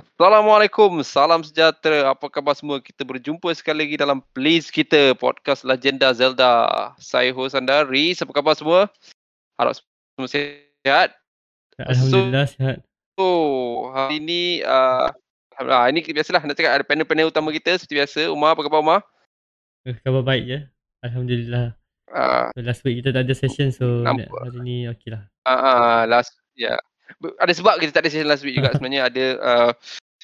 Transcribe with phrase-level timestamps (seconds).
[0.00, 2.08] Assalamualaikum, salam sejahtera.
[2.08, 2.80] Apa khabar semua?
[2.80, 6.92] Kita berjumpa sekali lagi dalam Please Kita, podcast Legenda Zelda.
[6.96, 8.24] Saya host anda, Riz.
[8.24, 8.88] Apa khabar semua?
[9.60, 11.12] Harap semua sihat.
[11.76, 12.78] Alhamdulillah so, sihat.
[13.20, 13.26] So,
[13.92, 15.12] hari ini, uh,
[15.60, 18.20] Alhamdulillah, ini biasalah nak cakap ada panel-panel utama kita seperti biasa.
[18.32, 19.00] Umar, apa khabar Umar?
[19.84, 20.58] Eh, khabar baik je.
[21.04, 21.76] Alhamdulillah.
[22.08, 24.32] Uh, so, last week kita tak ada session, so nampak.
[24.32, 25.28] hari ni okey lah.
[25.44, 26.72] Uh, uh, last, ya.
[26.72, 26.80] Yeah
[27.40, 29.70] ada sebab kita tak ada session last week juga sebenarnya ada uh,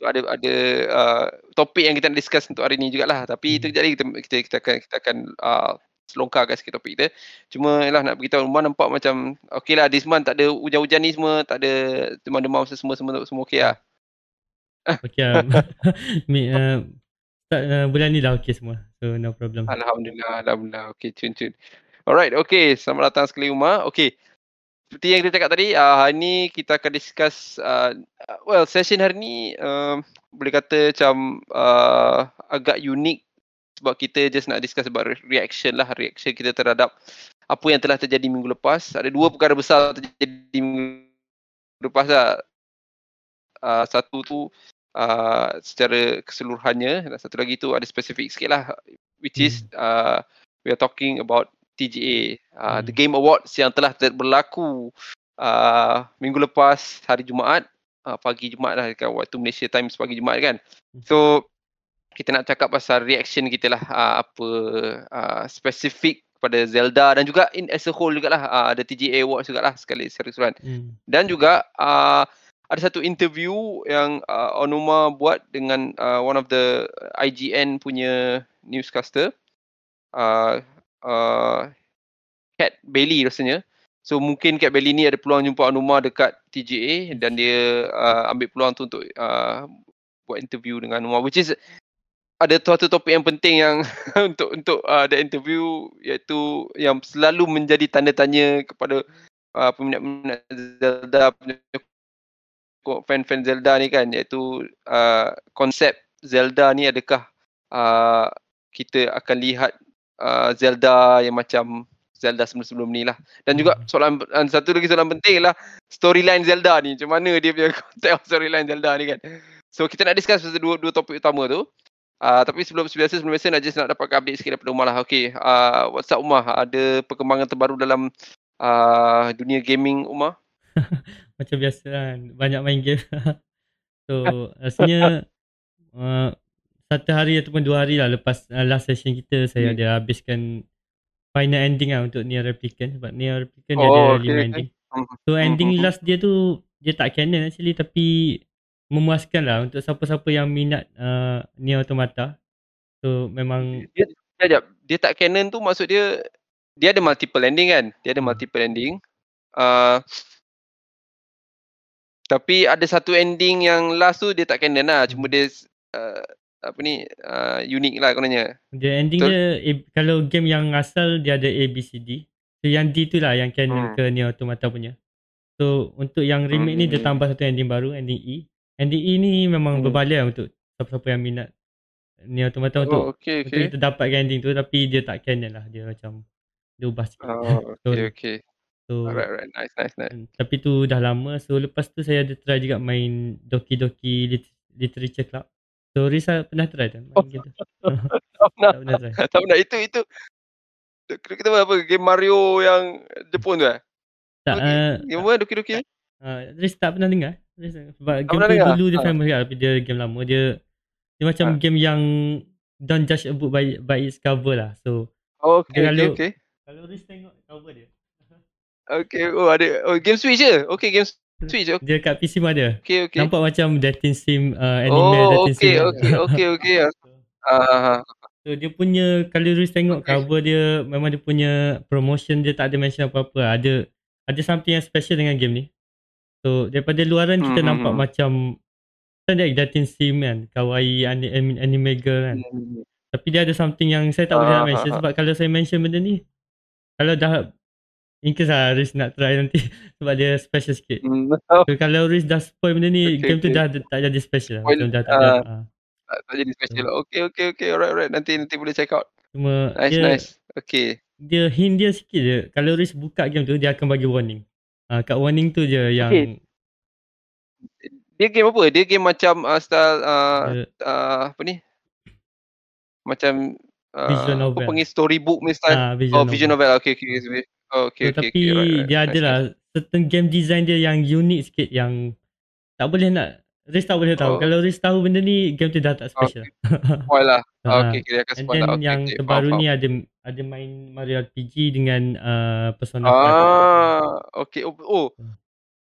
[0.05, 0.55] ada ada
[0.93, 3.25] uh, topik yang kita nak discuss untuk hari ni jugalah.
[3.25, 3.77] Tapi itu hmm.
[3.77, 5.73] jadi kita kita kita akan kita akan uh,
[6.11, 7.07] selongkarkan sikit topik kita.
[7.51, 11.43] Cuma yalah nak beritahu rumah nampak macam okeylah this month tak ada hujan-hujan ni semua
[11.43, 11.73] tak ada
[12.23, 13.77] demam-demam semua semua semua okey lah.
[15.07, 15.43] Okey lah
[16.55, 16.79] uh,
[17.51, 19.67] uh, bulan ni dah okey semua so no problem.
[19.67, 20.95] Alhamdulillah alhamdulillah.
[20.95, 21.51] Okey cun cun
[22.07, 22.79] alright okey.
[22.79, 24.15] Selamat datang sekali rumah okey
[24.87, 27.91] seperti yang kita cakap tadi, uh, hari ni kita akan discuss, uh,
[28.47, 29.99] well session hari ni uh,
[30.31, 33.27] boleh kata macam uh, agak unik
[33.77, 36.95] sebab kita just nak discuss about reaction lah, reaction kita terhadap
[37.47, 38.95] apa yang telah terjadi minggu lepas.
[38.95, 41.11] Ada dua perkara besar terjadi minggu
[41.83, 42.41] lepas lah.
[43.61, 44.39] Uh, satu tu
[44.97, 48.69] uh, secara keseluruhannya dan satu lagi tu ada spesifik sikit lah
[49.25, 50.21] which is uh,
[50.63, 52.83] we are talking about TGA uh, hmm.
[52.89, 54.91] The Game Awards yang telah berlaku
[55.37, 57.69] uh, minggu lepas hari Jumaat
[58.09, 61.05] uh, pagi Jumaat lah kan waktu Malaysia time pagi Jumaat kan hmm.
[61.05, 61.45] so
[62.17, 64.49] kita nak cakap pasal reaction kita lah uh, apa
[65.13, 69.49] uh, spesifik pada Zelda dan juga in as a whole jugalah uh, ada TGA Awards
[69.49, 70.89] jugalah sekali secara keseluruhan hmm.
[71.05, 72.25] dan juga uh,
[72.67, 76.87] ada satu interview yang uh, Onuma buat dengan uh, one of the
[77.23, 79.31] IGN punya newscaster
[80.17, 80.59] uh,
[81.05, 81.69] uh,
[82.57, 83.61] Cat Bailey rasanya.
[84.07, 88.49] So mungkin Cat Bailey ni ada peluang jumpa Anuma dekat TGA dan dia uh, ambil
[88.55, 89.67] peluang tu untuk uh,
[90.31, 91.51] buat interview dengan Anuma which is
[92.37, 93.77] ada satu topik yang penting yang
[94.31, 99.03] untuk untuk uh, the interview iaitu yang selalu menjadi tanda tanya kepada
[99.57, 100.45] uh, peminat-peminat
[100.79, 101.33] Zelda
[103.09, 107.27] fan-fan Zelda ni kan iaitu uh, konsep Zelda ni adakah
[107.73, 108.29] uh,
[108.71, 109.73] kita akan lihat
[110.21, 111.85] uh, Zelda yang macam
[112.17, 113.17] Zelda sebelum-sebelum ni lah.
[113.45, 113.85] Dan juga hmm.
[113.87, 114.13] soalan
[114.49, 115.53] satu lagi soalan penting lah
[115.93, 116.97] storyline Zelda ni.
[116.97, 119.19] Macam mana dia punya konsep storyline Zelda ni kan.
[119.69, 121.69] So kita nak discuss dua, dua topik utama tu.
[122.17, 124.97] Uh, tapi sebelum biasa sebelum biasa nak just nak dapat update sikit daripada Umar lah.
[125.05, 125.37] Okay.
[125.37, 126.49] Uh, what's up Umar?
[126.49, 128.09] Ada perkembangan terbaru dalam
[128.57, 130.41] uh, dunia gaming Umar?
[131.39, 132.19] macam biasa kan.
[132.33, 133.05] Banyak main game.
[134.09, 135.29] so rasanya
[135.93, 136.33] uh,
[136.87, 139.75] satu hari ataupun dua hari lah lepas uh, last session kita saya hmm.
[139.75, 140.63] ada habiskan
[141.35, 144.47] final ending lah untuk Nier Replicant sebab Nier Replicant oh, dia ada okay, lima okay.
[144.47, 144.69] ending.
[144.89, 145.07] Hmm.
[145.27, 145.83] So ending hmm.
[145.83, 148.07] last dia tu dia tak canon actually tapi
[148.87, 152.39] memuaskan lah untuk siapa-siapa yang minat uh, Nier Automata.
[153.03, 154.07] So memang dia,
[154.39, 156.23] dia, dia, dia tak canon tu maksud dia
[156.79, 157.85] dia ada multiple ending kan?
[158.07, 159.03] Dia ada multiple ending.
[159.57, 159.99] Uh,
[162.31, 165.05] tapi ada satu ending yang last tu dia tak canon lah.
[165.11, 165.51] Cuma dia
[165.93, 166.23] uh,
[166.63, 168.57] apa ni uh, unik lah kononnya.
[168.73, 169.33] Dia ending Betul?
[169.33, 172.25] dia A, kalau game yang asal dia ada A B C D.
[172.61, 173.95] So yang D tu lah yang canon hmm.
[173.95, 174.97] ke Nier Automata punya.
[175.61, 176.83] So untuk yang remake hmm.
[176.83, 177.07] ni dia hmm.
[177.07, 178.37] tambah satu ending baru ending E.
[178.77, 179.85] Ending E ni memang hmm.
[179.89, 181.49] berbaloi lah untuk siapa-siapa yang minat
[182.25, 183.69] Nier Automata oh, untuk okay, okay.
[183.69, 186.25] kita dapatkan ending tu tapi dia tak canon lah dia macam
[186.77, 187.29] dia ubah sikit.
[187.29, 188.37] Oh, okay, okay.
[188.87, 189.51] So, alright, alright.
[189.51, 190.15] Nice, nice, nice.
[190.15, 191.43] Hmm, tapi tu dah lama.
[191.43, 194.31] So, lepas tu saya ada try juga main Doki Doki
[194.79, 195.47] Literature Club.
[195.97, 197.65] So Risa pernah try tak main game tu?
[198.37, 198.69] tak pernah.
[198.77, 199.13] tak pernah try.
[199.33, 199.57] tak pernah.
[199.57, 200.01] Itu itu
[201.09, 203.01] kita apa game Mario yang
[203.33, 203.81] Jepun tu eh?
[204.45, 205.75] Tak uh, game apa Doki Doki?
[206.21, 207.41] Uh, Riz tak pernah dengar.
[207.57, 208.77] Riz, sebab game tu dengar?
[208.77, 209.07] dulu dia ha.
[209.09, 210.61] famous kan tapi dia game lama dia
[211.17, 211.57] dia macam ha.
[211.57, 212.01] game yang
[212.77, 214.77] don't judge a book by by its cover lah.
[214.85, 215.09] So
[215.41, 216.37] oh, okay, kalau, okay,
[216.69, 217.89] Kalau Riz tengok cover dia.
[218.85, 220.69] okay, oh ada oh game Switch je.
[220.77, 221.09] Okay, game
[221.45, 221.85] Switch okay.
[221.85, 222.81] Dia kat PC ada.
[222.81, 223.21] Okay, okay.
[223.21, 225.77] Nampak macam dating sim uh, anime oh, dating okay, sim.
[225.85, 226.77] Oh, okay, okay, okay.
[227.45, 228.01] Uh,
[228.43, 230.17] so dia punya kalau Ruiz tengok okay.
[230.17, 231.53] cover dia memang dia punya
[231.93, 233.53] promotion dia tak ada mention apa-apa.
[233.53, 233.85] Ada
[234.25, 235.65] ada something yang special dengan game ni.
[236.41, 237.69] So daripada luaran kita hmm.
[237.69, 238.01] nampak hmm.
[238.01, 238.31] macam
[239.29, 242.39] standard dating sim kan, kawaii anime, anime girl kan.
[242.41, 242.81] Hmm.
[243.13, 245.85] Tapi dia ada something yang saya tak boleh uh, nak mention sebab kalau saya mention
[245.85, 246.25] benda ni
[246.97, 247.53] kalau dah
[248.25, 249.61] In case lah Riz nak try nanti
[250.01, 251.37] Sebab dia special sikit mm.
[251.37, 253.45] so, Kalau Riz dah spoil benda ni okay, Game okay.
[253.45, 255.63] tu dah tak jadi special lah Macam dah tak uh, ada uh.
[256.07, 256.93] Tak jadi special so.
[257.05, 261.05] Okay okay okay Alright alright Nanti nanti boleh check out Cuma Nice dia, nice Okay
[261.21, 264.41] Dia hint dia sikit je Kalau Riz buka game tu Dia akan bagi warning
[264.89, 266.41] uh, Kat warning tu je yang okay.
[268.17, 268.63] Dia game apa?
[268.73, 271.61] Dia game macam uh, style uh, uh, apa ni?
[273.05, 273.61] Macam
[273.97, 274.67] Visual uh, apa novel.
[274.69, 275.77] panggil storybook punya style.
[275.81, 276.69] ah visual Oh, visual novel.
[276.81, 277.45] Okay, okay, okay.
[277.75, 278.47] Oh, okay, So, okay, tapi okay.
[278.47, 278.87] Right, right.
[278.87, 279.37] dia Nice, ada lah
[279.77, 282.17] certain game design dia yang unik sikit yang
[282.81, 284.39] tak boleh nak Riz tak boleh tahu.
[284.39, 284.41] Oh.
[284.41, 286.47] Kalau Riz tahu benda ni game tu dah tak special.
[287.07, 287.43] Spoil lah.
[287.67, 287.91] Ah.
[287.91, 288.75] Okay, okay, dia akan And spoil then lah.
[288.79, 289.17] Okay, yang okay.
[289.19, 289.75] terbaru faham, ni faham.
[289.75, 289.87] ada
[290.23, 293.11] ada main Mario RPG dengan uh, Persona 5.
[293.11, 294.07] Ah,
[294.39, 294.63] okay.
[294.63, 295.11] Oh, oh.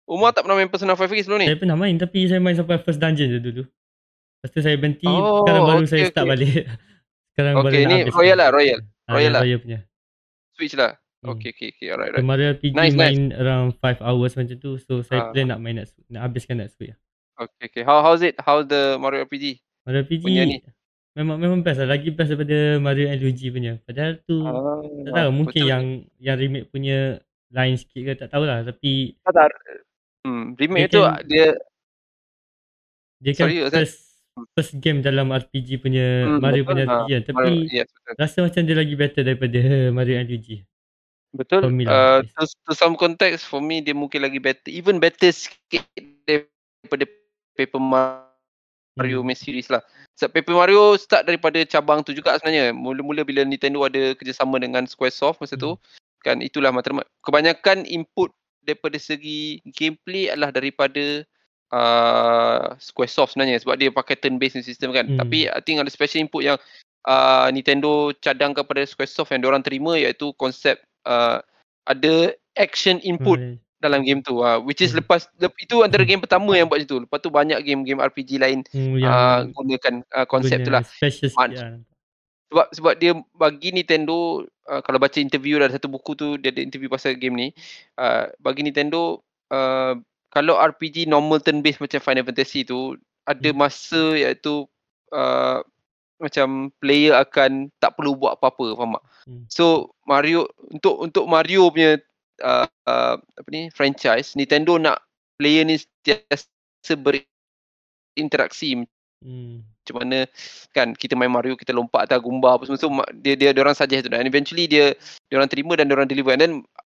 [0.06, 1.50] Umar tak pernah main Persona 5 lagi sebelum ni?
[1.50, 3.62] Saya pernah main tapi saya main sampai first dungeon je dulu.
[3.66, 6.32] Lepas tu saya berhenti, Oh, sekarang baru okay, saya start okay.
[6.38, 6.54] balik.
[7.34, 7.98] sekarang baru Okay, nak ni.
[8.14, 8.80] Royal lah, Royal.
[9.10, 9.42] Ah, Royal lah.
[9.42, 9.78] Royal punya.
[10.54, 11.01] Switch lah.
[11.22, 11.32] Hmm.
[11.32, 11.88] Okay, okay, okay.
[11.88, 12.26] Alright, So, right.
[12.26, 14.74] Mario RPG Nice, main around 5 hours macam tu.
[14.76, 15.30] So saya Ah.
[15.30, 16.98] plan nak main next, nak habiskan next week.
[17.32, 17.82] Okay, okay.
[17.82, 18.34] How how's it?
[18.36, 19.62] How's the Mario RPG?
[19.82, 20.58] Mario RPG Punya ni.
[21.12, 21.88] memang memang best lah.
[21.88, 23.78] Lagi best daripada Mario and Luigi punya.
[23.80, 25.70] Padahal tu Ah, tak tahu mungkin betul.
[25.70, 25.84] yang
[26.18, 26.98] yang remake punya
[27.48, 29.48] lain sikit ke tak tahulah tapi tak tak.
[30.22, 31.46] Hmm, remake Dia tu kan- dia
[33.20, 33.74] dia kan Sorry, Ustaz.
[33.76, 33.96] first
[34.52, 36.70] first game dalam RPG punya Hmm, Mario betul.
[36.72, 37.22] punya Ah, RPG kan.
[37.24, 38.14] Tapi Mario, yes, betul.
[38.16, 39.60] rasa macam dia lagi better daripada
[39.96, 40.58] Mario and Luigi.
[41.32, 41.64] Betul.
[41.88, 45.88] Uh, to, to some context for me dia mungkin lagi better, even better sikit
[46.28, 47.08] daripada
[47.56, 48.32] Paper Mario
[48.92, 49.24] Hmm.
[49.24, 49.32] hmm.
[49.32, 49.80] series lah.
[50.20, 52.76] Sebab Paper Mario start daripada cabang tu juga sebenarnya.
[52.76, 55.80] Mula-mula bila Nintendo ada kerjasama dengan Squaresoft masa tu,
[56.20, 57.08] kan itulah matlamat.
[57.24, 58.28] Kebanyakan input
[58.60, 61.24] daripada segi gameplay adalah daripada
[61.72, 65.08] uh, Squaresoft sebenarnya sebab dia pakai turn based system kan.
[65.08, 65.18] Hmm.
[65.24, 66.60] Tapi I think ada special input yang
[67.08, 71.38] uh, Nintendo cadangkan kepada Squaresoft yang diorang terima iaitu konsep uh,
[71.84, 72.14] ada
[72.54, 73.56] action input Hmm.
[73.82, 75.02] dalam game tu uh, which is Hmm.
[75.02, 76.98] lepas lep, itu antara game pertama yang buat macam tu.
[77.02, 80.82] Lepas tu banyak game-game RPG lain Hmm, uh, gunakan uh, konsep tu guna lah.
[80.86, 81.80] Special Man- sikit lah.
[82.52, 86.60] Sebab sebab dia bagi Nintendo uh, kalau baca interview ada satu buku tu dia ada
[86.60, 87.48] interview pasal game ni.
[87.96, 89.18] Uh, bagi Nintendo
[89.48, 89.96] uh,
[90.28, 92.94] kalau RPG normal turn based macam Final Fantasy tu
[93.24, 93.58] ada Hmm.
[93.58, 94.68] masa iaitu
[95.10, 95.64] uh,
[96.22, 99.04] macam player akan tak perlu buat apa-apa faham tak?
[99.26, 99.42] Hmm.
[99.50, 101.98] So Mario untuk untuk Mario punya
[102.46, 105.02] uh, uh, apa ni franchise Nintendo nak
[105.36, 108.86] player ni sentiasa berinteraksi
[109.22, 109.62] Hmm.
[109.62, 110.26] macam mana
[110.74, 112.90] kan kita main Mario kita lompat atas gumba apa semua so
[113.22, 114.98] dia dia dia orang suggest tu dan eventually dia
[115.30, 116.54] dia orang terima dan dia orang deliver and then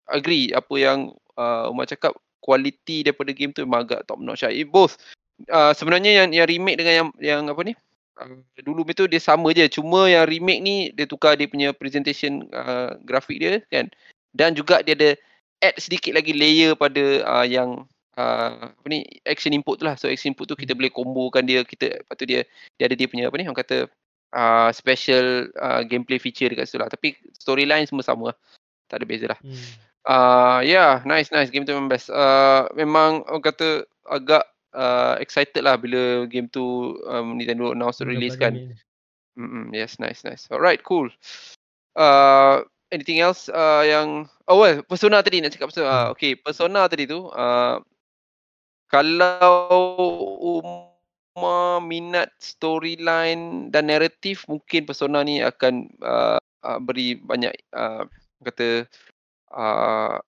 [0.09, 4.53] agree apa yang uh, Umar cakap quality daripada game tu memang agak top notch lah.
[4.53, 5.01] It both
[5.49, 7.73] uh, sebenarnya yang yang remake dengan yang yang apa ni
[8.21, 9.67] uh, dulu itu dia sama je.
[9.71, 13.91] Cuma yang remake ni dia tukar dia punya presentation uh, grafik dia kan?
[14.35, 15.11] Dan juga dia ada
[15.63, 17.87] add sedikit lagi layer pada uh, yang
[18.19, 19.95] uh, apa ni action input tu lah.
[19.99, 22.43] So action input tu kita boleh combokan dia kita lepas tu dia
[22.79, 23.87] dia ada dia punya apa ni orang kata
[24.35, 26.91] uh, special uh, gameplay feature dekat situ lah.
[26.91, 28.39] Tapi storyline semua sama lah.
[28.89, 29.41] tak ada beza lah.
[29.41, 29.67] Hmm.
[30.07, 31.51] uh, yeah nice nice.
[31.51, 32.13] Game tu memang best.
[32.13, 34.45] Uh, memang orang kata agak
[34.75, 38.59] uh, excited lah bila game tu um, Nintendo announce to release kan.
[39.35, 40.47] Mm-mm, yes, nice, nice.
[40.51, 41.11] Alright, cool.
[41.99, 42.63] Uh,
[42.95, 45.87] anything else uh, yang oh well, Persona tadi nak cakap Persona.
[45.87, 46.13] Uh, Hmm.
[46.15, 47.83] okay, Persona tadi tu uh,
[48.87, 49.59] kalau
[50.39, 58.07] Umar minat storyline dan naratif mungkin Persona ni akan uh, uh, beri banyak uh,
[58.47, 58.87] kata
[59.51, 60.19] uh,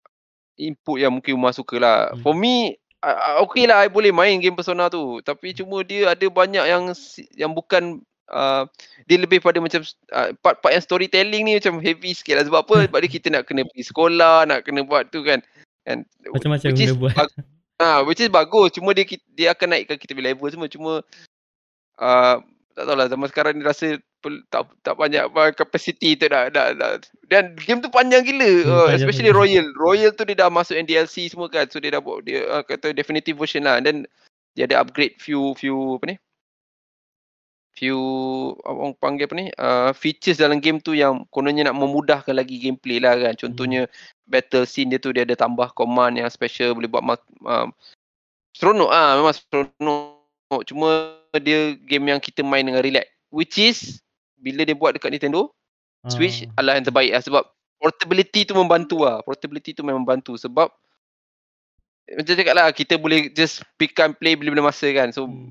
[0.58, 2.10] input yang mungkin Umar suka lah.
[2.10, 2.22] Hmm.
[2.26, 2.74] For me
[3.04, 5.20] uh, okay lah I boleh main game Persona tu.
[5.20, 6.92] Tapi cuma dia ada banyak yang
[7.36, 8.00] yang bukan
[8.30, 8.64] uh,
[9.06, 9.82] dia lebih pada macam
[10.14, 12.44] uh, part-part yang storytelling ni macam heavy sikit lah.
[12.46, 12.76] Sebab apa?
[12.88, 15.42] Sebab dia kita nak kena pergi sekolah nak kena buat tu kan.
[15.86, 16.02] And
[16.34, 17.28] Macam-macam which is benda buat.
[17.84, 18.74] ah which is bagus.
[18.74, 20.68] Cuma dia dia akan naikkan kita punya level semua.
[20.70, 20.92] Cuma
[22.00, 22.36] uh,
[22.76, 23.96] tak tahulah zaman sekarang ni rasa
[24.50, 28.70] tak tak banyak apa capacity tu dah, dah, dah dan game tu panjang gila Hmm,
[28.70, 29.66] uh, panjang, especially panjang.
[29.66, 29.66] Royal.
[29.74, 32.62] Royal tu dia dah masuk yang DLC semua kan so dia dah buat dia uh,
[32.62, 33.78] kata definitive version lah.
[33.78, 33.98] And then
[34.54, 36.16] dia ada upgrade few few apa ni?
[37.76, 38.00] Few
[38.64, 39.46] orang panggil apa ni?
[39.58, 43.34] Uh, features dalam game tu yang kononnya nak memudahkan lagi gameplay lah kan.
[43.36, 43.90] Contohnya
[44.24, 47.04] battle scene dia tu dia ada tambah command yang special boleh buat
[47.44, 47.68] um,
[48.56, 50.62] seronok ah memang seronok.
[50.64, 53.10] Cuma dia game yang kita main dengan relax.
[53.34, 54.00] Which is
[54.38, 55.50] bila dia buat dekat Nintendo
[56.06, 56.62] Switch Ah.
[56.62, 57.42] adalah yang terbaik lah sebab
[57.76, 60.70] portability tu membantu lah portability tu memang membantu sebab
[62.06, 65.50] macam cakap lah kita boleh just pick and play bila-bila masa kan so Hmm.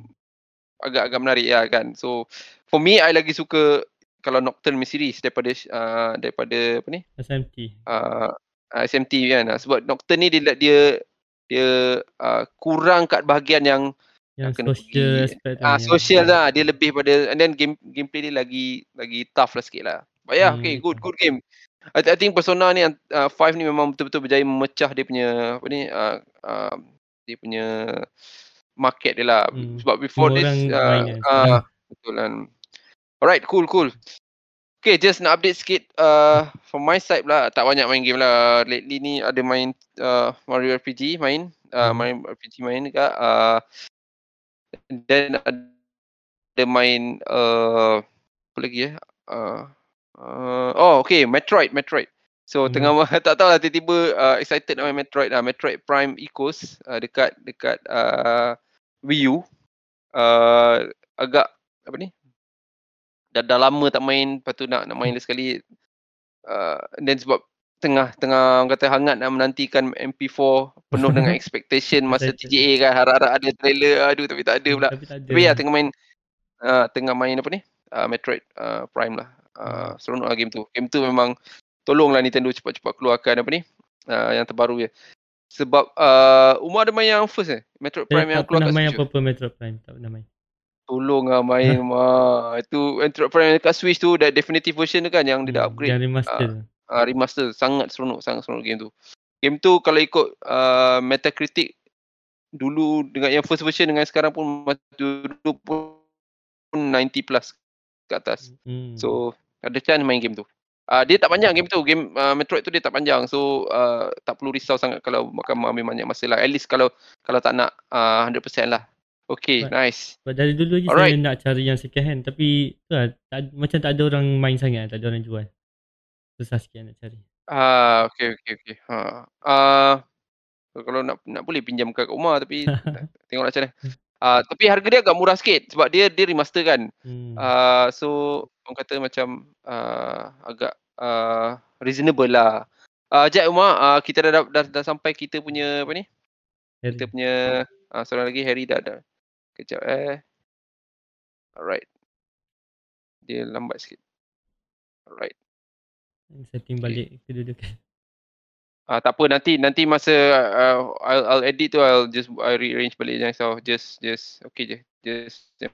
[0.83, 1.95] agak-agak menarik lah kan.
[1.95, 2.27] So
[2.67, 3.81] for me I lagi suka
[4.19, 7.01] kalau Nocturne series daripada uh, daripada apa ni?
[7.15, 7.55] SMT.
[7.87, 8.29] Uh,
[8.73, 9.49] SMT kan.
[9.55, 10.99] Sebab Nocturne ni dia dia
[11.47, 11.67] dia
[12.19, 13.83] uh, kurang kat bahagian yang
[14.35, 16.45] Yang kena social pergi- aspect ah yang- social lah.
[16.51, 19.99] Dia lebih pada and then game gameplay dia lagi lagi tough lah sikit lah.
[20.23, 21.39] But yeah, Hmm, okay, good good game.
[21.93, 22.91] I, I think Persona ni uh,
[23.29, 25.27] 5 ni memang betul-betul berjaya memecah dia punya
[25.61, 26.75] apa ni uh, uh,
[27.23, 27.65] dia punya
[28.73, 29.43] market dia lah.
[29.49, 29.77] Hmm.
[29.79, 32.33] Sebab before Semua this, uh, kan uh, betul kan.
[33.21, 33.89] Alright, cool, cool.
[34.81, 37.49] Okay, just nak update sikit uh, from my side lah.
[37.49, 38.61] Tak banyak main game lah.
[38.65, 41.49] Lately ni ada main uh, Mario RPG main.
[41.69, 41.97] Uh, Hmm.
[41.97, 43.13] Mario RPG main dekat.
[43.13, 43.57] Uh,
[44.89, 48.01] then ada main uh,
[48.53, 48.95] apa lagi eh?
[49.25, 49.67] Uh,
[50.17, 51.25] uh, oh, okay.
[51.25, 52.07] Metroid, Metroid.
[52.45, 52.73] So Hmm.
[52.73, 52.93] tengah
[53.25, 55.41] tak tahu lah tiba-tiba uh, excited nak main Metroid lah.
[55.41, 58.53] Metroid Prime Ecos uh, dekat dekat uh,
[59.01, 59.41] Wii U.
[60.15, 60.87] Uh,
[61.17, 61.49] agak
[61.85, 62.13] apa ni?
[63.35, 65.59] Dah, dah lama tak main, lepas tu nak nak main sekali.
[66.45, 67.41] Uh, then sebab
[67.85, 70.39] tengah tengah orang kata hangat nak menantikan MP4
[70.89, 72.33] penuh dengan expectation masa.
[72.33, 74.89] TGA kan harap-harap ada trailer aduh tapi tak ada pula.
[74.89, 75.29] Tapi tak ada.
[75.29, 75.87] Tapi ya tengah main
[76.59, 77.61] uh, tengah main apa ni?
[77.93, 79.29] Uh, Metroid uh, Prime lah.
[79.55, 79.93] Uh, Hmm.
[79.95, 80.65] seronok lah game tu.
[80.73, 81.37] Game tu memang
[81.83, 83.61] tolonglah Nintendo cepat-cepat keluarkan apa ni?
[84.03, 84.89] Uh, yang terbaru je.
[85.47, 87.63] Sebab uh, Umar ada main yang first eh?
[87.77, 88.91] Metroid Saya Prime yang tak keluar pernah kat main Switch.
[88.91, 88.99] tu?
[88.99, 89.77] apa-apa Metro Prime.
[89.79, 90.25] Tak pernah main.
[90.85, 92.59] Tolong lah main mah.
[92.59, 95.63] Itu Metroid Prime yang dekat Switch tu that definitive version tu kan yang dia dah
[95.63, 95.91] Hmm, upgrade.
[95.93, 96.49] Yang remaster.
[96.51, 96.61] tu.
[96.89, 98.89] Uh, remaster sangat seronok sangat seronok game tu.
[99.43, 101.77] Game tu kalau ikut uh, Metacritic
[102.55, 104.63] dulu dengan yang first version dengan sekarang pun
[104.95, 105.99] dulu pun
[106.73, 107.53] 90 plus
[108.07, 108.55] ke atas.
[108.63, 108.95] Hmm.
[108.95, 110.45] So ada chance main game tu.
[110.85, 111.81] Uh, dia tak panjang game tu.
[111.81, 113.25] Game uh, Metroid tu dia tak panjang.
[113.25, 116.37] So uh, tak perlu risau sangat kalau makan ambil banyak masa lah.
[116.37, 116.93] At least kalau
[117.25, 118.85] kalau tak nak uh, 100% lah.
[119.25, 120.21] Okay, But- nice.
[120.21, 121.17] Sebab dari dulu je Alright.
[121.17, 124.57] saya nak cari yang second hand tapi tu lah, tak, macam tak ada orang main
[124.61, 125.45] sangat, tak ada orang jual.
[126.35, 127.19] Susah sikit nak cari.
[127.47, 128.75] Ah, okay, okay, okay.
[128.89, 129.23] Ha.
[129.45, 129.95] Uh,
[130.83, 132.67] kalau nak nak boleh pinjam kat rumah tapi
[133.31, 133.71] tengok macam mana.
[134.19, 136.91] Ah, tapi harga dia agak murah sikit sebab dia dia remaster kan.
[137.05, 137.35] Hmm.
[137.37, 139.27] Ah, so orang kata macam
[139.63, 142.65] ah, agak ah, reasonable lah.
[143.13, 146.03] Ah, Jad Umar, ah, kita dah, dah, dah, dah sampai kita punya apa ni?
[146.81, 146.97] Harry.
[146.97, 147.33] Kita punya
[147.93, 148.95] ah, seorang lagi Harry dah ada.
[149.55, 150.19] Kejap eh.
[151.55, 151.87] Alright.
[153.23, 154.01] Dia lambat sikit.
[155.07, 155.37] Alright.
[156.49, 157.77] Setting balik kedudukan.
[158.85, 162.97] Ah tak apa nanti nanti masa uh, I'll, I'll edit tu I'll just I rearrange
[162.97, 163.51] balik jangan risau.
[163.61, 164.77] Just just okay je.
[165.01, 165.73] Just yang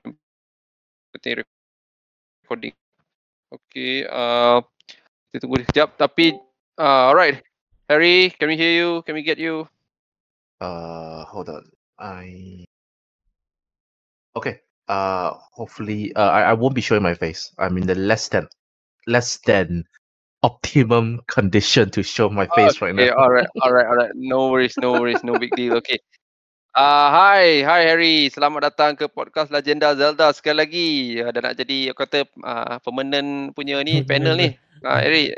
[1.11, 1.43] penting
[2.43, 2.75] recording.
[3.51, 4.63] Okay, uh,
[5.31, 6.39] kita tunggu dia sekejap tapi
[6.79, 7.43] uh, alright.
[7.91, 9.03] Harry, can we hear you?
[9.03, 9.67] Can we get you?
[10.63, 11.67] Uh, hold on.
[11.99, 12.63] I.
[14.39, 14.63] Okay.
[14.87, 17.51] Uh, hopefully, uh, I, I won't be showing my face.
[17.59, 18.47] I'm in the less than,
[19.07, 19.83] less than
[20.43, 23.13] optimum condition to show my face right Okay, now.
[23.13, 24.11] alright, alright, alright.
[24.15, 25.75] No worries, no worries, no big deal.
[25.77, 25.99] Okay.
[26.73, 28.31] Uh, hi, hi Harry.
[28.31, 30.89] Selamat datang ke podcast Legenda Zelda sekali lagi.
[31.19, 34.49] Uh, dah nak jadi aku kata uh, permanent punya ni panel ni.
[34.55, 34.87] member.
[34.87, 35.35] Uh, Harry.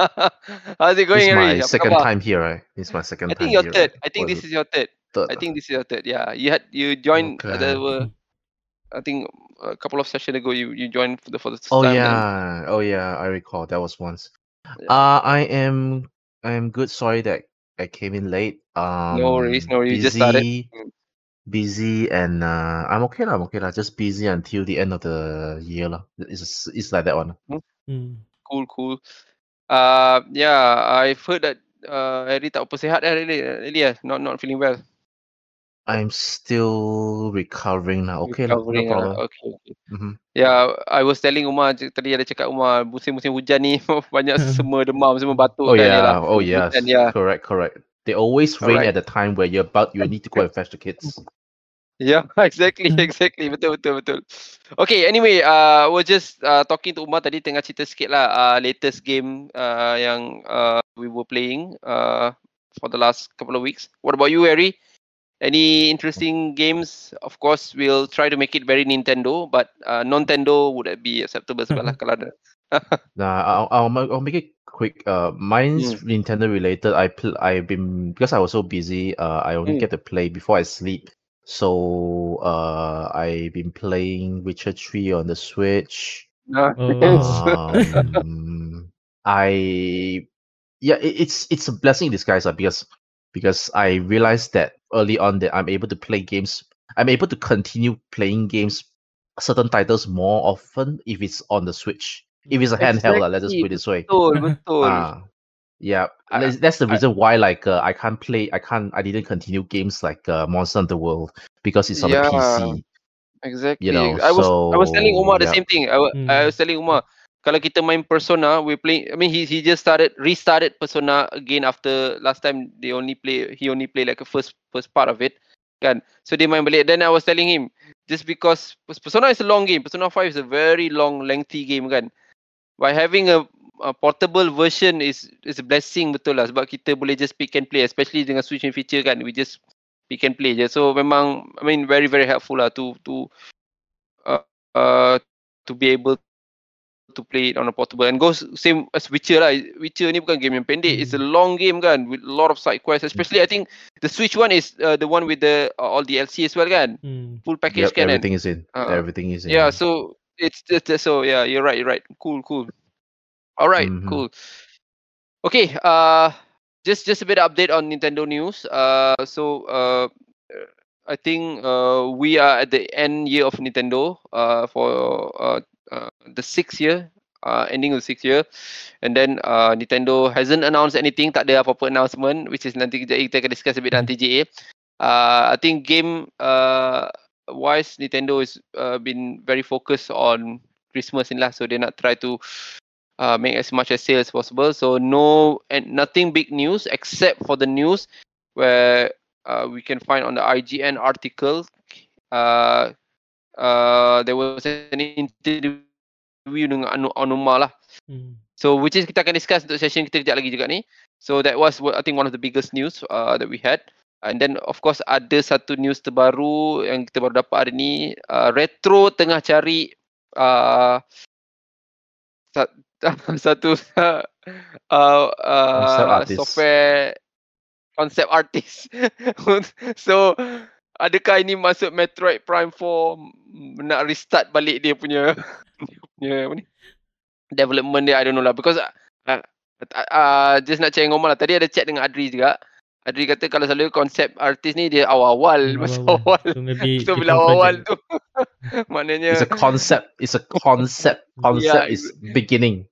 [0.80, 1.60] How's it going It's Harry?
[1.60, 2.02] my Apa second khabar?
[2.02, 2.62] time here, right?
[2.78, 3.72] It's my I second time think your here.
[3.74, 3.90] third.
[3.92, 4.04] right?
[4.04, 4.88] I think this is your third.
[5.12, 5.28] third.
[5.28, 6.06] I think this is your third.
[6.06, 7.58] Yeah, you had you joined Okay.
[7.58, 8.08] the
[8.94, 9.28] I think
[9.60, 11.94] a couple of sessions ago you you joined for the for the first Oh time.
[11.94, 14.30] then- yeah, oh yeah, I recall that was once.
[14.80, 14.88] Yeah.
[14.88, 16.08] Uh, I am,
[16.44, 16.90] I am good.
[16.90, 17.48] Sorry that
[17.78, 18.60] I came in late.
[18.76, 20.44] Um, No worries, no worries, you just started.
[21.48, 22.12] busy, Mm.
[22.12, 23.34] and uh, I'm okay lah.
[23.34, 23.72] I'm okay lah.
[23.72, 26.04] Just busy until the end of the year lah.
[26.18, 27.34] It's it's like that one.
[27.88, 28.22] Hmm.
[28.46, 28.94] Cool, cool.
[29.70, 34.20] Uh, yeah, I've heard that uh, Harry tak apa sihat eh, really, really eh, not
[34.22, 34.78] not feeling well.
[35.88, 38.28] I'm still recovering now.
[38.30, 38.92] Okay lah, no Recovering ah.
[38.92, 39.14] problem.
[39.26, 39.74] Okay, okay.
[39.90, 40.12] Mhm.
[40.36, 43.80] Yeah, I was telling Umar tadi ada cakap Umar musim-musim hujan ni
[44.14, 46.16] banyak semua demam, semua batuk Oh kan ni yeah, lah.
[46.22, 47.08] oh yes, Hujan, yeah.
[47.10, 47.80] correct, correct.
[48.06, 48.92] They always rain Alright.
[48.92, 51.20] at the time where you're about you need to go and fetch the kids.
[52.00, 53.52] Yeah, exactly, exactly.
[53.52, 54.18] Betul, betul, betul.
[54.80, 58.56] Okay, anyway, uh, we're just uh, talking to Umar tadi tengah cerita sikit lah uh,
[58.56, 62.32] latest game uh, yang uh, we were playing uh,
[62.80, 63.92] for the last couple of weeks.
[64.00, 64.80] What about you, Harry?
[65.40, 67.14] Any interesting games?
[67.22, 71.22] Of course, we'll try to make it very Nintendo, but uh, non-Tendo would that be
[71.22, 72.28] acceptable sebab lah kalau ada.
[73.16, 75.02] Nah, I'll, I'll, I'll make it quick.
[75.06, 76.94] Uh, mine's Nintendo related.
[76.94, 79.16] I pl- I've been because I was so busy.
[79.16, 79.80] Uh, I only Mm.
[79.80, 81.10] get to play before I sleep.
[81.44, 86.28] So uh, I've been playing Witcher Three on the Switch.
[86.46, 87.74] Nah, Oh.
[87.74, 88.92] Um,
[89.24, 90.26] I
[90.80, 92.86] yeah, it, it's it's a blessing in disguise uh, because
[93.32, 96.64] because I realized that early on that I'm able to play games.
[96.96, 98.84] I'm able to continue playing games,
[99.38, 102.24] certain titles more often if it's on the Switch.
[102.50, 104.02] If it's a handheld, uh, let's just put it this way.
[104.02, 104.84] betul, betul.
[104.84, 105.22] Ah,
[105.78, 108.50] yeah, I- that's, that's the I- reason why like uh, I can't play.
[108.52, 108.90] I can't.
[108.94, 111.30] I didn't continue games like uh, Monster Hunter World
[111.62, 112.22] because it's on Yeah.
[112.22, 112.84] the PC.
[113.42, 113.86] Exactly.
[113.86, 115.88] You know, I was I was telling so, Umar the same thing.
[115.88, 116.46] I, wa- I Hmm.
[116.46, 117.02] was telling Umar
[117.40, 119.08] kalau kita main Persona, we play.
[119.08, 123.56] I mean, he he just started restarted Persona again after last time they only play.
[123.56, 125.40] He only play like a first first part of it.
[125.80, 126.04] kan.
[126.28, 126.86] So dia main balik.
[126.86, 127.72] Then I was telling him,
[128.06, 129.82] just because Persona is a long game.
[129.82, 132.12] Persona 5 is a very long, lengthy game kan.
[132.76, 133.48] By having a,
[133.80, 136.46] a portable version is is a blessing betul lah.
[136.52, 137.82] Sebab kita boleh just pick and play.
[137.82, 139.24] Especially dengan Switch in feature kan.
[139.24, 139.64] We just
[140.12, 140.68] pick and play je.
[140.68, 143.24] So memang, I mean very very helpful lah to to
[144.28, 144.44] uh,
[144.76, 145.16] uh,
[145.64, 146.20] to be able
[147.14, 149.52] to play it on a portable and goes same as Witcher lah.
[149.78, 151.00] Witcher ni bukan game yang pendek.
[151.00, 151.32] It's a hmm.
[151.32, 153.04] long game kan with a lot of side quests.
[153.04, 153.68] Especially I think
[154.00, 156.98] the Switch one is uh, the one with the uh, all DLC as well kan.
[157.02, 157.42] Hmm.
[157.44, 158.10] Full package yep, kan.
[158.10, 158.66] Everything is in.
[158.74, 159.52] Uh, everything is in.
[159.52, 162.02] Yeah, so it's just so yeah, you're right, you're right.
[162.18, 162.66] Cool, cool.
[163.60, 164.08] All right, mm-hmm.
[164.08, 164.32] cool.
[165.44, 166.32] Okay, uh
[166.84, 168.64] just just a bit of update on Nintendo news.
[168.64, 170.08] Uh so uh
[171.06, 175.60] I think uh we are at the end year of Nintendo uh for uh,
[176.34, 177.10] the sixth year,
[177.42, 178.44] uh, ending of the sixth year,
[179.02, 181.32] and then uh, Nintendo hasn't announced anything.
[181.32, 184.46] Tak ada apa-apa announcement, which is nanti kita, kita akan discuss a bit dalam TGA.
[185.00, 187.08] Uh, I think game uh,
[187.48, 190.60] wise, Nintendo has uh, been very focused on
[190.92, 192.36] Christmas ni lah, so they not try to
[193.18, 194.74] uh, make as much as sales as possible.
[194.74, 198.08] So no and nothing big news except for the news
[198.54, 199.12] where
[199.46, 201.64] uh, we can find on the IGN article.
[202.32, 202.92] Uh,
[203.60, 205.84] uh, there was an interview
[206.48, 207.72] dengan Anu Anuma lah.
[208.08, 208.40] Hmm.
[208.56, 210.84] So which is kita akan discuss untuk session kita kejap lagi juga ni.
[211.20, 213.84] So that was what I think one of the biggest news uh, that we had.
[214.20, 217.92] And then of course ada satu news terbaru yang kita baru dapat hari ni.
[218.28, 219.92] Uh, Retro tengah cari
[220.36, 221.00] uh,
[223.44, 227.16] satu uh, uh, software
[227.96, 228.88] concept artist.
[229.96, 230.36] so
[231.00, 235.32] adakah ini masuk Metroid Prime 4 nak restart balik dia punya
[235.80, 236.64] dia punya apa ni?
[237.50, 238.54] Development dia I don't know lah.
[238.54, 238.92] Because uh,
[239.26, 239.40] uh,
[240.12, 241.38] uh, just nak cakap ngomong lah.
[241.40, 242.60] Tadi ada chat dengan Adri juga.
[243.08, 246.42] Adri kata kalau selalu konsep artis ni dia awal-awal masa awal, awal.
[246.52, 247.96] So, maybe so bila awal tu
[248.92, 252.84] maknanya it's a concept it's a concept concept yeah, is beginning.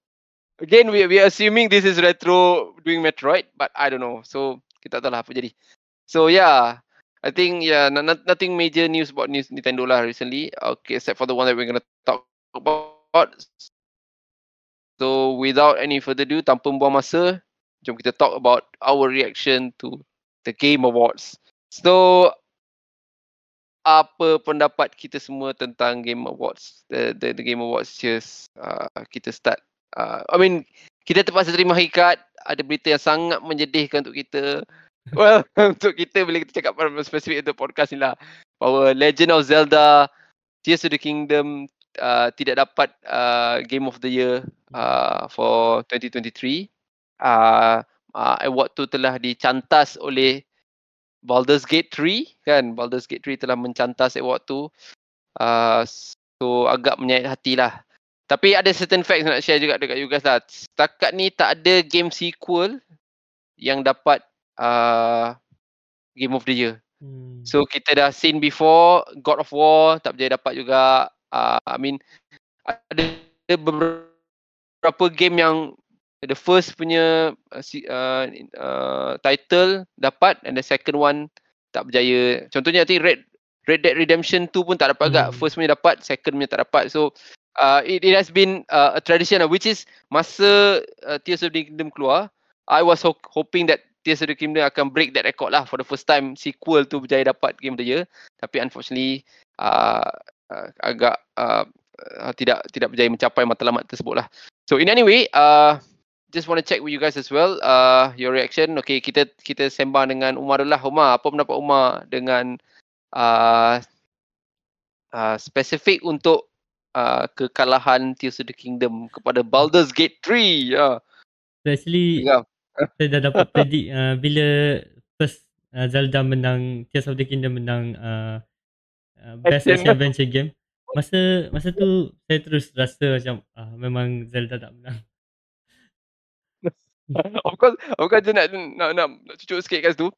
[0.64, 4.24] Again we we assuming this is retro doing Metroid but I don't know.
[4.24, 5.52] So kita tak tahu lah apa jadi.
[6.08, 6.80] So yeah
[7.22, 10.54] I think yeah, n- n- nothing major news about news Nintendo lah recently.
[10.54, 12.22] Okay, except for the one that we're gonna talk
[12.54, 13.34] about.
[14.98, 17.42] So without any further ado, tanpa buang masa,
[17.82, 19.98] jom kita talk about our reaction to
[20.46, 21.34] the Game Awards.
[21.70, 22.30] So
[23.82, 26.86] apa pendapat kita semua tentang Game Awards?
[26.90, 29.58] The the, the Game Awards just uh, kita start.
[29.98, 30.62] Uh, I mean
[31.08, 34.62] kita terpaksa terima hakikat ada berita yang sangat menyedihkan untuk kita
[35.14, 38.18] well, untuk kita bila kita cakap pada spesifik untuk podcast ni lah.
[38.58, 40.10] Bahawa Legend of Zelda
[40.66, 41.70] Tears of the Kingdom
[42.02, 44.42] uh, tidak dapat uh, Game of the Year
[44.74, 46.66] uh, for 2023.
[47.18, 47.82] Uh,
[48.14, 50.42] uh, award tu telah dicantas oleh
[51.22, 52.64] Baldur's Gate 3 kan.
[52.74, 54.66] Baldur's Gate 3 telah mencantas award tu.
[55.38, 55.86] Uh,
[56.38, 57.82] so agak menyayat hati lah.
[58.28, 60.42] Tapi ada certain facts nak share juga dekat you guys lah.
[60.44, 62.76] Setakat ni tak ada game sequel
[63.56, 64.20] yang dapat
[64.58, 65.34] uh,
[66.18, 66.74] Game of the Year.
[66.98, 67.46] Hmm.
[67.46, 71.08] So kita dah seen before God of War tak berjaya dapat juga.
[71.30, 71.96] Uh, I mean
[72.66, 73.04] ada
[73.54, 75.56] beberapa game yang
[76.26, 78.24] the first punya uh, uh,
[78.58, 81.30] uh, title dapat and the second one
[81.70, 82.50] tak berjaya.
[82.50, 83.22] Contohnya I think Red
[83.68, 85.14] Red Dead Redemption 2 pun tak dapat hmm.
[85.14, 85.28] agak.
[85.38, 86.90] First punya dapat, second punya tak dapat.
[86.90, 87.14] So
[87.60, 91.68] uh, it, it has been uh, a tradition which is masa uh, Tears of the
[91.68, 92.32] Kingdom keluar,
[92.68, 95.76] I was ho- hoping that Tears of the Kingdom akan break that record lah for
[95.76, 98.02] the first time sequel tu berjaya dapat Game of the Year.
[98.38, 99.26] Tapi unfortunately
[99.58, 100.06] uh,
[100.48, 101.66] uh, agak uh,
[102.22, 104.26] uh, tidak tidak berjaya mencapai matlamat tersebut lah.
[104.70, 105.82] So in any way, uh,
[106.30, 107.58] just want to check with you guys as well.
[107.60, 108.78] Uh, your reaction.
[108.84, 110.82] Okay, kita kita sembang dengan Umar dulu lah.
[110.84, 112.60] Umar, apa pendapat Umar dengan
[113.16, 113.82] uh,
[115.10, 116.46] uh, spesifik untuk
[116.94, 120.38] uh, kekalahan Tears of the Kingdom kepada Baldur's Gate 3?
[120.70, 120.96] Yeah.
[121.66, 122.46] Actually, yeah
[122.98, 124.46] saya dah dapat predict uh, bila
[125.18, 128.38] first uh, Zelda menang Tears of the Kingdom menang uh,
[129.22, 130.54] uh, best action adventure game
[130.96, 134.98] masa masa tu saya terus rasa macam uh, memang Zelda tak menang
[137.48, 140.08] of course of course dia nak nak nak, nak cucuk sikit kat situ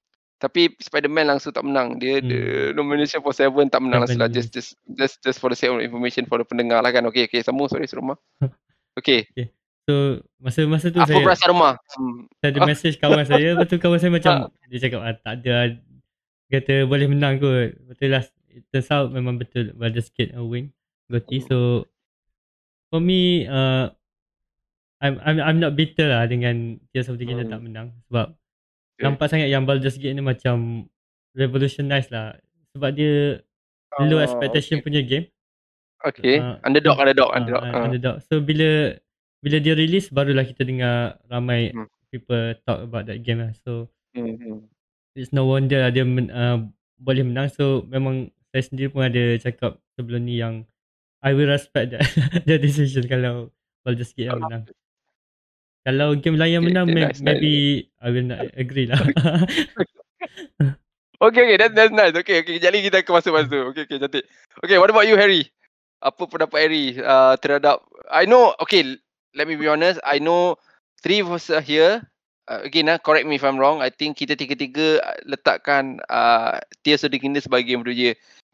[0.40, 2.00] tapi Spider-Man langsung tak menang.
[2.00, 2.26] Dia, hmm.
[2.26, 4.32] dia nomination for Seven tak menang langsung lah.
[4.32, 7.04] Just, just, just, just for the sake of information for the pendengar lah kan.
[7.12, 7.44] Okay, okay.
[7.44, 8.16] Sama, sorry, Suruma.
[8.98, 9.22] Okay.
[9.30, 9.54] okay.
[9.88, 11.74] So masa masa tu Apa saya perasaan rumah?
[11.96, 12.28] Hmm.
[12.40, 14.32] Saya ada message kawan saya, lepas tu kawan saya macam
[14.70, 15.80] dia cakap ah, tak ada
[16.50, 17.78] kata boleh menang kot.
[17.88, 18.24] Betul lah.
[18.50, 20.74] It turns out memang betul Baldur's Gate a win.
[21.06, 21.42] Goti.
[21.46, 21.86] So
[22.90, 23.90] for me uh,
[25.00, 27.54] I'm I'm I'm not bitter lah dengan Tears of the Kingdom hmm.
[27.54, 29.02] tak menang sebab okay.
[29.06, 30.86] nampak sangat yang Baldur's Gate ni macam
[31.32, 32.36] revolutionize lah
[32.74, 33.40] sebab dia
[33.98, 34.84] low Oh, expectation okay.
[34.86, 35.26] punya game.
[36.00, 36.40] Okay.
[36.40, 37.62] Ah, underdog, underdog, Ah, underdog.
[37.62, 37.84] ah, Ah.
[37.84, 38.16] underdog.
[38.24, 38.96] So bila
[39.40, 41.88] bila dia release barulah kita dengar ramai Hmm.
[42.12, 43.53] people talk about that game lah.
[43.64, 44.59] So Hmm, hmm.
[45.14, 46.66] it's no wonder lah dia men, uh,
[47.00, 47.48] boleh menang.
[47.50, 50.66] So memang saya sendiri pun ada cakap sebelum ni yang
[51.22, 52.05] I will respect that,
[52.48, 54.64] that decision kalau Baldur's Gate yang menang.
[55.81, 57.24] Kalau game lain yang menang okay, may, nice, nice.
[57.24, 57.53] maybe
[58.05, 59.00] I will not agree lah.
[61.20, 62.16] Okay, okay, that's, that's nice.
[62.16, 63.62] Okay, okay, lagi kita akan masuk masuk.
[63.72, 64.24] Okay, okay, cantik.
[64.64, 65.53] Okay, what about you, Harry?
[66.00, 68.96] Apa pendapat Harry uh, terhadap, I know, okay,
[69.34, 70.56] let me be honest, I know
[71.02, 72.04] three of us are here.
[72.50, 73.78] Uh, again, uh, correct me if I'm wrong.
[73.78, 77.86] I think kita tiga-tiga uh, letakkan uh, Tears of the Kingdom sebagai game.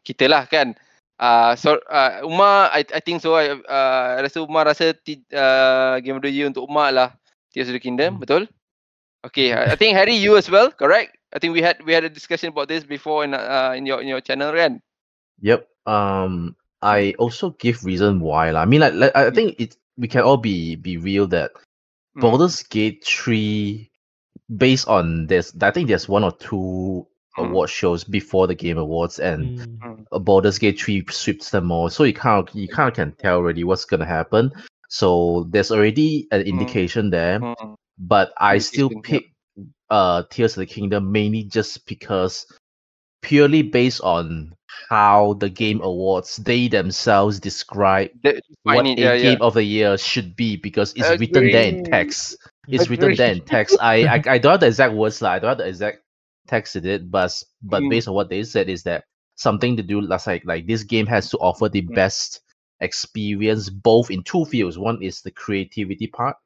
[0.05, 0.77] Kita lah kan.
[1.17, 3.33] Uh, so, uh, Umar, I, I think so.
[3.33, 7.09] I uh, rasa Umar rasa ti, uh, game of untuk Umar lah
[7.49, 8.21] Tears of the Kingdom, Hmm.
[8.21, 8.43] betul?
[9.25, 11.17] Okay, I, I think Harry, you as well, correct?
[11.33, 13.99] I think we had we had a discussion about this before in uh, in your
[13.99, 14.79] in your channel, kan?
[15.41, 15.67] Yep.
[15.89, 18.63] Um, I also give reason why lah.
[18.63, 21.51] I mean, like, like I think it we can all be be real that
[22.17, 22.21] Mm.
[22.21, 23.91] Baldur's Gate three,
[24.55, 27.05] based on this, I think there's one or two
[27.37, 27.49] Mm.
[27.49, 30.03] award shows before the Game Awards, and Hmm.
[30.11, 31.89] uh, Baldur's Gate 3 sweeps them all.
[31.89, 34.51] So you kind of you kind of can tell already what's gonna happen.
[34.89, 36.45] So there's already an Mm.
[36.47, 37.39] indication there.
[37.39, 37.75] Mm.
[37.99, 39.31] But I still pick
[39.89, 42.45] uh Tears of the Kingdom mainly just because
[43.21, 44.53] purely based on
[44.89, 48.09] how the game awards they themselves describe
[48.63, 49.21] what a yeah, yeah.
[49.21, 52.37] game of the year should be because it's written there in text.
[52.67, 53.77] It's written there in text.
[53.81, 55.31] I, I I don't have the exact words lah.
[55.31, 55.99] I don't have the exact
[56.47, 57.31] text in it, but
[57.63, 57.89] but Mm.
[57.89, 59.03] based on what they said is that
[59.35, 61.95] something to do like like this game has to offer the Mm.
[61.95, 62.41] best
[62.79, 64.77] experience both in two fields.
[64.77, 66.37] One is the creativity part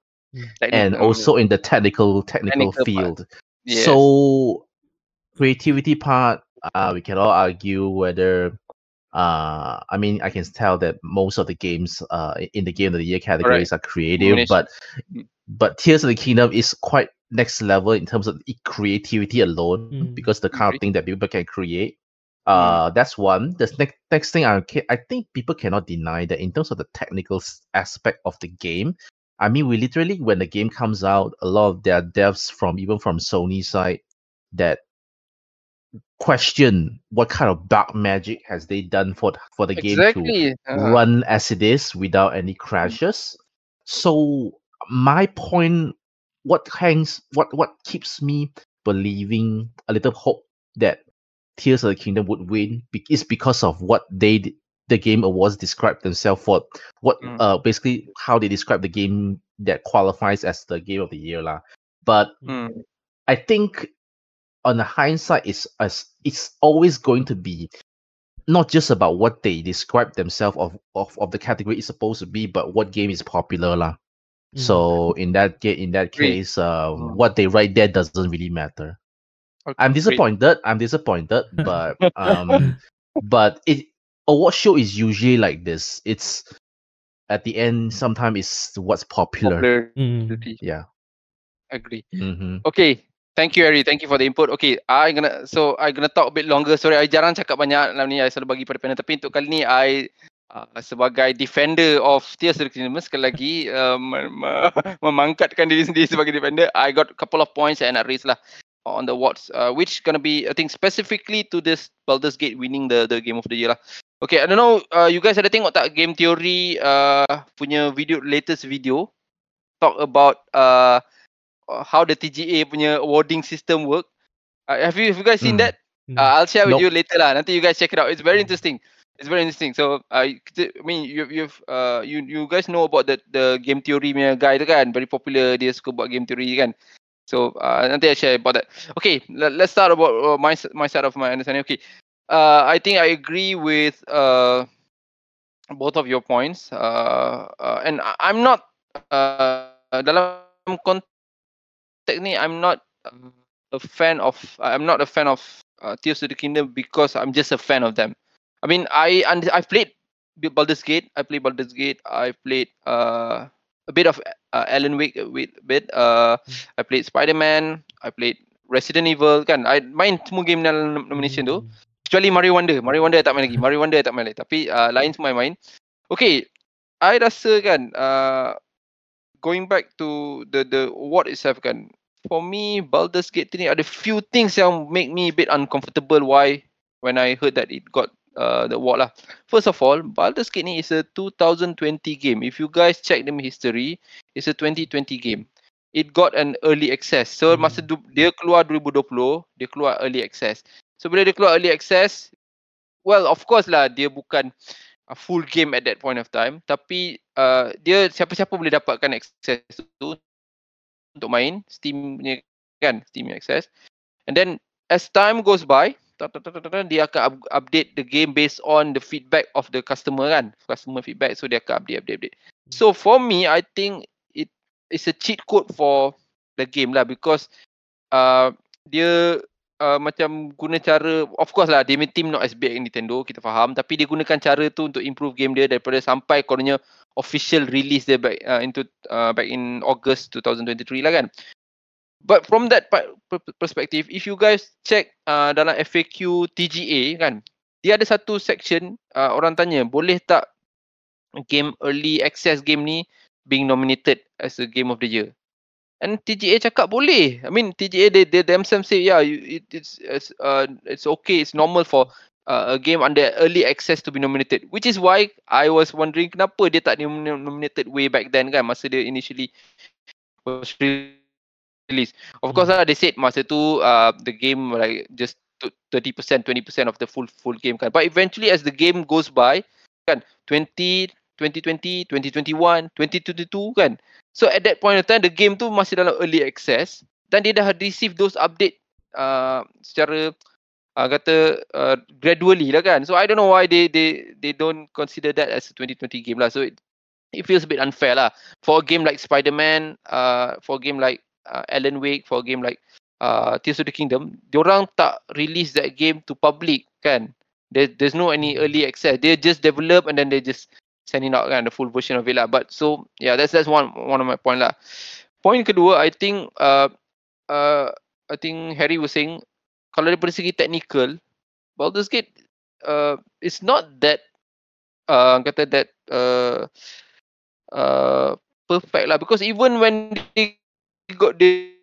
[0.61, 3.25] and also in the technical technical, Technical field.
[3.65, 3.85] yes.
[3.85, 4.65] So
[5.35, 6.41] creativity part,
[6.75, 8.57] uh, we can all argue whether
[9.13, 12.93] uh I mean I can tell that most of the games uh in the game
[12.93, 14.47] of the year categories are creative, Nomination.
[14.55, 14.69] but
[15.13, 15.27] Mm.
[15.47, 20.15] but Tears of the Kingdom is quite next level in terms of creativity alone Mm.
[20.15, 21.97] because the kind of thing that people can create.
[22.47, 22.51] Mm.
[22.53, 23.53] Uh, that's one.
[23.59, 26.77] The next next thing I ca- I think people cannot deny that in terms of
[26.77, 27.41] the technical
[27.73, 28.95] aspect of the game,
[29.39, 32.79] I mean, we literally when the game comes out, a lot of their devs from
[32.79, 33.99] even from Sony side
[34.53, 34.79] that
[36.21, 40.55] question what kind of dark magic has they done for for the game to exactly.
[40.69, 43.35] Uh, run as it is without any crashes.
[43.85, 44.51] So
[44.87, 45.95] my point,
[46.43, 48.53] what hangs, what what keeps me
[48.85, 50.99] believing a little hope that
[51.57, 54.53] Tears of the Kingdom would win is because of what they
[54.89, 56.61] the game awards describe themselves for
[57.01, 57.37] what Mm.
[57.39, 61.41] uh basically how they describe the game that qualifies as the game of the year
[61.41, 61.61] lah.
[62.05, 62.69] But mm,
[63.27, 63.87] I think
[64.65, 67.69] on the hindsight is as it's always going to be
[68.47, 72.25] not just about what they describe themselves of, of of the category is supposed to
[72.25, 73.95] be, but what game is popular lah.
[74.55, 74.59] Mm.
[74.59, 77.15] So in that ga- in that case, uh, Mm.
[77.15, 78.97] what they write there doesn't really matter.
[79.67, 80.01] okay, I'm great.
[80.03, 80.57] disappointed.
[80.65, 82.75] I'm disappointed, but um,
[83.21, 83.85] but it
[84.27, 86.01] award show is usually like this.
[86.05, 86.43] It's
[87.29, 87.93] at the end.
[87.93, 89.93] Sometimes it's what's popular.
[89.95, 90.57] Mm.
[90.61, 90.85] Yeah.
[91.71, 92.03] Agree.
[92.13, 92.57] Mm-hmm.
[92.65, 93.05] Okay.
[93.35, 93.83] Thank you, Harry.
[93.83, 94.51] Thank you for the input.
[94.59, 96.75] Okay, I gonna so I gonna talk a bit longer.
[96.75, 98.19] Sorry, I jarang cakap banyak dalam ni.
[98.19, 98.99] I selalu bagi pada panel.
[98.99, 100.11] Tapi untuk kali ni, I
[100.51, 103.53] uh, sebagai defender of Tears of the Kingdom sekali lagi
[104.03, 104.27] me-
[105.05, 106.67] memangkatkan diri sendiri sebagai defender.
[106.75, 108.35] I got a couple of points and I raised lah
[108.83, 112.91] on the awards, uh, which gonna be I think specifically to this Baldur's Gate winning
[112.91, 113.79] the the game of the year lah.
[114.21, 114.83] Okay, I don't know.
[114.91, 119.09] Uh, you guys ada tengok tak game theory uh, punya video latest video
[119.81, 121.01] talk about uh,
[121.69, 124.05] how the TGA punya awarding system work.
[124.67, 125.61] Uh, have you have you guys seen Mm.
[125.61, 125.75] that?
[126.09, 126.17] Mm.
[126.17, 126.81] Uh, I'll share with Nope.
[126.81, 127.33] you later lah.
[127.33, 128.11] Nanti you guys check it out.
[128.11, 128.45] It's very Mm.
[128.45, 128.79] interesting.
[129.19, 129.73] It's very interesting.
[129.73, 130.39] So uh, I
[130.83, 134.57] mean you you've uh you you guys know about the the game theory punya guy
[134.57, 134.91] tu kan?
[134.93, 136.73] Very popular dia suka buat game theory kan.
[137.29, 138.67] So uh, nanti I share about that.
[138.99, 141.63] Okay, let, let's start about uh, my my side of my understanding.
[141.63, 141.79] Okay,
[142.29, 144.65] uh, I think I agree with uh
[145.71, 146.71] both of your points.
[146.71, 149.67] Uh, uh and I'm not uh dalam
[150.05, 151.10] konteks
[152.07, 153.29] ni I'm not uh,
[153.71, 155.41] a fan of I'm not a fan of
[155.81, 158.13] uh, Tears of the Kingdom because I'm just a fan of them.
[158.63, 159.91] I mean I and I've played
[160.37, 161.11] Baldur's Gate.
[161.15, 162.01] I played Baldur's Gate.
[162.05, 163.47] I played uh,
[163.87, 164.19] a bit of
[164.53, 165.25] uh, Alan Wake a
[165.65, 165.89] bit.
[165.93, 166.37] Uh,
[166.77, 167.83] I played Spider-Man.
[168.01, 168.37] I played
[168.71, 169.67] Resident Evil kan.
[169.67, 171.61] I main semua game dalam nomination tu.
[171.61, 171.67] Mm.
[172.07, 172.77] Kecuali Mario Wonder.
[172.79, 173.59] Mario Wonder tak main lagi.
[173.59, 174.39] Mario Wonder tak main lagi.
[174.39, 175.53] Tapi uh, lain semua I main.
[176.11, 176.47] Okay.
[177.01, 178.53] I rasa kan uh,
[179.41, 181.89] going back to the the award itself kan.
[182.29, 186.61] For me, Baldur's Gate ni ada few things yang make me a bit uncomfortable why
[187.01, 189.09] when I heard that it got uh, the award lah.
[189.49, 191.73] First of all, Baldur's Gate ni is a 2020
[192.21, 192.45] game.
[192.45, 193.97] If you guys check the history,
[194.37, 195.49] it's a 2020 game.
[195.97, 197.27] It got an early access.
[197.33, 197.65] So hmm.
[197.65, 200.61] masa du- dia keluar 2020, dia keluar early access.
[201.01, 202.29] So bila dia keluar early access,
[203.01, 204.53] well of course lah dia bukan
[205.11, 209.59] a full game at that point of time, tapi uh, dia siapa-siapa boleh dapatkan access
[209.99, 210.15] tu
[211.11, 212.39] untuk main Steam punya
[212.79, 213.67] kan, Steam access.
[214.31, 214.55] And then
[214.87, 215.99] as time goes by,
[216.87, 220.55] dia akan update the game based on the feedback of the customer kan.
[220.63, 222.37] Customer feedback so dia akan update update update.
[222.71, 224.47] So for me i think it
[224.93, 226.15] is a cheat code for
[226.55, 227.51] the game lah because
[228.15, 228.55] uh,
[228.87, 229.41] dia
[229.81, 233.41] uh, macam guna cara of course lah dia team not as big as Nintendo kita
[233.41, 236.77] faham tapi dia gunakan cara tu untuk improve game dia daripada sampai kononnya
[237.17, 241.27] official release dia back uh, into uh, back in August 2023 lah kan
[242.21, 242.93] But from that
[243.57, 247.41] perspective, if you guys check uh, dalam FAQ TGA kan,
[247.81, 250.45] dia ada satu section uh, orang tanya, boleh tak
[251.49, 253.09] game early access game ni
[253.49, 255.33] being nominated as a game of the year?
[256.01, 257.45] And TGA cakap boleh.
[257.45, 261.53] I mean TGA they, they themselves say yeah, it, it's it's uh it's okay, it's
[261.53, 262.09] normal for
[262.49, 264.65] uh, a game under early access to be nominated.
[264.73, 268.89] Which is why I was wondering kenapa dia tak nominated way back then kan masa
[268.89, 269.53] dia initially
[270.45, 272.13] was release.
[272.41, 275.37] Of course lah, they said masa tu uh, the game like just
[275.93, 277.93] 30%, 20% of the full full game kan.
[277.93, 279.61] But eventually as the game goes by,
[280.09, 284.01] kan, 20, 2020, 2021, 2022 kan.
[284.31, 287.55] So at that point of time, the game tu masih dalam early access dan dia
[287.55, 288.79] dah receive those update
[289.15, 290.31] uh, secara
[290.95, 293.03] uh, kata uh, gradually lah kan.
[293.03, 296.39] So I don't know why they they they don't consider that as a 2020 game
[296.39, 296.51] lah.
[296.51, 296.79] So it,
[297.31, 298.31] it feels a bit unfair lah.
[298.63, 302.45] For a game like Spider-Man, uh, for a game like uh, Alan Wake for a
[302.45, 302.79] game like
[303.19, 307.33] uh, Tears of the Kingdom, diorang tak release that game to public kan.
[307.71, 309.15] There, there's no any early access.
[309.23, 310.67] They just develop and then they just
[311.11, 312.47] sending out kan the full version of it lah.
[312.47, 314.71] But so yeah, that's that's one one of my point lah.
[315.43, 316.87] Point kedua, I think uh,
[317.51, 317.91] uh,
[318.31, 319.43] I think Harry was saying
[319.91, 321.19] kalau dari segi technical,
[321.75, 322.31] Baldur's Gate
[322.85, 324.21] uh, it's not that
[325.09, 326.65] uh, kata that uh,
[327.73, 328.35] uh,
[328.69, 330.57] perfect lah because even when they
[331.17, 331.75] got they,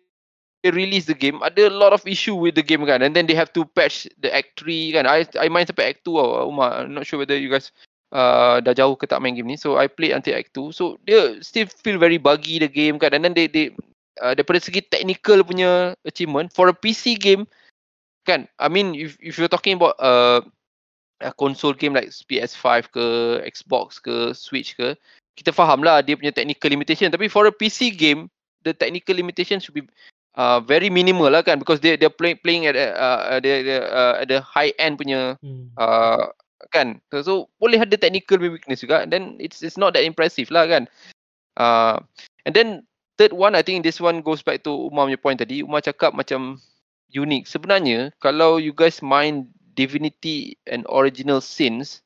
[0.63, 3.27] they release the game ada a lot of issue with the game kan and then
[3.27, 6.49] they have to patch the act 3 kan I I main sampai act 2 tau
[6.49, 7.71] Umar I'm not sure whether you guys
[8.13, 9.57] uh, dah jauh ke tak main game ni.
[9.57, 13.13] So I play until act 2 so dia still feel very buggy the game kan.
[13.13, 13.73] And then they they
[14.21, 17.45] uh, daripada segi technical punya achievement for a PC game
[18.27, 20.43] kan I mean if if you're talking about uh,
[21.19, 23.05] a console game like PS5 ke
[23.47, 24.95] Xbox ke Switch ke
[25.39, 27.11] kita faham lah dia punya technical limitation.
[27.11, 28.27] Tapi for a PC game
[28.67, 29.87] the technical limitations should be
[30.35, 31.59] uh, very minimal lah kan.
[31.59, 35.39] Because they they playing playing at uh, the the uh, at the high end punya
[35.39, 35.71] hmm.
[35.79, 36.31] uh,
[36.69, 36.99] kan?
[37.11, 39.07] So, so boleh ada technical weakness juga.
[39.07, 40.85] Then it's it's not that impressive lah kan?
[41.59, 41.99] Uh,
[42.43, 42.83] and then
[43.19, 45.63] third one I think this one goes back to Umar punya point tadi.
[45.63, 46.59] Umar cakap macam
[47.11, 47.47] unique.
[47.47, 49.47] Sebenarnya kalau you guys mind
[49.79, 52.03] divinity and original sins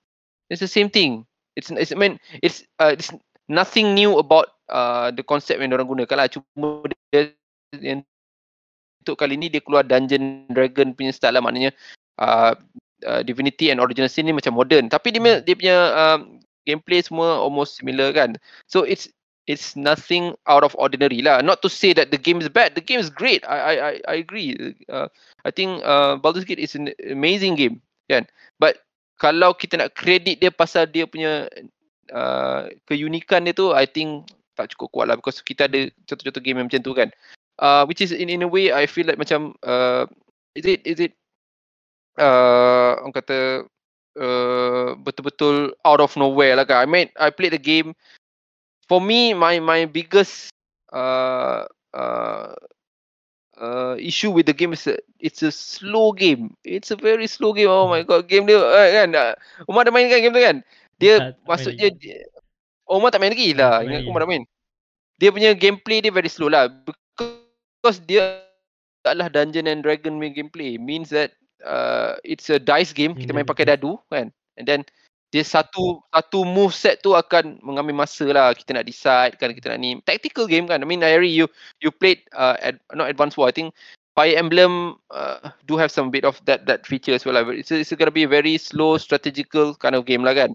[0.53, 1.25] it's the same thing.
[1.57, 3.13] It's it's I mean it's uh, it's
[3.49, 6.27] nothing new about uh, the concept yang orang gunakan lah.
[6.29, 7.33] Cuma dia
[7.81, 8.05] yang
[9.01, 11.43] untuk kali ni dia keluar dungeon dragon punya style lah.
[11.43, 11.73] Maknanya
[12.21, 12.53] uh,
[13.05, 14.87] uh, divinity and original sin ni macam modern.
[14.87, 15.43] Tapi dia hmm.
[15.43, 16.19] dia punya uh,
[16.67, 18.35] gameplay semua almost similar kan.
[18.67, 19.11] So it's
[19.47, 21.43] it's nothing out of ordinary lah.
[21.43, 22.75] Not to say that the game is bad.
[22.75, 23.43] The game is great.
[23.47, 24.55] I i i agree.
[24.87, 25.11] Uh,
[25.43, 28.27] i think uh, Baldur's Gate is an amazing game kan?
[28.59, 28.83] But
[29.19, 31.47] kalau kita nak credit dia pasal dia punya
[32.11, 35.15] uh, keunikan dia tu i think tak cukup kuat lah.
[35.19, 37.09] Because kita ada contoh-contoh game yang macam tu kan.
[37.61, 40.09] Uh, which is in in a way I feel like macam uh,
[40.57, 41.13] is it is it
[42.19, 43.39] uh, orang kata
[44.19, 46.83] uh, betul-betul out of nowhere lah kan.
[46.83, 47.93] I mean I played the game.
[48.91, 50.51] For me my my biggest
[50.91, 52.51] uh, uh,
[53.57, 56.53] uh, issue with the game is a, it's a slow game.
[56.67, 57.71] It's a very slow game.
[57.71, 59.09] Oh my god, game dia uh, kan.
[59.15, 59.33] Uh,
[59.71, 60.57] Umar dah main kan game tu kan?
[60.99, 61.89] Dia maksudnya
[62.83, 63.79] Oh, Umar tak main lagi lah.
[63.79, 64.43] Ingat aku Umar dah main.
[65.17, 66.67] Dia punya gameplay dia very slow lah.
[67.79, 68.43] Because dia
[69.07, 70.75] adalah Dungeon and Dragon main gameplay.
[70.75, 71.31] Means that
[71.65, 73.15] uh, it's a dice game.
[73.15, 74.29] Kita main pakai dadu kan.
[74.59, 74.81] And then
[75.33, 78.53] dia satu satu move set tu akan mengambil masa lah.
[78.53, 79.97] Kita nak decide kan kita nak ni.
[80.05, 80.83] Tactical game kan.
[80.83, 81.49] I mean, Harry, you
[81.81, 83.49] you played uh, ad, not Advanced War.
[83.49, 83.73] I think
[84.13, 87.33] Fire Emblem uh, do have some bit of that that feature as well.
[87.33, 87.49] Lah.
[87.49, 90.53] It's, it's gonna be a very slow strategical kind of game lah kan.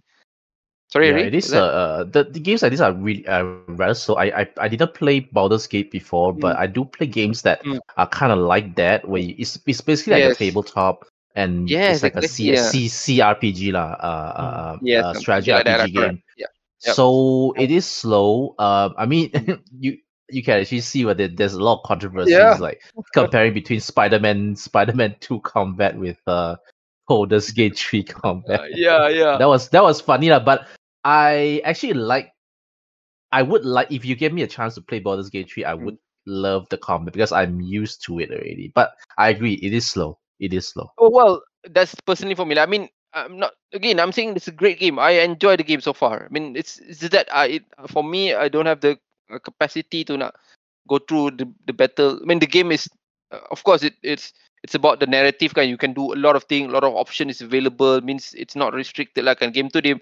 [0.89, 1.53] Sorry, yeah, it is.
[1.53, 4.17] Uh, uh, the, the games like these are really uh, rather so.
[4.17, 6.41] I, I I didn't play Baldur's Gate before, mm.
[6.41, 7.79] but I do play games that mm.
[7.99, 10.37] are kind of like that, where you, it's it's basically like yes.
[10.37, 11.05] a tabletop,
[11.37, 12.89] and Yes, it's like a C- exactly, yeah.
[12.89, 16.23] C- CRPG lah, uh, uh, uh, Yes, uh, strategy like RPG game.
[16.39, 16.47] Yeah.
[16.87, 16.95] Yep.
[16.95, 18.55] So it is slow.
[18.59, 19.31] Um, I mean,
[19.79, 19.99] you
[20.31, 22.57] you can actually see where there's a lot of controversies, Yeah.
[22.57, 22.81] like
[23.13, 26.57] comparing between Spider-Man Spider-Man Two combat with uh
[27.09, 28.61] Baldur's Gate Three combat.
[28.61, 29.37] Uh, yeah, yeah.
[29.39, 30.29] that was that was funny.
[30.29, 30.67] But
[31.09, 32.33] I actually like.
[33.33, 35.65] I would like if you give me a chance to play Baldur's Gate Three.
[35.65, 35.85] I Mm.
[35.85, 38.73] would love the combat because I'm used to it already.
[38.75, 40.19] But I agree, it is slow.
[40.39, 40.93] It is slow.
[40.99, 41.43] Oh well,
[41.73, 42.59] that's personally for me.
[42.59, 44.01] I mean, I'm not again.
[44.01, 44.99] I'm saying it's a great game.
[44.99, 46.27] I enjoy the game so far.
[46.27, 48.99] I mean, it's it's that I it, for me I don't have the
[49.33, 50.37] uh, capacity to not
[50.89, 52.21] go through the the battle.
[52.21, 52.89] I mean, the game is
[53.33, 55.69] uh, of course it it's it's about the narrative kan.
[55.73, 58.01] You can do a lot of things, a lot of options is available.
[58.05, 59.97] Means it's not restricted like a Game tu dia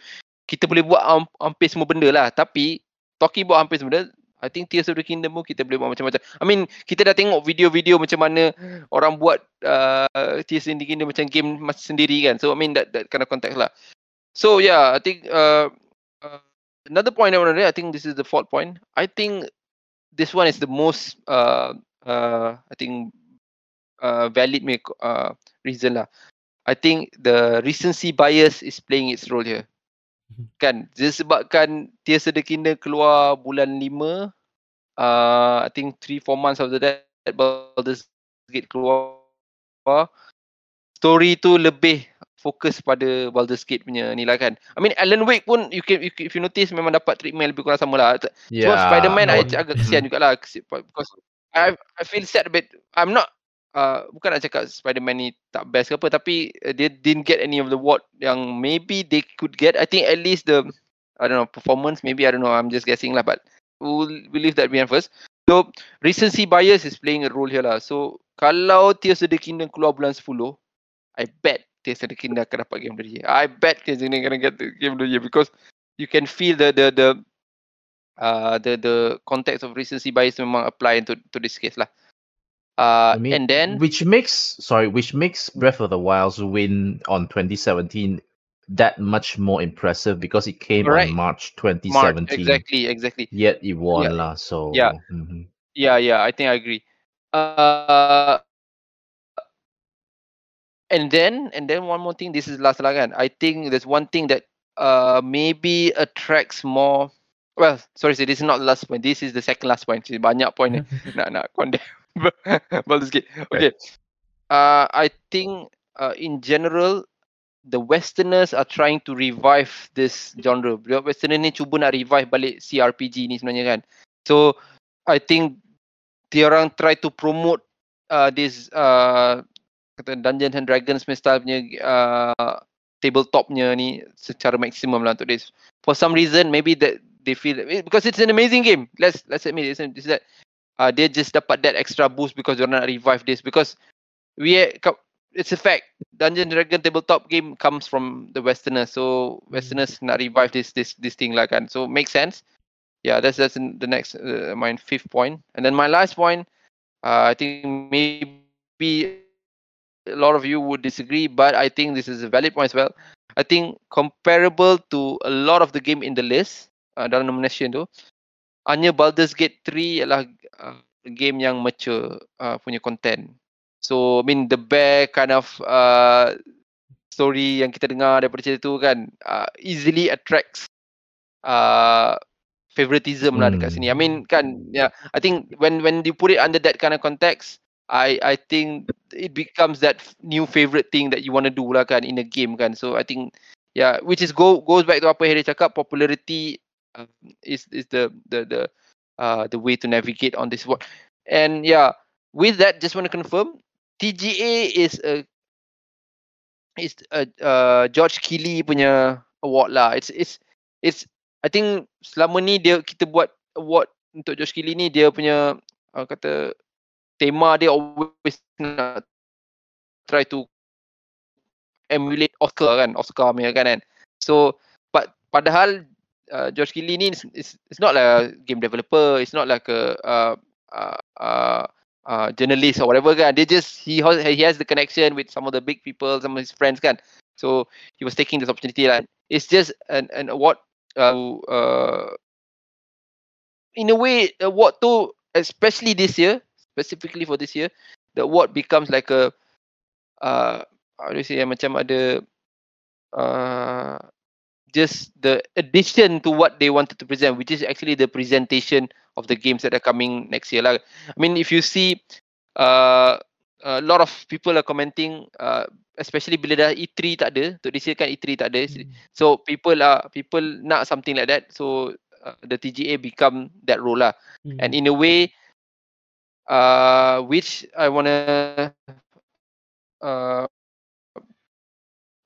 [0.46, 2.30] kita boleh buat ham- hampir semua benda lah.
[2.30, 2.80] Tapi
[3.18, 4.02] talking about hampir semua benda,
[4.40, 6.20] I think Tears of the Kingdom pun kita boleh buat macam-macam.
[6.22, 8.54] I mean, kita dah tengok video-video macam mana
[8.94, 12.38] orang buat uh, Tears of the Kingdom macam game mas- sendiri kan.
[12.38, 13.72] So I mean that that kind of context lah.
[14.36, 15.72] So yeah, I think uh,
[16.20, 16.44] uh,
[16.86, 18.78] another point I want to I think this is the fourth point.
[18.94, 19.48] I think
[20.12, 21.72] this one is the most uh,
[22.04, 23.16] uh, I think
[24.04, 25.32] uh, valid make uh,
[25.64, 26.06] reason lah.
[26.68, 29.64] I think the recency bias is playing its role here.
[30.58, 34.34] Kan, disebabkan the Kingdom keluar bulan 5
[34.98, 38.08] uh, I think 3 4 months after that Baldur's
[38.50, 39.22] Gate keluar
[40.98, 42.06] story tu lebih
[42.38, 44.54] fokus pada Baldur's Gate punya ni lah kan.
[44.74, 47.66] I mean Alan Wake pun you can you, if you notice memang dapat treatment lebih
[47.66, 48.08] kurang sama lah.
[48.48, 48.70] Yeah.
[48.70, 49.58] Cuma Spider-Man I no.
[49.58, 51.10] agak kesian jugalah because
[51.54, 52.70] I I feel sad a bit.
[52.94, 53.35] I'm not
[53.76, 57.44] uh, bukan nak cakap Spider-Man ni tak best ke apa tapi uh, they didn't get
[57.44, 59.76] any of the award yang maybe they could get.
[59.76, 60.64] I think at least the
[61.20, 63.44] I don't know performance maybe I don't know I'm just guessing lah but
[63.78, 65.12] we'll, we'll leave that behind first.
[65.46, 67.78] So recency bias is playing a role here lah.
[67.78, 70.56] So kalau Tears of the Kingdom keluar bulan 10
[71.20, 73.26] I bet Tears of the Kingdom akan dapat game of the year.
[73.28, 75.52] I bet Tears of the Kingdom akan get the game of the year because
[76.00, 77.08] you can feel the the the
[78.16, 78.96] uh the the
[79.28, 81.88] context of recency bias memang apply into to this case lah.
[82.78, 87.00] Uh, I mean, and then which makes sorry, which makes Breath of the Wild's win
[87.08, 88.20] on 2017
[88.68, 91.10] that much more impressive because it came Correct.
[91.10, 92.40] on March March, 2017.
[92.40, 93.28] exactly, exactly.
[93.30, 94.10] Yet it won Yeah.
[94.12, 94.34] lah.
[94.34, 94.92] So Yeah.
[95.10, 95.46] mhm.
[95.74, 96.82] Yeah, yeah, I think I agree.
[97.32, 98.40] Uh,
[100.90, 102.32] and then and then one more thing.
[102.32, 103.12] This is last kan.
[103.16, 104.44] I think there's one thing that
[104.76, 107.10] uh maybe attracts more.
[107.56, 109.02] Well, sorry, this is not the last point.
[109.02, 110.04] This is the second last point.
[110.04, 110.82] Banyak point ni
[111.16, 111.80] nak nak condemn
[112.88, 113.28] Baldur's Gate.
[113.52, 113.72] Okay.
[114.50, 117.04] Uh, I think uh, in general
[117.66, 120.78] the Westerners are trying to revive this genre.
[120.78, 123.80] Westerner ni cuba nak revive balik CRPG ni sebenarnya kan.
[124.24, 124.54] So
[125.10, 125.58] I think
[126.30, 127.62] dia orang try to promote
[128.10, 129.42] uh, this uh,
[129.98, 132.62] kata Dungeons and Dragons punya style punya uh,
[133.02, 135.50] tabletopnya ni secara maksimum lah untuk this.
[135.82, 138.86] For some reason maybe that they feel because it's an amazing game.
[139.02, 140.22] Let's let's admit it's, it's that
[140.78, 143.40] uh, dia just dapat that extra boost because dia nak revive this.
[143.40, 143.76] Because
[144.36, 144.56] we
[145.36, 145.84] it's a fact.
[146.16, 148.92] Dungeon Dragon tabletop game comes from the Westerners.
[148.92, 151.68] So Westerners nak revive this this this thing lah kan.
[151.68, 152.42] So makes sense.
[153.04, 155.40] Yeah that's that's in the next uh, my fifth point.
[155.54, 156.48] And then my last point
[157.04, 159.22] uh, I think maybe
[160.06, 162.74] a lot of you would disagree but I think this is a valid point as
[162.74, 162.90] well.
[163.36, 167.70] I think comparable to a lot of the game in the list uh, dalam nomination
[167.70, 167.84] tu
[168.66, 170.26] hanya Baldur's Gate 3 ialah
[170.60, 170.78] uh,
[171.14, 173.30] game yang mature uh, punya content
[173.80, 176.34] So I mean the bear kind of uh,
[177.12, 180.66] story yang kita dengar daripada cerita tu kan uh, easily attracts
[181.46, 182.16] uh,
[182.74, 183.78] favoritism lah dekat Hmm.
[183.78, 183.88] sini.
[183.90, 187.00] I mean kan yeah I think when when you put it under that kind of
[187.00, 191.66] context I I think it becomes that new favorite thing that you want to do
[191.70, 192.74] lah kan in a game kan.
[192.74, 193.36] So I think
[193.76, 196.58] yeah which is go goes back to apa Harry cakap popularity
[196.98, 197.06] uh,
[197.44, 198.60] is is the the the
[199.18, 200.84] uh, the way to navigate on this world.
[201.26, 201.92] And yeah
[202.36, 203.56] with that just want to confirm
[203.96, 205.24] TGA is a
[206.76, 209.96] is a uh, George Keeley punya award lah.
[209.96, 210.36] It's it's
[210.84, 211.08] it's
[211.40, 215.56] I think selama ni dia kita buat award untuk George Keeley ni dia punya
[215.96, 216.52] uh, kata
[217.16, 219.00] tema dia always nak
[220.04, 220.44] try to
[221.88, 223.80] emulate Oscar kan, Oscar punya kan kan.
[224.20, 224.60] So
[224.92, 225.88] but padahal
[226.32, 229.96] uh, George Keeley ni is, is not like a game developer, it's not like a
[230.06, 230.36] uh,
[230.72, 231.66] uh, uh,
[232.06, 233.34] uh, journalist or whatever kan.
[233.34, 236.32] They just he has he has the connection with some of the big people, some
[236.32, 236.98] of his friends kan.
[237.36, 237.68] So
[237.98, 239.02] he was taking this opportunity lah.
[239.28, 240.56] It's just an an award
[240.96, 242.16] uh, uh,
[243.74, 247.68] in a way award tu especially this year, specifically for this year,
[248.14, 249.32] the award becomes like a
[250.22, 250.64] uh,
[250.96, 252.24] how do you say macam ada
[253.12, 254.00] uh,
[254.76, 259.24] just the addition to what they wanted to present, which is actually the presentation of
[259.24, 260.60] the games that are coming next year.
[260.60, 262.04] Like, I mean, if you see,
[262.60, 263.16] uh,
[263.64, 265.64] a lot of people are commenting, uh,
[265.96, 268.68] especially bila dah E3 tak ada, untuk this year kan E3 tak ada.
[268.68, 268.92] Hmm.
[269.16, 271.48] So people are people nak something like that.
[271.56, 274.12] So uh, the TGA become that role lah.
[274.44, 274.60] Hmm.
[274.60, 275.32] And in a way,
[276.52, 278.76] uh, which I wanna
[280.04, 280.44] uh,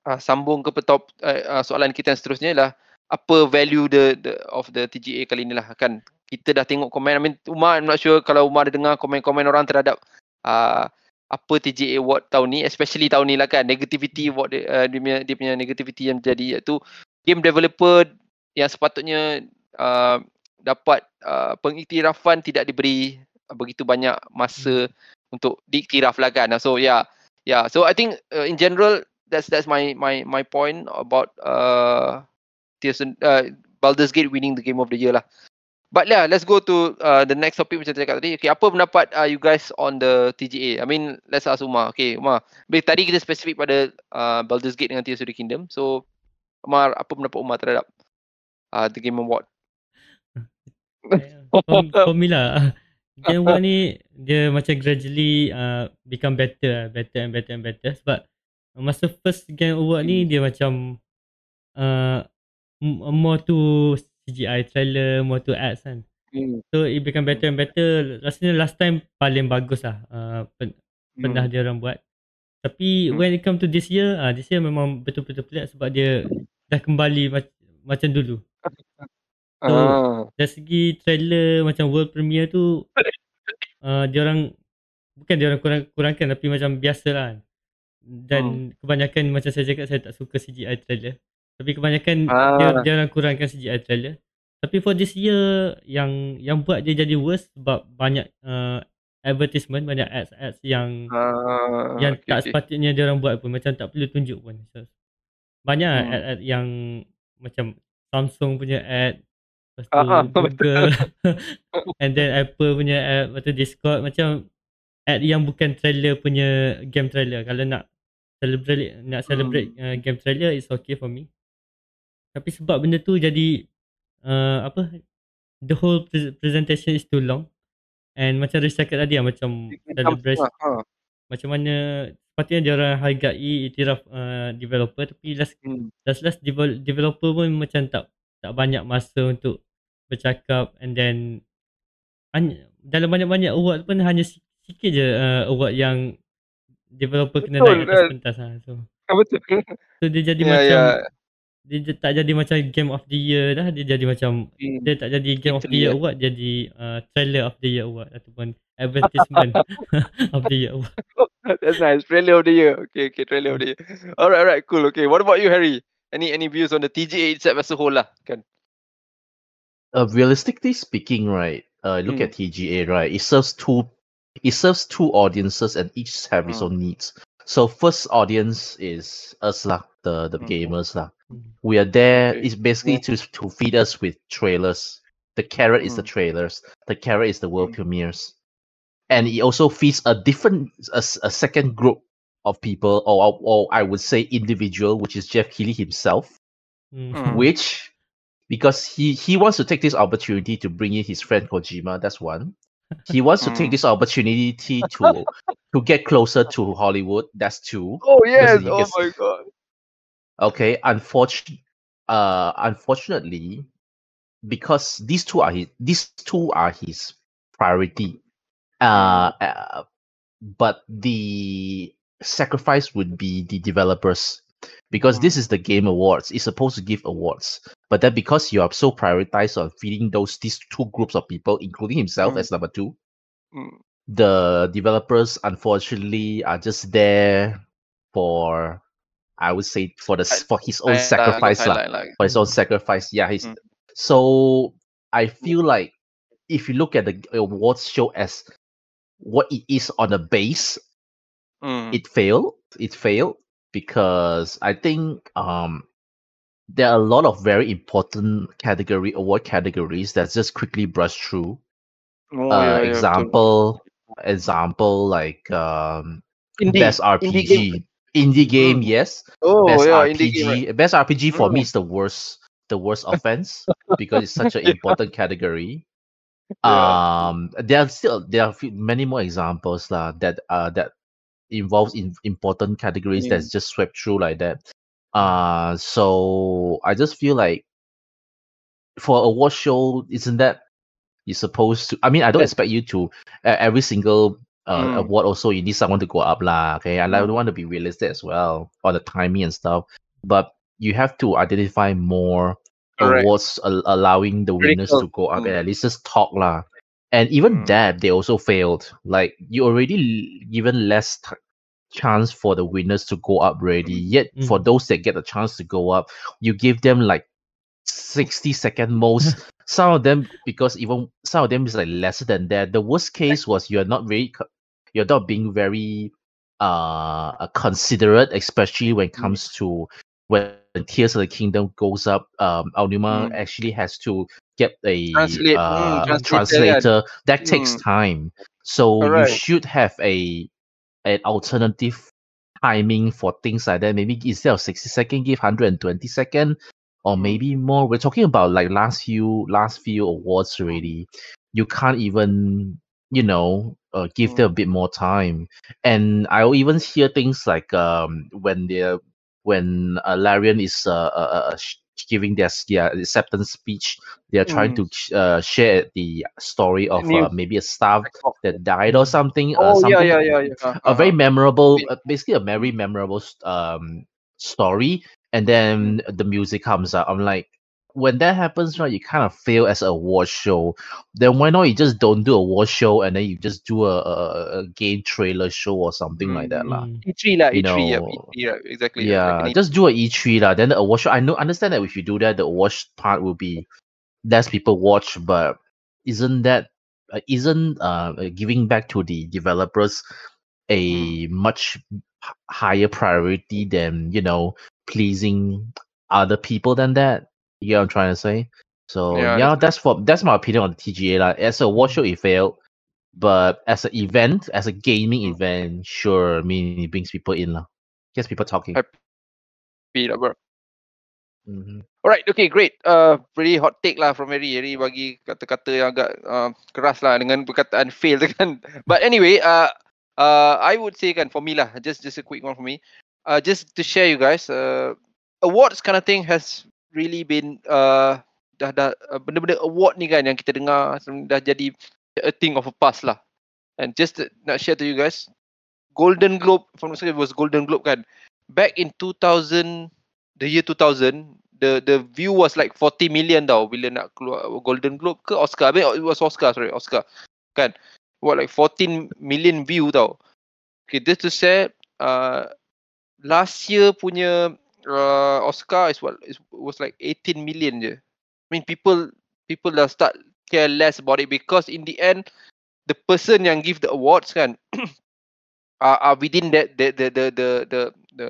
[0.06, 2.70] uh, sambung ke petop uh, uh, soalan kita yang seterusnya lah
[3.10, 5.98] apa value the, the of the TGA kali ni lah kan
[6.30, 9.50] kita dah tengok komen I mean Umar I'm not sure kalau Umar ada dengar komen-komen
[9.50, 9.98] orang terhadap
[10.46, 10.86] uh,
[11.30, 14.98] apa TGA award tahun ni especially tahun ni lah kan negativity award dia, uh, dia,
[15.02, 16.78] punya, dia punya negativity yang jadi iaitu
[17.26, 18.06] game developer
[18.54, 19.42] yang sepatutnya
[19.78, 20.22] uh,
[20.62, 23.18] dapat uh, pengiktirafan tidak diberi
[23.54, 25.34] begitu banyak masa hmm.
[25.34, 26.54] untuk diiktiraf lah kan.
[26.62, 27.06] So yeah
[27.42, 32.22] yeah so I think uh, in general that's that's my my my point about uh
[32.82, 35.24] Tears uh Baldur's Gate winning the game of the year lah.
[35.90, 38.38] But yeah, let's go to uh, the next topic macam cakap tadi.
[38.38, 40.78] Okay, apa pendapat uh, you guys on the TGA?
[40.78, 41.90] I mean, let's ask Umar.
[41.90, 42.46] Okay, Umar.
[42.70, 45.66] Tadi kita spesifik pada uh, Baldur's Gate dengan Tears of the Kingdom.
[45.66, 46.06] So,
[46.62, 47.90] Umar, apa pendapat Umar terhadap
[48.70, 49.50] uh, the Game Award?
[51.50, 52.70] for, for me lah,
[53.26, 57.90] Game Award ni, dia macam gradually uh, become better, better and better and better.
[57.98, 58.30] Sebab
[58.78, 60.98] masa first game award ni dia macam
[61.74, 62.22] uh,
[63.10, 63.94] more to
[64.26, 66.06] CGI trailer, more to ads kan.
[66.30, 66.62] Hmm.
[66.70, 68.22] So it become better and better.
[68.22, 71.20] Rasanya last time paling bagus lah uh, pen- hmm.
[71.20, 71.98] pernah dia orang buat.
[72.62, 73.16] Tapi hmm.
[73.18, 76.22] when it come to this year, uh, this year memang betul-betul pelik sebab dia
[76.70, 78.38] dah kembali mac- macam dulu.
[79.60, 80.24] So uh.
[80.40, 82.80] dari segi trailer macam world premiere tu,
[83.84, 84.56] uh, dia orang
[85.20, 87.28] bukan dia orang kurang kurangkan tapi macam biasa lah
[88.04, 88.70] dan hmm.
[88.80, 91.14] kebanyakan macam saya cakap saya tak suka CGI trailer.
[91.60, 92.56] Tapi kebanyakan ah.
[92.56, 94.14] dia dia orang kurangkan CGI trailer.
[94.60, 98.84] Tapi for this year yang yang buat dia jadi worse sebab banyak uh,
[99.20, 103.52] advertisement banyak ads ads yang ah, yang okay, tak sepatutnya dia orang buat pun.
[103.52, 104.84] Macam tak perlu tunjuk pun so,
[105.64, 106.12] banyak hmm.
[106.12, 106.66] ad, ad yang
[107.40, 107.76] macam
[108.10, 109.22] Samsung punya ad
[109.76, 110.92] lepas tu ah, Google
[112.02, 114.00] and then Apple punya ad lepas tu Discord.
[114.04, 114.48] Macam
[115.16, 117.90] ad yang bukan trailer punya game trailer kalau nak
[118.38, 119.82] celebrate nak celebrate hmm.
[119.82, 121.26] uh, game trailer is okay for me
[122.30, 123.66] tapi sebab benda tu jadi
[124.22, 125.02] uh, apa
[125.60, 127.44] the whole pre- presentation is too long
[128.14, 130.82] and macam Riz cakap tadi lah, macam celebration ha.
[131.30, 131.74] macam mana
[132.10, 135.92] sepatutnya dia orang hargai itiraf uh, developer tapi last hmm.
[136.08, 136.38] last last
[136.80, 138.08] developer pun macam tak
[138.40, 139.60] tak banyak masa untuk
[140.08, 141.44] bercakap and then
[142.80, 144.24] dalam banyak-banyak award pun hanya
[144.70, 146.14] sikit je uh, award yang
[146.90, 148.50] developer betul, kena naik atas pentas lah.
[148.66, 148.72] So.
[149.06, 149.40] Ah, betul.
[150.02, 150.96] So dia jadi yeah, macam yeah.
[151.70, 153.70] dia tak jadi macam game of the year dah.
[153.70, 154.78] Dia jadi macam hmm.
[154.82, 158.10] dia tak jadi game of the year award jadi uh, trailer of the year award
[158.10, 159.52] ataupun advertisement
[160.36, 160.94] of the year award.
[161.62, 162.02] That's nice.
[162.06, 162.74] Trailer of the year.
[162.90, 163.80] Okay, okay, trailer of the year.
[164.18, 164.86] Alright, alright, cool.
[164.90, 165.82] Okay, what about you, Harry?
[166.10, 168.42] Any any views on the TGA itself as a whole lah, kan?
[169.94, 171.62] Uh, realistically speaking, right?
[171.82, 172.26] Uh, look hmm.
[172.26, 173.10] at TGA, right?
[173.10, 173.88] It serves two
[174.42, 176.62] it serves two audiences and each have its mm.
[176.62, 177.12] own needs.
[177.44, 180.48] So first audience is us lah, the the mm.
[180.48, 181.10] gamers lah.
[181.32, 181.42] Mm.
[181.62, 182.30] We are there.
[182.30, 182.40] Okay.
[182.46, 183.16] It's basically yeah.
[183.16, 185.00] to to feed us with trailers.
[185.36, 186.62] The carrot is the trailers.
[186.86, 187.76] The carrot is the world mm.
[187.76, 188.34] premieres,
[189.08, 192.02] and it also feeds a different a, a second group
[192.44, 196.38] of people, or or I would say individual, which is Jeff Keighley himself,
[196.94, 197.34] mm.
[197.34, 197.90] which
[198.48, 202.00] because he he wants to take this opportunity to bring in his friend Kojima.
[202.00, 202.54] That's one
[203.06, 203.70] he wants to take mm.
[203.72, 205.24] this opportunity to
[205.72, 207.26] to get closer to Hollywood.
[207.34, 207.98] That's two.
[208.02, 208.62] Oh yes!
[208.64, 209.44] Oh my god.
[210.40, 211.62] Okay, unfortunately,
[212.08, 213.64] uh, unfortunately,
[214.46, 217.14] because these two are his, these two are his
[217.52, 218.20] priority.
[218.80, 219.36] Uh, mm.
[219.40, 219.82] uh,
[220.40, 224.40] but the sacrifice would be the developers
[224.90, 225.22] because mm.
[225.22, 228.72] this is the game awards it's supposed to give awards but then because you are
[228.72, 232.40] so prioritized on feeding those these two groups of people including himself mm.
[232.40, 232.94] as number two
[233.54, 233.70] mm.
[234.08, 237.60] the developers unfortunately are just there
[238.12, 238.82] for
[239.38, 243.12] i would say for the for his own I, sacrifice like, for his own sacrifice
[243.12, 243.56] yeah he's mm.
[243.94, 244.74] so
[245.12, 245.92] i feel like
[246.48, 248.44] if you look at the awards show as
[249.18, 250.78] what it is on a base
[251.62, 251.94] mm.
[251.94, 253.36] it failed it failed
[253.72, 255.84] because I think um
[256.68, 261.58] there are a lot of very important category award categories that just quickly brush through.
[262.32, 263.82] Oh, uh, yeah, example, yeah,
[264.24, 266.22] example like um,
[266.60, 267.22] indie, best RPG.
[267.22, 268.82] Indie game, indie game, Mm.
[268.82, 269.24] yes.
[269.42, 270.46] Oh best yeah, RPG, indie game.
[270.46, 270.76] Right?
[270.76, 271.62] best RPG for me Mm.
[271.62, 275.86] is the worst, the worst offense because it's such an important category.
[276.64, 277.00] Yeah.
[277.28, 280.92] Um, there are still there are few- many more examples lah that uh that
[281.50, 283.30] involves in important categories Mm.
[283.30, 284.62] that's just swept through like that.
[285.12, 287.64] Uh, so I just feel like
[288.98, 290.60] for a award show, isn't that
[291.26, 291.98] you're supposed to?
[292.02, 293.10] I mean, I don't expect you to
[293.44, 294.96] uh, every single uh, Mm.
[294.98, 295.26] award.
[295.26, 296.76] Also, you need someone to go up lah.
[296.76, 297.32] Okay, I Mm.
[297.32, 299.84] want to be realistic as well on the timing and stuff.
[300.22, 302.56] But you have to identify more
[303.00, 303.24] Correct.
[303.24, 305.00] awards al- allowing the winners Critical.
[305.00, 305.46] to go up Mm.
[305.48, 306.62] and at least just talk lah.
[307.12, 307.66] And even Mm.
[307.66, 308.92] that, they also failed.
[309.04, 311.36] Like you already given less t-
[311.92, 313.92] chance for the winners to go up already.
[313.94, 314.58] Yet for Mm.
[314.58, 316.08] those that get the chance to go up,
[316.40, 317.26] you give them like
[317.84, 319.36] 60 second most.
[319.66, 322.72] some of them because even some of them is like lesser than that.
[322.72, 324.32] The worst case was you're not very
[324.94, 326.12] you're not being very
[326.60, 329.36] uh uh, considerate, especially when it Mm.
[329.36, 329.86] comes to
[330.28, 330.42] when
[330.74, 332.28] Tears of the Kingdom goes up.
[332.38, 333.30] Um Aonuma Mm.
[333.32, 337.02] actually has to get a Translate, mm, uh, a translator.
[337.26, 337.82] That takes Mm.
[337.82, 338.32] time.
[338.62, 340.48] So you should have a
[341.04, 342.10] an alternative
[342.62, 343.94] timing for things like that.
[343.94, 346.56] Maybe instead of 60 second, give 120 second
[347.04, 347.18] or Mm.
[347.18, 347.88] maybe more.
[347.88, 351.06] We're talking about like last few last few awards already.
[351.52, 352.78] You can't even,
[353.10, 355.48] you know, uh, give them a bit more time.
[355.84, 358.98] And I'll even hear things like um when they're
[359.42, 361.56] when uh, Larian is uh, uh, uh,
[362.08, 363.98] giving their their acceptance speech,
[364.30, 364.74] they are trying Mm.
[364.74, 369.54] to uh, share the story of uh, maybe a staff oh, that died or something.
[369.56, 370.54] Oh yeah, something yeah, yeah, yeah.
[370.84, 371.12] a very Uh-huh.
[371.12, 374.06] memorable, uh, basically a very memorable um
[374.38, 377.08] story, and then the music comes out.
[377.08, 377.48] I'm like,
[377.94, 380.76] when that happens, right, you kind of fail as a war show.
[381.14, 383.84] Then why not you just don't do a war show and then you just do
[383.84, 386.84] a, a, a game trailer show or something like that, lah.
[386.84, 387.04] Mm.
[387.04, 389.04] E3 lah, You E3, yeah, E3, right, exactly.
[389.04, 390.54] yeah, Yeah, like just do a E3 lah.
[390.54, 391.10] Then the award show.
[391.10, 393.66] I know, understand that if you do that, the award part will be
[394.24, 395.58] less people watch, but
[396.04, 396.68] isn't that
[397.12, 400.02] uh, isn't uh uh, giving back to the developers
[400.68, 401.78] a much
[402.50, 404.54] higher priority than you know
[404.86, 405.72] pleasing
[406.10, 407.29] other people than that?
[407.60, 408.48] You know what I'm trying to say?
[408.88, 411.32] So Yeah, yeah, that's for that's my opinion on the TGA lah.
[411.38, 412.56] As a award show, it failed.
[413.14, 415.30] But as an event, as a gaming Mm.
[415.34, 417.66] event, sure, I mean it brings people in lah.
[418.14, 418.74] Gets people talking.
[418.74, 420.32] Happy lah, bro.
[421.46, 421.82] Mhm.
[422.04, 422.78] Alright, okay, great.
[422.84, 424.54] Uh, pretty hot take lah from Harry.
[424.54, 428.62] Harry bagi kata-kata yang agak uh, keras lah dengan perkataan fail tu kan.
[428.86, 429.68] But anyway, uh,
[430.16, 432.80] uh, I would say kan for me lah, just just a quick one for me.
[433.26, 434.94] Uh, just to share you guys, uh,
[435.42, 438.18] awards kind of thing has really been uh,
[438.60, 441.72] dah dah uh, benda-benda award ni kan yang kita dengar dah jadi
[442.20, 443.16] a thing of a past lah.
[443.80, 445.24] And just to, nak share to you guys,
[445.96, 448.04] Golden Globe, if I'm not mistaken, it was Golden Globe kan.
[448.52, 449.88] Back in 2000,
[450.36, 451.24] the year 2000,
[451.60, 455.72] the the view was like 40 million tau bila nak keluar Golden Globe ke Oscar.
[455.72, 457.04] I mean, it was Oscar, sorry, Oscar.
[457.56, 457.72] Kan?
[458.20, 460.20] What like 14 million view tau.
[460.88, 461.70] Okay, just to share,
[462.02, 462.50] uh,
[463.22, 464.56] last year punya
[464.86, 467.92] uh, Oscar is what is it was like 18 million je.
[467.96, 469.10] I mean, people
[469.48, 470.16] people dah start
[470.50, 472.28] care less about it because in the end,
[472.86, 474.56] the person yang give the awards kan
[475.80, 477.80] are, are within that the the the the the
[478.16, 478.28] the,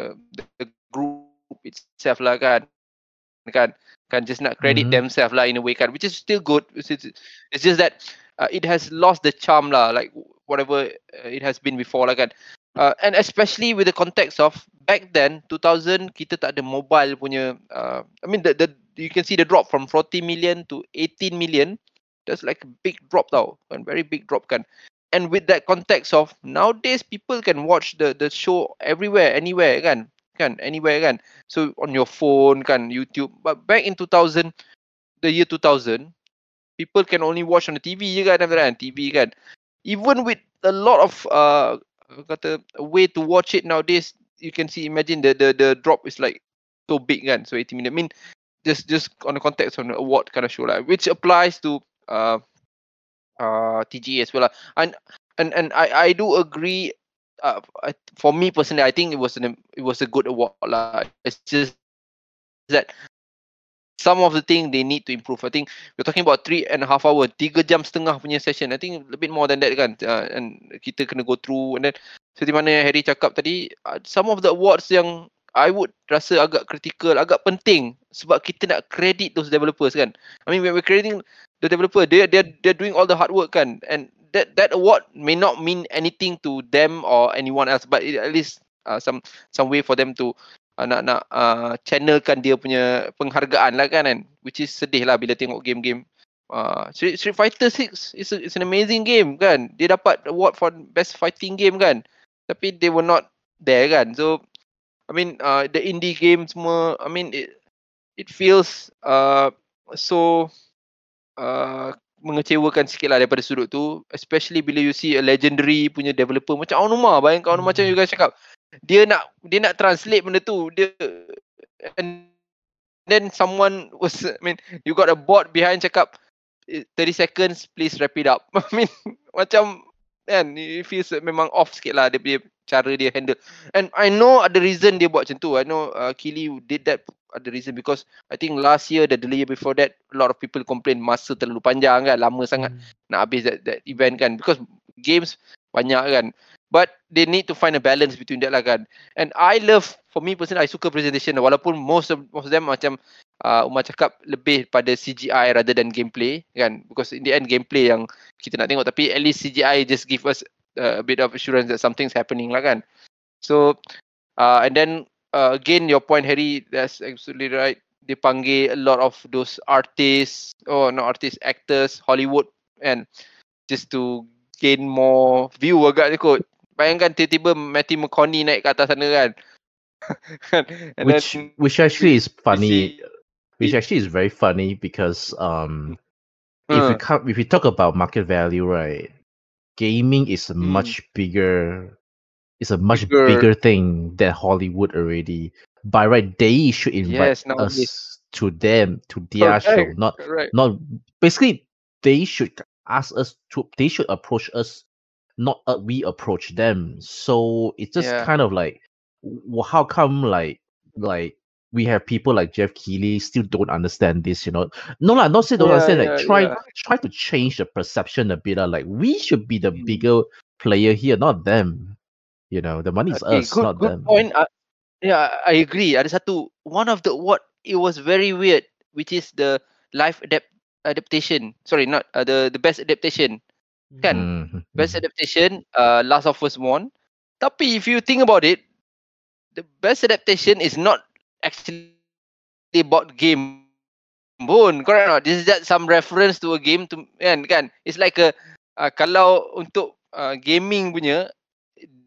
[0.49, 2.61] the group itself lah kan
[3.51, 3.71] kan
[4.11, 4.91] kan just not credit Mhm.
[4.91, 7.07] themselves lah in a way kan which is still good it's, it's,
[7.51, 7.99] it's just that
[8.39, 10.13] uh, it has lost the charm lah like
[10.47, 12.31] whatever uh, it has been before lah kan
[12.77, 17.55] uh, and especially with the context of back then 2000 kita tak ada mobile punya
[17.71, 18.69] uh, I mean the, the
[18.99, 21.79] you can see the drop from 40 million to 18 million.
[22.27, 24.63] That's like a big drop tau and very big drop kan.
[25.11, 30.07] And with that context of nowadays people can watch the the show everywhere anywhere kan
[30.39, 31.19] kan anywhere kan.
[31.51, 33.33] So on your phone kan YouTube.
[33.43, 34.55] But back in 2000
[35.25, 36.13] the year 2000
[36.79, 39.35] people can only watch on the TV je kan after TV kan.
[39.83, 41.81] Even with a lot of uh
[42.29, 46.19] kata way to watch it nowadays you can see imagine the the the drop is
[46.19, 46.43] like
[46.89, 48.11] so big kan so 80 minutes I mean
[48.65, 51.81] just just on the context of the award kind of show lah which applies to
[52.09, 52.39] uh
[53.39, 54.53] uh TGA as well lah.
[54.77, 54.97] and
[55.39, 56.93] and and I I do agree
[57.43, 60.53] uh, I, for me personally, I think it was an it was a good award
[60.61, 61.05] lah.
[61.25, 61.77] It's just
[62.69, 62.93] that
[64.01, 65.45] some of the thing they need to improve.
[65.45, 68.73] I think we're talking about three and a half hour, tiga jam setengah punya session.
[68.73, 70.01] I think a bit more than that kan.
[70.01, 71.95] Uh, and kita kena go through and then
[72.33, 76.73] seperti mana Harry cakap tadi, uh, some of the awards yang I would rasa agak
[76.73, 80.17] critical, agak penting sebab kita nak credit those developers kan.
[80.47, 81.21] I mean when we're crediting
[81.61, 83.85] the developer, they they they're doing all the hard work kan.
[83.85, 88.17] And that that award may not mean anything to them or anyone else, but it
[88.17, 89.21] at least uh, some
[89.51, 90.33] some way for them to
[90.81, 94.25] uh, nak nak uh, channelkan dia punya penghargaan lah kan, kan?
[94.41, 96.09] Which is sedih lah bila tengok game-game.
[96.51, 99.71] Uh, Street, Street Fighter 6 is it's an amazing game kan?
[99.79, 102.03] Dia dapat award for best fighting game kan?
[102.51, 103.31] Tapi they were not
[103.63, 104.17] there kan?
[104.19, 104.43] So
[105.07, 107.55] I mean uh, the indie game semua I mean it,
[108.19, 109.55] it feels uh,
[109.95, 110.51] so
[111.39, 114.03] uh, mengecewakan sikit lah daripada sudut tu.
[114.11, 118.11] Especially bila you see a legendary punya developer macam Aonuma bayangkan Aonuma macam you guys
[118.11, 118.35] cakap
[118.87, 120.95] dia nak dia nak translate benda tu dia
[121.99, 122.31] and
[123.11, 126.15] then someone was I mean you got a bot behind cakap
[126.71, 128.47] 30 seconds please wrap it up.
[128.55, 128.91] I mean
[129.35, 129.83] macam
[130.31, 132.39] kan it feels memang off sikit lah dia punya
[132.71, 133.39] cara dia handle.
[133.75, 135.59] And I know ada reason dia buat macam tu.
[135.59, 137.03] I know uh, Kili did that
[137.35, 140.63] ada reason because I think last year the year before that a lot of people
[140.63, 143.11] complain masa terlalu panjang kan lama sangat hmm.
[143.11, 144.39] nak habis that, that event kan.
[144.39, 144.63] Because
[145.03, 145.35] games
[145.75, 146.27] banyak kan
[146.71, 148.87] but they need to find a balance between that lah kan.
[149.19, 151.37] And I love for me personally I suka presentation.
[151.37, 152.97] Walaupun most of most of them macam
[153.43, 156.87] uh, Umar cakap lebih pada CGI rather than gameplay kan.
[156.87, 158.07] Because in the end gameplay yang
[158.39, 158.87] kita nak tengok.
[158.87, 160.47] Tapi at least CGI just give us
[160.79, 162.79] uh, a bit of assurance that something's happening lah kan.
[163.43, 163.75] So
[164.39, 164.91] uh, and then
[165.35, 167.79] uh, again your point Harry that's absolutely right.
[168.07, 172.47] They panggil a lot of those artists oh, not artists actors Hollywood
[172.83, 173.07] and
[173.71, 174.27] just to
[174.59, 176.43] gain more view agak je kot
[176.81, 179.31] bayangkan tiba-tiba Matthew McConaughey naik ke atas sana kan
[180.97, 182.97] and which then, which actually is funny
[183.61, 186.01] which actually is very funny because um
[186.73, 189.13] uh, if we come, if we talk about market value right
[189.77, 190.73] gaming is a mm.
[190.73, 191.93] much bigger
[192.61, 195.53] it's a much bigger, bigger thing than Hollywood already.
[195.85, 199.65] By right, they should invite yes, us to them to their Correct.
[199.65, 200.53] show, not Correct.
[200.53, 200.77] not
[201.21, 201.67] basically
[202.03, 204.85] they should ask us to they should approach us,
[205.41, 207.01] not uh, we approach them.
[207.01, 208.25] So it's just yeah.
[208.29, 208.81] kind of like,
[209.25, 210.61] well, how come like
[210.97, 211.41] like
[211.73, 214.69] we have people like Jeff Keighley still don't understand this, you know.
[215.01, 216.55] No, like not say don't yeah, understand, like try yeah.
[216.77, 218.59] try to change the perception a bit.
[218.59, 219.85] Uh, like we should be the mm.
[219.87, 220.23] bigger
[220.61, 221.97] player here, not them.
[222.51, 224.05] You know, the money is okay, us, good, not good them.
[224.05, 224.35] Point.
[224.37, 224.47] Uh,
[225.01, 225.97] yeah, I agree.
[225.97, 229.57] Ada satu one of the what it was very weird, which is the
[229.97, 230.53] live adapt
[230.85, 231.55] adaptation.
[231.65, 233.41] Sorry, not uh, the the best adaptation.
[233.99, 234.17] Kan?
[234.17, 234.61] Mm-hmm.
[234.79, 236.95] Best adaptation, uh, Last of Us won.
[237.43, 238.63] Tapi if you think about it,
[239.59, 241.03] the best adaptation is not
[241.43, 241.91] actually
[242.79, 243.67] about game
[244.47, 244.87] pun.
[244.87, 245.25] Correct not?
[245.27, 247.73] This is just some reference to a game to kan kan.
[247.83, 248.31] It's like a
[248.79, 251.27] uh, kalau untuk uh, gaming punya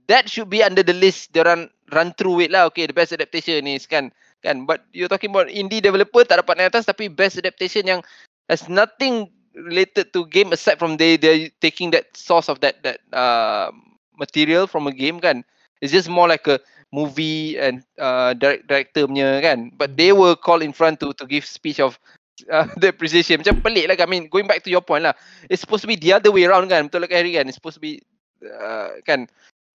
[0.08, 3.16] that should be under the list dia run run through it lah okay the best
[3.16, 4.12] adaptation ni kan
[4.44, 8.02] kan but you're talking about indie developer tak dapat naik atas tapi best adaptation yang
[8.52, 13.00] has nothing related to game aside from they they taking that source of that that
[13.14, 13.72] uh,
[14.18, 15.46] material from a game kan.
[15.82, 16.60] It's just more like a
[16.94, 19.74] movie and uh, direct, director punya kan.
[19.76, 22.00] But they were called in front to to give speech of
[22.48, 23.42] uh, the appreciation.
[23.42, 25.14] Macam pelik lah kan I mean going back to your point lah.
[25.50, 26.88] It's supposed to be the other way around kan.
[26.88, 27.50] Betul lah kan Harry kan?
[27.50, 28.00] It's supposed to be
[28.46, 29.28] uh, kan?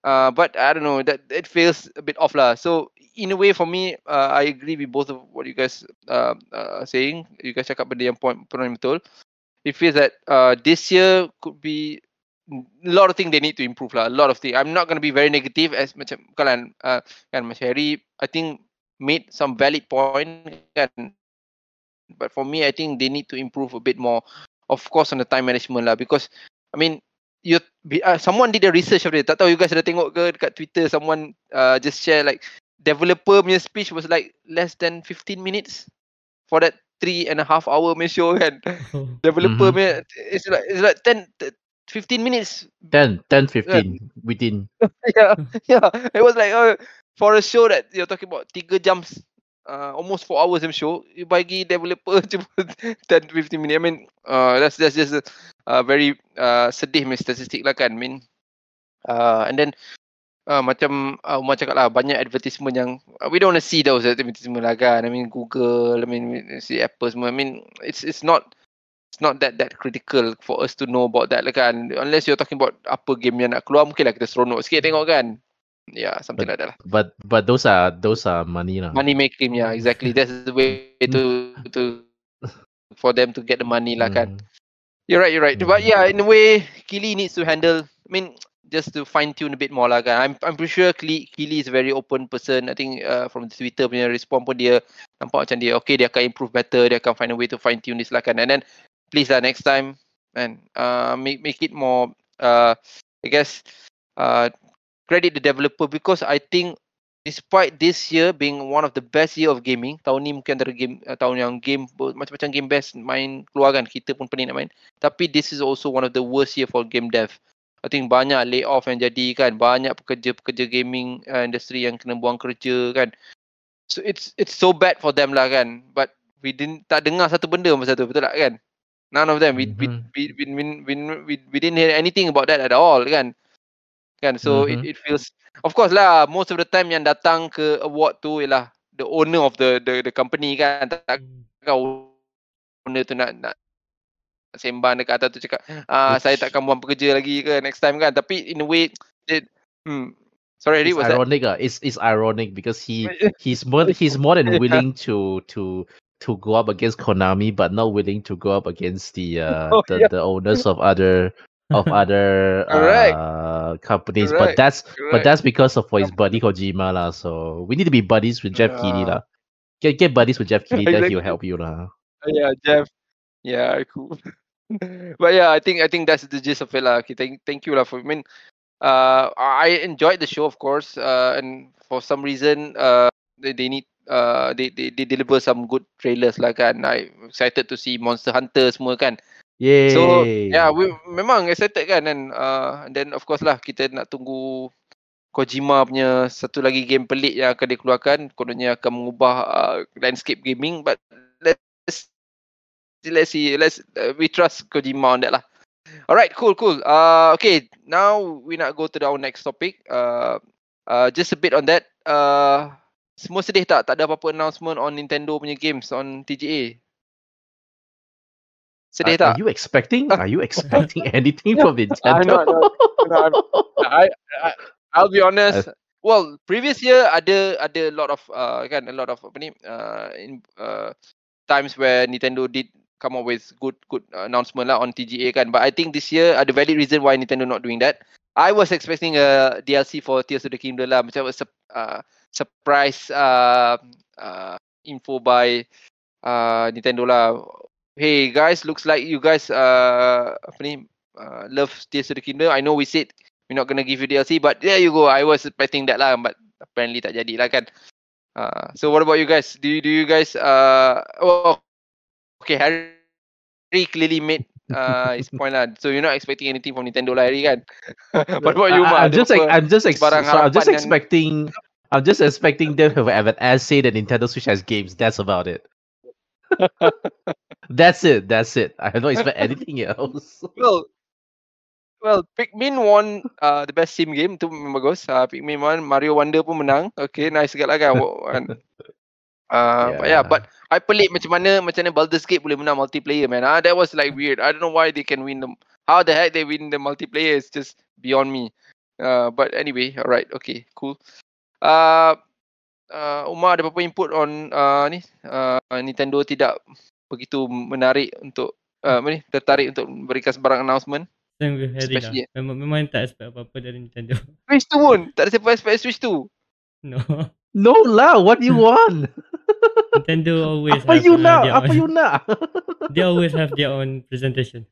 [0.07, 1.03] Uh, but I don't know.
[1.03, 2.55] That it feels a bit off lah.
[2.55, 5.83] So in a way for me, uh, I agree with both of what you guys
[6.07, 7.27] uh, uh saying.
[7.43, 9.03] You guys cakap benda yang point point betul.
[9.65, 12.01] It feels that uh, this year could be
[12.51, 14.09] a lot of things they need to improve lah.
[14.09, 14.57] A lot of things.
[14.57, 17.01] I'm not going to be very negative as macam kalian uh,
[17.35, 18.01] kan Mas Harry.
[18.21, 18.63] I think
[18.99, 21.13] made some valid point kan.
[22.17, 24.25] But for me, I think they need to improve a bit more.
[24.73, 25.97] Of course, on the time management lah.
[25.97, 26.33] Because
[26.73, 27.05] I mean,
[27.45, 27.61] you
[28.05, 29.29] uh, someone did a research of it.
[29.29, 32.45] Tak tahu you guys ada tengok ke dekat Twitter someone uh, just share like
[32.83, 35.85] developer punya speech was like less than 15 minutes
[36.49, 38.59] for that three and a half hour punya show kan.
[39.27, 39.79] Developer mm-hmm.
[39.79, 41.27] punya it's like it's like 10
[41.89, 43.83] 15 minutes 10 10 15 yeah.
[44.23, 44.69] within
[45.17, 45.35] yeah
[45.65, 46.77] yeah it was like uh,
[47.17, 49.25] for a show that you're talking about 3 jams
[49.65, 52.47] uh, almost 4 hours I'm sure you bagi developer cuma
[53.09, 53.97] 10 15 minutes I mean
[54.29, 55.23] uh, that's that's just a,
[55.65, 58.15] a very uh, sedih punya statistik lah kan I mean
[59.09, 59.73] uh, and then
[60.49, 62.91] uh, macam uh, Umar cakap lah banyak advertisement yang
[63.21, 65.05] uh, we don't want to see those advertisement lah kan.
[65.05, 67.29] I mean Google I mean see Apple semua.
[67.29, 68.57] I mean it's it's not
[69.13, 71.93] it's not that that critical for us to know about that lah kan.
[71.93, 75.07] Unless you're talking about apa game yang nak keluar mungkin lah kita seronok sikit tengok
[75.07, 75.37] kan.
[75.89, 76.79] Yeah something but, like that lah.
[76.85, 78.93] but but those are those are money lah.
[78.97, 80.17] Money making yeah exactly.
[80.17, 82.05] That's the way to to
[82.97, 84.37] for them to get the money lah kan.
[84.37, 84.41] Mm.
[85.09, 85.57] you're right you're right.
[85.57, 85.65] Mm.
[85.65, 88.37] but yeah in a way Kili needs to handle I mean
[88.69, 91.61] just to fine tune a bit more lah kan I'm I'm pretty sure Kili, Kili
[91.61, 94.85] is a very open person I think uh, from the Twitter punya respond pun dia
[95.21, 97.81] nampak macam dia okay dia akan improve better dia akan find a way to fine
[97.81, 98.61] tune this lah kan and then
[99.09, 99.97] please lah next time
[100.37, 102.77] and uh, make make it more uh,
[103.25, 103.65] I guess
[104.21, 104.53] uh,
[105.09, 106.77] credit the developer because I think
[107.29, 110.73] despite this year being one of the best year of gaming, tahun ni mungkin antara
[110.73, 114.57] game uh, tahun yang game macam-macam game best main keluar kan, kita pun pening nak
[114.57, 114.71] main.
[114.97, 117.29] Tapi this is also one of the worst year for game dev.
[117.83, 122.39] I think banyak layoff yang jadi kan, banyak pekerja-pekerja gaming uh, industry yang kena buang
[122.39, 123.15] kerja kan.
[123.89, 125.87] So it's it's so bad for them lah kan.
[125.95, 126.13] But
[126.43, 128.55] we didn't tak dengar satu benda masa tu, betul tak kan?
[129.09, 129.57] None of them.
[129.57, 130.13] We, mm-hmm.
[130.13, 133.33] we, we, we, we, we, we didn't hear anything about that at all kan
[134.19, 134.83] kan so mm-hmm.
[134.83, 135.31] it it feels
[135.63, 138.67] of course lah most of the time yang datang ke award tu ialah
[138.99, 141.23] the owner of the the the company kan tak
[141.63, 142.11] kau
[142.87, 143.55] owner tu nak nak
[144.57, 145.61] sembang dekat atas tu cakap
[145.93, 148.89] ah saya takkan buang pekerja lagi ke next time kan tapi in a way
[149.29, 149.45] it,
[149.85, 150.17] hmm
[150.57, 153.05] sorry it's ironic ah it's it's ironic because he
[153.43, 155.85] he's more he's more than willing to to
[156.19, 159.83] to go up against Konami but not willing to go up against the uh oh,
[159.87, 160.09] the, yeah.
[160.09, 161.31] the owners of other
[161.71, 164.41] of other uh, companies, Correct.
[164.41, 165.13] but that's Correct.
[165.13, 167.11] but that's because of for his buddy Kojima lah.
[167.11, 168.81] So we need to be buddies with Jeff yeah.
[168.81, 169.21] Keighley lah.
[169.81, 171.01] Get get buddies with Jeff Keighley, exactly.
[171.01, 171.89] then he'll help you lah.
[172.27, 172.89] Yeah, Jeff.
[173.49, 174.13] Yeah, cool.
[175.17, 177.01] but yeah, I think I think that's the gist of it lah.
[177.01, 177.97] Okay, thank thank you lah for.
[178.01, 178.29] I mean,
[178.85, 183.09] uh, I enjoyed the show, of course, uh, and for some reason, uh,
[183.41, 186.85] they, they need uh, they, they they deliver some good trailers lah kan.
[186.85, 189.17] I excited to see Monster Hunter semua kan.
[189.57, 189.97] Yay.
[189.97, 194.69] So yeah, we memang excited kan dan uh, then of course lah kita nak tunggu
[195.29, 200.81] Kojima punya satu lagi game pelik yang akan dikeluarkan kononnya akan mengubah uh, landscape gaming
[200.81, 200.97] but
[203.11, 205.45] let's see let's uh, we trust Kojima on that lah.
[206.09, 206.81] Alright, cool, cool.
[206.85, 209.81] Uh, okay, now we nak go to our next topic.
[209.89, 210.39] Uh,
[210.87, 211.89] uh, just a bit on that.
[212.05, 212.73] Uh,
[213.17, 213.89] semua sedih tak?
[213.89, 216.77] Tak ada apa-apa announcement on Nintendo punya games on TGA.
[218.89, 219.33] Sedih are, tak?
[219.37, 220.09] Are you expecting?
[220.13, 222.45] Are you expecting anything from Nintendo?
[222.47, 222.61] no,
[223.09, 223.41] no, no,
[223.85, 224.09] I,
[224.45, 224.51] I,
[224.97, 225.69] I'll be honest.
[226.01, 229.51] Well, previous year ada ada a lot of uh, kan a lot of apa ni
[229.67, 230.95] uh, in uh,
[231.51, 235.51] times where Nintendo did come up with good good announcement lah on TGA kan.
[235.51, 238.03] But I think this year ada valid reason why Nintendo not doing that.
[238.39, 241.35] I was expecting a DLC for Tears of the Kingdom lah, macam a
[241.75, 241.99] uh,
[242.31, 243.75] surprise uh,
[244.15, 244.55] uh,
[244.87, 245.67] info by
[246.23, 247.35] uh, Nintendo lah
[247.99, 250.87] hey guys, looks like you guys uh apa ni
[251.19, 252.55] uh, love Tears of the Kingdom.
[252.55, 253.11] I know we said
[253.51, 255.11] we're not gonna give you DLC, but there you go.
[255.11, 257.67] I was expecting that lah, but apparently tak jadi lah kan.
[258.39, 259.59] Uh, so what about you guys?
[259.59, 261.59] Do you do you guys uh oh
[262.43, 265.67] okay Harry clearly made uh his point lah.
[265.79, 267.65] So you're not expecting anything from Nintendo lah Harry kan?
[268.43, 269.07] what you, Ma?
[269.07, 271.53] I'm just like I'm just ex- so I'm just expecting
[271.91, 274.95] I'm just expecting them to have an essay that Nintendo Switch has games.
[274.95, 275.65] That's about it.
[277.71, 278.29] that's it.
[278.29, 278.77] That's it.
[278.79, 280.45] I don't expect anything else.
[280.57, 280.85] Well,
[281.99, 285.09] well, Pikmin won uh, the best sim game tu memang bagus.
[285.09, 286.95] Uh, Pikmin won, Mario Wonder pun menang.
[286.95, 288.45] Okay, nice sekali lah kan.
[289.49, 289.97] Uh, yeah.
[289.97, 293.45] But yeah, but I pelik macam mana macam mana Baldur's Gate boleh menang multiplayer man.
[293.45, 294.41] Ah, uh, that was like weird.
[294.41, 295.57] I don't know why they can win them.
[295.89, 298.53] How the heck they win the multiplayer is just beyond me.
[299.01, 301.01] Uh, but anyway, alright, okay, cool.
[301.65, 302.19] Uh,
[302.93, 306.61] uh, Umar ada apa-apa input on uh, ni uh, Nintendo tidak
[307.09, 312.13] begitu menarik untuk uh, apa ni tertarik untuk berikan sebarang announcement Same with Harry lah.
[312.35, 314.19] Memang, memang tak expect apa-apa dari Nintendo.
[314.51, 315.15] Switch tu pun.
[315.15, 316.27] Tak ada siapa expect Switch tu.
[316.79, 316.95] No.
[317.55, 318.21] No lah.
[318.21, 319.09] What do you want?
[319.97, 321.43] Nintendo always apa have you nak?
[321.49, 322.29] Apa you nak?
[322.95, 324.69] they always have their own presentation.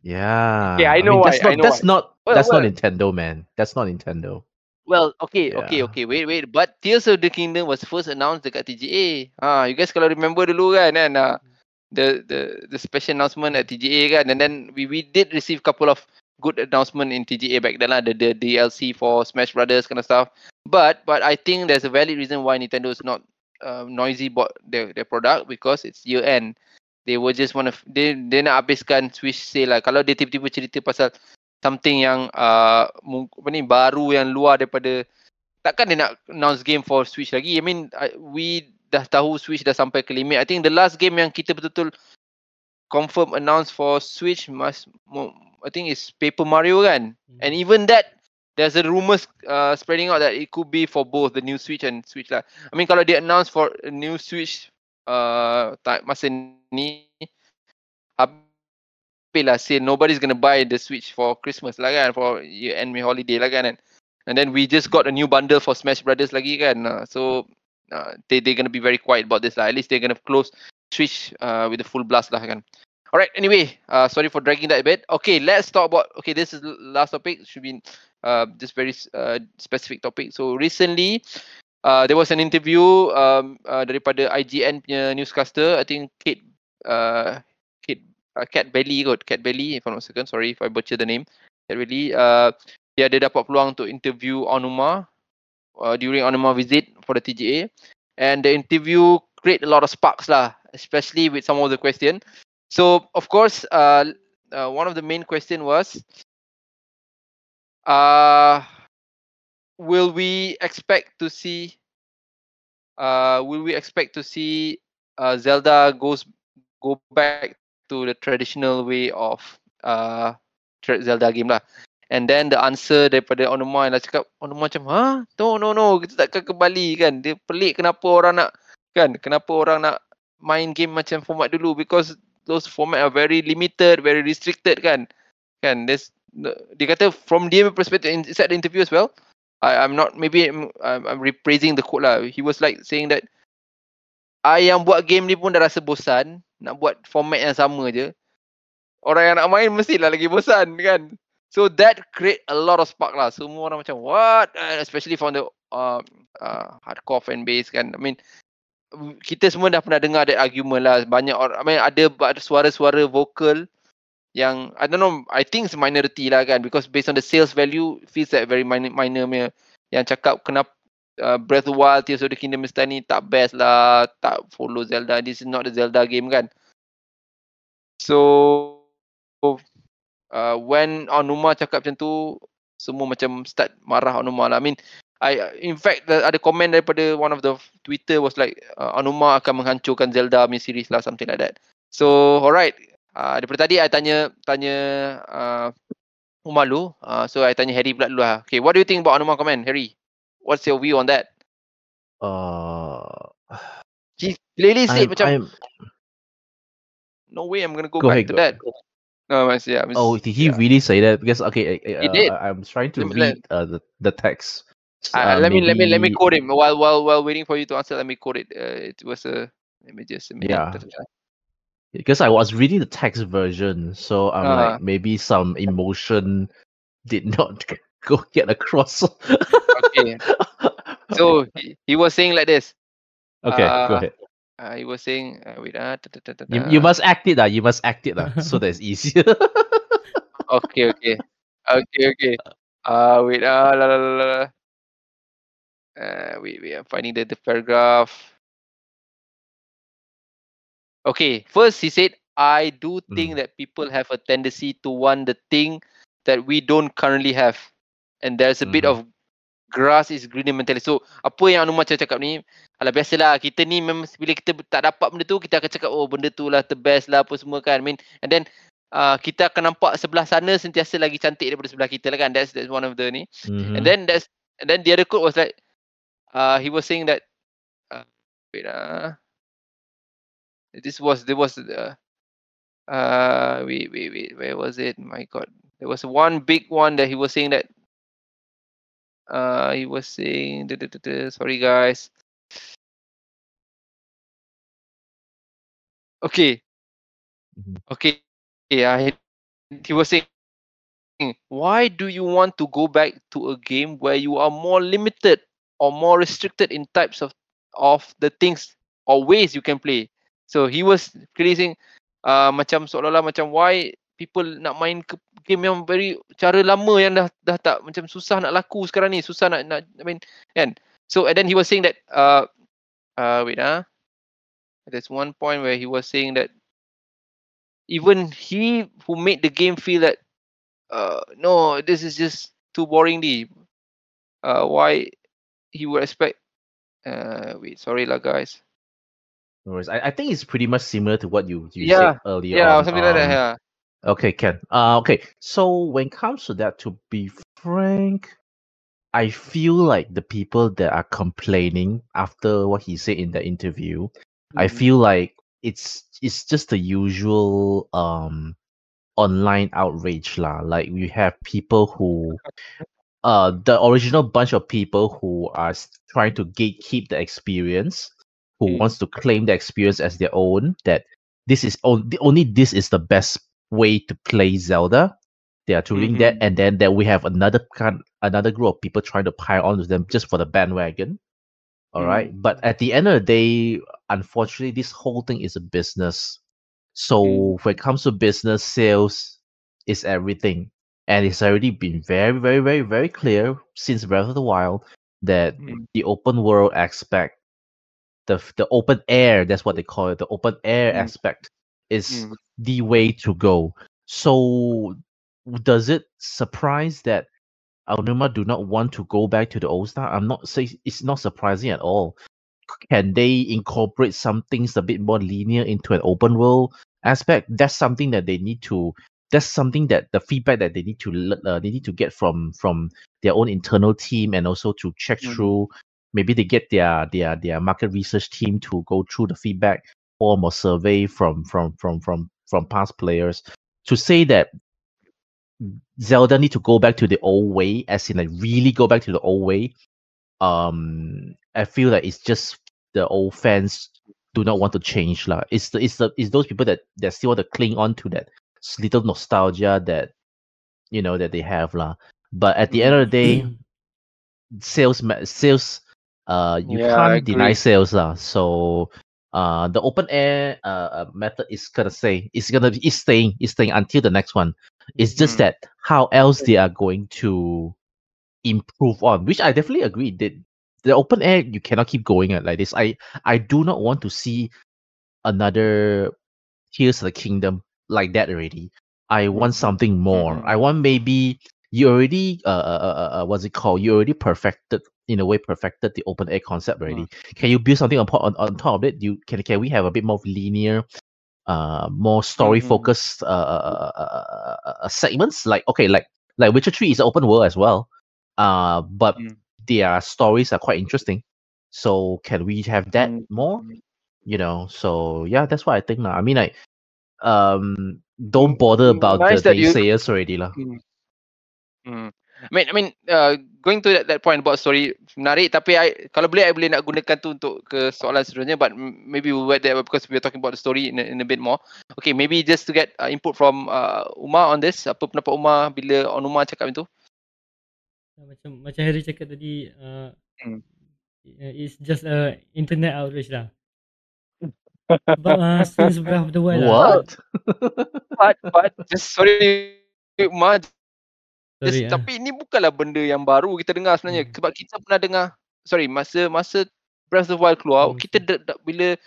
[0.00, 0.76] yeah.
[0.80, 1.36] Yeah, I know I mean, why.
[1.36, 1.86] That's not, I know that's why.
[1.86, 2.60] not, well, that's well.
[2.60, 3.36] not Nintendo, man.
[3.56, 4.42] That's not Nintendo.
[4.84, 5.64] Well, okay, yeah.
[5.64, 6.04] okay, okay.
[6.04, 6.52] Wait, wait.
[6.52, 9.32] But Tears of the Kingdom was first announced dekat TGA.
[9.40, 11.40] Ah, you guys kalau remember dulu kan, kan uh,
[11.88, 15.88] the the the special announcement at TGA kan, and then we we did receive couple
[15.88, 16.04] of
[16.40, 20.04] good announcement in TGA back then lah, the the DLC for Smash Brothers kind of
[20.04, 20.30] stuff.
[20.66, 23.22] But but I think there's a valid reason why Nintendo is not
[23.62, 26.56] uh, noisy about their their product because it's year end.
[27.04, 29.80] They were just want to they they nak habiskan Switch sale lah.
[29.84, 31.12] Kalau dia tiba-tiba cerita pasal
[31.60, 35.04] something yang uh, apa ni baru yang luar daripada
[35.60, 37.60] takkan dia nak announce game for Switch lagi.
[37.60, 40.40] I mean I, we dah tahu Switch dah sampai ke limit.
[40.40, 41.92] I think the last game yang kita betul-betul
[42.88, 44.88] confirm announce for Switch must
[45.64, 47.16] I think it's Paper Mario kan.
[47.26, 47.40] Hmm.
[47.40, 48.20] And even that
[48.56, 51.82] there's a rumors uh, spreading out that it could be for both the new Switch
[51.82, 52.44] and Switch lah.
[52.44, 54.70] I mean kalau dia announce for a new Switch
[55.08, 56.30] uh, masa
[56.70, 57.08] ni
[59.34, 63.42] lah say nobody's gonna buy the Switch for Christmas lah kan for year end holiday
[63.42, 63.74] lah kan
[64.30, 67.42] and then we just got a new bundle for Smash Brothers lagi kan uh, so
[67.90, 70.54] uh, they they gonna be very quiet about this lah at least they're gonna close
[70.94, 72.62] Switch uh, with a full blast lah kan
[73.14, 73.30] All right.
[73.38, 75.06] Anyway, uh, sorry for dragging that a bit.
[75.06, 76.10] Okay, let's talk about.
[76.18, 77.46] Okay, this is last topic.
[77.46, 77.78] Should be
[78.26, 80.34] uh, this very uh, specific topic.
[80.34, 81.22] So recently,
[81.86, 82.82] uh, there was an interview
[83.14, 85.78] um, uh, daripada IGN punya newscaster.
[85.78, 86.42] I think Kate,
[86.90, 87.38] uh,
[87.86, 88.02] Kate,
[88.34, 89.22] uh, Cat Belly kot.
[89.22, 90.26] Cat Belly, if I'm not mistaken.
[90.26, 91.22] Sorry if I butcher the name.
[91.70, 92.10] Cat Belly.
[92.10, 92.50] Uh,
[92.98, 95.06] dia ada dapat peluang untuk interview Onuma
[95.78, 97.70] uh, during Onuma visit for the TGA.
[98.18, 102.18] And the interview create a lot of sparks lah, especially with some of the question.
[102.74, 104.10] So of course, uh,
[104.50, 105.94] uh, one of the main question was,
[107.86, 108.66] uh,
[109.78, 111.78] will we expect to see,
[112.98, 114.82] uh, will we expect to see
[115.22, 116.26] uh, Zelda goes
[116.82, 117.54] go back
[117.94, 119.38] to the traditional way of
[119.86, 120.34] uh,
[120.82, 121.62] Zelda game lah.
[122.10, 125.22] And then the answer daripada Onuma yang cakap, Onuma macam, ha?
[125.38, 127.22] No, no, no, kita takkan kembali kan.
[127.22, 128.50] Dia pelik kenapa orang nak,
[128.98, 129.14] kan?
[129.22, 130.02] Kenapa orang nak
[130.42, 135.08] main game macam format dulu because those format are very limited, very restricted kan.
[135.62, 136.12] Kan, there's
[136.76, 139.14] dia kata from dia perspective inside the interview as well.
[139.62, 142.26] I I'm not maybe I'm, I'm rephrasing the quote lah.
[142.26, 143.24] He was like saying that
[144.44, 148.12] I yang buat game ni pun dah rasa bosan nak buat format yang sama je.
[149.04, 151.16] Orang yang nak main mestilah lagi bosan kan.
[151.54, 153.30] So that create a lot of spark lah.
[153.30, 154.50] Semua orang macam what?
[154.58, 156.02] Uh, especially from the uh,
[156.42, 157.94] uh, hardcore fan base kan.
[157.94, 158.18] I mean
[159.22, 161.02] kita semua dah pernah dengar that argument lah.
[161.04, 163.66] Banyak orang I mean, ada suara-suara vokal
[164.34, 166.62] yang I don't know I think it's minority lah kan.
[166.64, 169.48] Because based on the sales value feels like very minor minor punya.
[169.94, 170.74] Yang cakap kenapa
[171.22, 174.82] uh, Breath of Wild Tears of the Kingdom mesti ni tak best lah tak follow
[174.82, 176.50] Zelda this is not the Zelda game kan.
[178.02, 178.82] So
[180.34, 182.40] uh, when Onuma cakap macam tu
[182.74, 184.58] semua macam start marah Onuma lah.
[184.58, 184.76] I mean
[185.24, 189.64] I in fact ada komen daripada one of the Twitter was like uh, Anuma akan
[189.64, 191.56] menghancurkan Zelda punya series lah something like that.
[191.88, 192.76] So alright,
[193.16, 194.76] uh, daripada tadi I tanya tanya
[195.24, 195.66] uh,
[196.44, 198.44] Umar lu, uh, so I tanya Harry pula dulu lah.
[198.44, 199.96] Okay, what do you think about Anuma comment, Harry?
[200.44, 201.32] What's your view on that?
[202.20, 203.32] Uh,
[204.20, 205.44] he clearly said macam I'm,
[207.32, 208.40] no way I'm gonna go, go back ahead, to go.
[208.44, 208.54] that.
[209.32, 209.88] No, I yeah.
[209.96, 210.56] oh, did he yeah.
[210.60, 211.24] really say that?
[211.24, 212.28] Because okay, uh, he did.
[212.28, 214.68] I, I'm trying to read uh, the the text.
[215.12, 215.60] Uh, let maybe...
[215.60, 217.96] me let me let me quote him while while while waiting for you to answer.
[217.96, 218.48] Let me quote it.
[218.54, 219.50] Uh, it was a
[219.84, 220.72] let me just yeah.
[221.92, 226.50] Because I was reading the text version, so I'm uh, like maybe some emotion
[227.06, 227.64] did not
[228.04, 229.02] go get across.
[229.04, 230.18] okay.
[231.12, 232.74] So he, he was saying like this.
[233.44, 234.12] Okay, uh, go ahead.
[234.58, 237.38] Uh, he was saying, uh, wait, uh, da, da, da, you, you must act it,
[237.38, 239.24] uh, you must act it, uh, so that's easier.
[240.50, 241.18] okay, okay,
[241.68, 242.36] okay, okay.
[242.84, 244.46] Uh, wait, uh, la, la, la, la.
[245.94, 248.10] Uh, wait, wait, I'm finding the, the paragraph.
[251.06, 253.36] Okay, first he said, I do think mm.
[253.36, 255.82] that people have a tendency to want the thing
[256.24, 257.60] that we don't currently have.
[258.22, 258.72] And there's a mm-hmm.
[258.72, 259.06] bit of
[259.70, 260.82] grass is greener mentality.
[260.82, 262.42] So, apa yang Anu macam cakap ni,
[262.82, 266.06] alah biasalah kita ni memang bila kita tak dapat benda tu, kita akan cakap, oh
[266.10, 267.78] benda tu lah the best lah apa semua kan.
[267.78, 268.42] I mean, and then
[268.90, 272.34] uh, kita akan nampak sebelah sana sentiasa lagi cantik daripada sebelah kita lah kan.
[272.34, 273.30] That's, that's one of the ni.
[273.46, 273.78] Mm-hmm.
[273.78, 274.26] And then that's,
[274.58, 275.54] and then the other quote was like,
[276.34, 277.22] uh, he was saying that
[277.90, 278.04] uh,
[278.54, 279.12] wait uh,
[280.82, 281.94] this was there was uh,
[282.88, 284.98] uh wait wait wait where was it?
[284.98, 285.48] My god.
[285.80, 287.66] There was one big one that he was saying that
[289.28, 292.10] uh he was saying da, da, da, sorry guys.
[296.22, 296.62] Okay.
[297.58, 297.76] Mm-hmm.
[297.92, 298.20] okay.
[298.70, 299.12] Yeah he,
[299.86, 300.26] he was saying
[301.48, 305.40] why do you want to go back to a game where you are more limited
[305.78, 307.32] or more restricted in types of
[307.74, 310.10] of the things or ways you can play.
[310.46, 311.76] So he was creating
[312.22, 317.18] uh, macam seolah-olah macam why people nak main ke game yang very cara lama yang
[317.18, 320.20] dah dah tak macam susah nak laku sekarang ni susah nak nak I mean
[320.54, 320.78] kan?
[321.10, 322.46] So and then he was saying that uh
[323.18, 323.82] uh wait ah.
[323.82, 326.52] Uh, there's one point where he was saying that
[327.88, 330.20] even he who made the game feel that
[330.92, 333.48] uh no this is just too boring di
[334.44, 335.08] uh why
[335.74, 336.38] he would expect.
[337.04, 338.62] Uh, wait, sorry lah, guys.
[339.66, 339.90] No worries.
[339.90, 342.12] I, I think it's pretty much similar to what you, you yeah.
[342.12, 342.56] said earlier.
[342.56, 342.84] Yeah, on.
[342.84, 343.24] something um, like that.
[343.24, 344.10] Um, yeah.
[344.10, 344.60] Okay, Ken.
[344.70, 345.22] Uh, okay.
[345.40, 348.36] So when it comes to that, to be frank,
[349.12, 354.08] I feel like the people that are complaining after what he said in the interview,
[354.08, 354.58] mm-hmm.
[354.58, 358.56] I feel like it's it's just the usual um
[359.16, 360.60] online outrage lah.
[360.62, 362.36] Like we have people who
[363.24, 365.74] uh the original bunch of people who are
[366.10, 368.10] trying to gatekeep the experience,
[368.60, 368.78] who mm.
[368.78, 371.04] wants to claim the experience as their own, that
[371.48, 373.38] this is only only this is the best
[373.72, 375.16] way to play Zelda.
[375.66, 376.38] They are doing that, Mhm.
[376.42, 379.84] and then then we have another kind another group of people trying to pile onto
[379.84, 381.18] them just for the bandwagon.
[381.94, 382.42] All right, Mm.
[382.42, 386.40] but at the end of the day, unfortunately, this whole thing is a business.
[386.94, 387.64] So Mm.
[387.64, 389.38] when it comes to business, sales
[389.86, 390.70] is everything,
[391.08, 394.84] and it's already been very, very, very, very clear since Breath of the Wild
[395.22, 395.86] that Mm.
[395.94, 397.38] the open world aspect,
[398.26, 400.98] the the open air, that's what they call it, the open air Mm.
[400.98, 401.50] aspect
[401.90, 402.36] is Mm.
[402.58, 403.74] the way to go.
[404.06, 404.96] So
[405.62, 407.26] does it surprise that
[407.88, 410.10] Aonuma do not want to go back to the old style?
[410.12, 412.16] I'm not saying it's not surprising at all.
[412.90, 416.74] Can they incorporate some things a bit more linear into an open world
[417.04, 417.48] aspect?
[417.56, 418.94] That's something that they need to.
[419.30, 422.52] That's something that the feedback that they need to uh, they need to get from
[422.52, 422.90] from
[423.22, 425.34] their own internal team and also to check Mhm.
[425.34, 425.68] through.
[426.12, 429.84] Maybe they get their their their market research team to go through the feedback
[430.18, 433.42] form or survey from from from from from past players
[433.86, 434.50] to say that
[436.00, 439.02] Zelda need to go back to the old way, as in like really go back
[439.02, 439.74] to the old way.
[440.40, 442.58] Um, I feel like it's just
[442.92, 443.90] the old fans
[444.34, 445.42] do not want to change lah.
[445.50, 448.08] It's the it's the it's those people that that still want to cling on to
[448.10, 448.28] that
[448.78, 450.10] little nostalgia that
[450.90, 451.94] you know that they have lah.
[452.32, 453.34] But at the end of the day,
[454.60, 455.80] sales sales
[456.26, 458.14] uh you Yeah, can't deny sales lah.
[458.14, 458.90] So
[459.32, 463.34] uh the open air uh uh, method is gonna say it's gonna be it's staying
[463.40, 464.54] it's staying until the next one.
[464.96, 465.38] It's just Mm.
[465.38, 467.74] that how else they are going to
[468.44, 470.10] improve on, which I definitely agree.
[470.18, 470.32] That
[470.84, 472.74] the open air you cannot keep going at like this.
[472.74, 474.50] I I do not want to see
[475.24, 476.10] another
[476.72, 478.70] Tears of the Kingdom like that already.
[479.10, 480.42] I want something more.
[480.46, 481.38] I want maybe
[481.70, 483.80] you already uh, uh, uh, uh what's it called?
[483.82, 487.06] You already perfected in a way perfected the open air concept already.
[487.34, 489.02] Can you build something on, on on top of it?
[489.02, 490.84] You can can we have a bit more linear,
[491.46, 495.46] uh, more story focused uh, uh, uh, uh, uh, uh, segments?
[495.46, 496.06] Like okay, like
[496.38, 497.88] like Witcher Three is open world as well,
[498.38, 499.36] uh, but Mm.
[499.68, 501.22] their stories are quite interesting.
[501.70, 503.26] So can we have that Mm.
[503.30, 503.62] more?
[504.24, 506.00] You know, so yeah, that's what I think.
[506.00, 506.12] lah.
[506.16, 506.54] I mean, like,
[507.22, 510.52] um, don't bother mm, about nice the that naysayers already, lah.
[510.56, 510.78] Mm.
[511.84, 512.08] Hmm.
[512.44, 515.52] I mean, I mean, uh, going to that, that point about story menarik.
[515.52, 518.60] Tapi I, kalau boleh, I boleh nak gunakan tu untuk ke soalan seterusnya.
[518.60, 521.24] But maybe we wait there because we are talking about the story in a, in
[521.24, 521.56] a bit more.
[521.96, 524.84] Okay, maybe just to get uh, input from uh, Umar on this.
[524.84, 526.84] Apa pendapat Umar bila on Umar cakap itu?
[528.20, 530.12] Macam macam Harry cakap tadi uh,
[530.42, 530.60] Hmm.
[531.38, 533.48] it's just a internet outrage lah.
[534.88, 536.68] Sebab uh, the Wild lah.
[536.68, 537.08] What?
[538.14, 539.80] But, but just sorry.
[540.20, 540.74] Just,
[541.64, 541.96] Sorry, ah.
[541.96, 544.28] tapi ini bukanlah benda yang baru kita dengar sebenarnya.
[544.28, 544.34] Hmm.
[544.36, 545.24] Sebab kita pernah dengar,
[545.64, 546.68] sorry, masa masa
[547.08, 548.98] Breath of the Wild keluar, Hmm, kita da, da, bila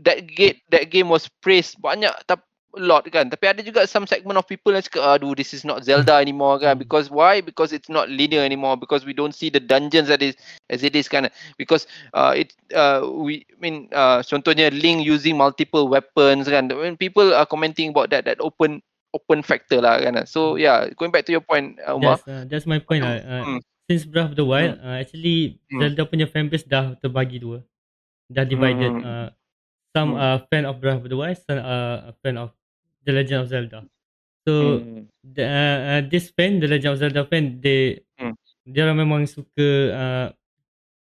[0.00, 2.44] that game that game was praised banyak tapi
[2.80, 5.84] lot kan tapi ada juga some segment of people yang cakap aduh this is not
[5.84, 6.80] Zelda anymore kan Hmm.
[6.80, 10.32] because why because it's not linear anymore because we don't see the dungeons that is
[10.72, 11.28] as it is of
[11.60, 11.84] because
[12.16, 17.36] uh, it uh, we I mean uh, contohnya Link using multiple weapons kan when people
[17.36, 18.80] are commenting about that that open
[19.12, 22.42] open factor lah kan so yeah going back to your point uh, Umar That's, uh,
[22.48, 23.20] that's my point lah.
[23.20, 23.60] Uh, Hmm.
[23.90, 25.82] Since Breath of the Wild, uh, actually Hmm.
[25.82, 27.60] Zelda punya fanbase dah terbagi dua.
[28.32, 28.88] Dah divided.
[28.88, 29.04] Hmm.
[29.04, 29.28] Uh,
[29.92, 30.22] some Hmm.
[30.22, 32.54] are fan of Breath of the Wild, some are a fan of
[33.02, 33.80] The Legend of Zelda.
[34.42, 35.06] So Hmm.
[35.22, 38.34] the, uh, uh, this fan, The Legend of Zelda fan, they Hmm.
[38.66, 40.26] dia orang memang suka uh,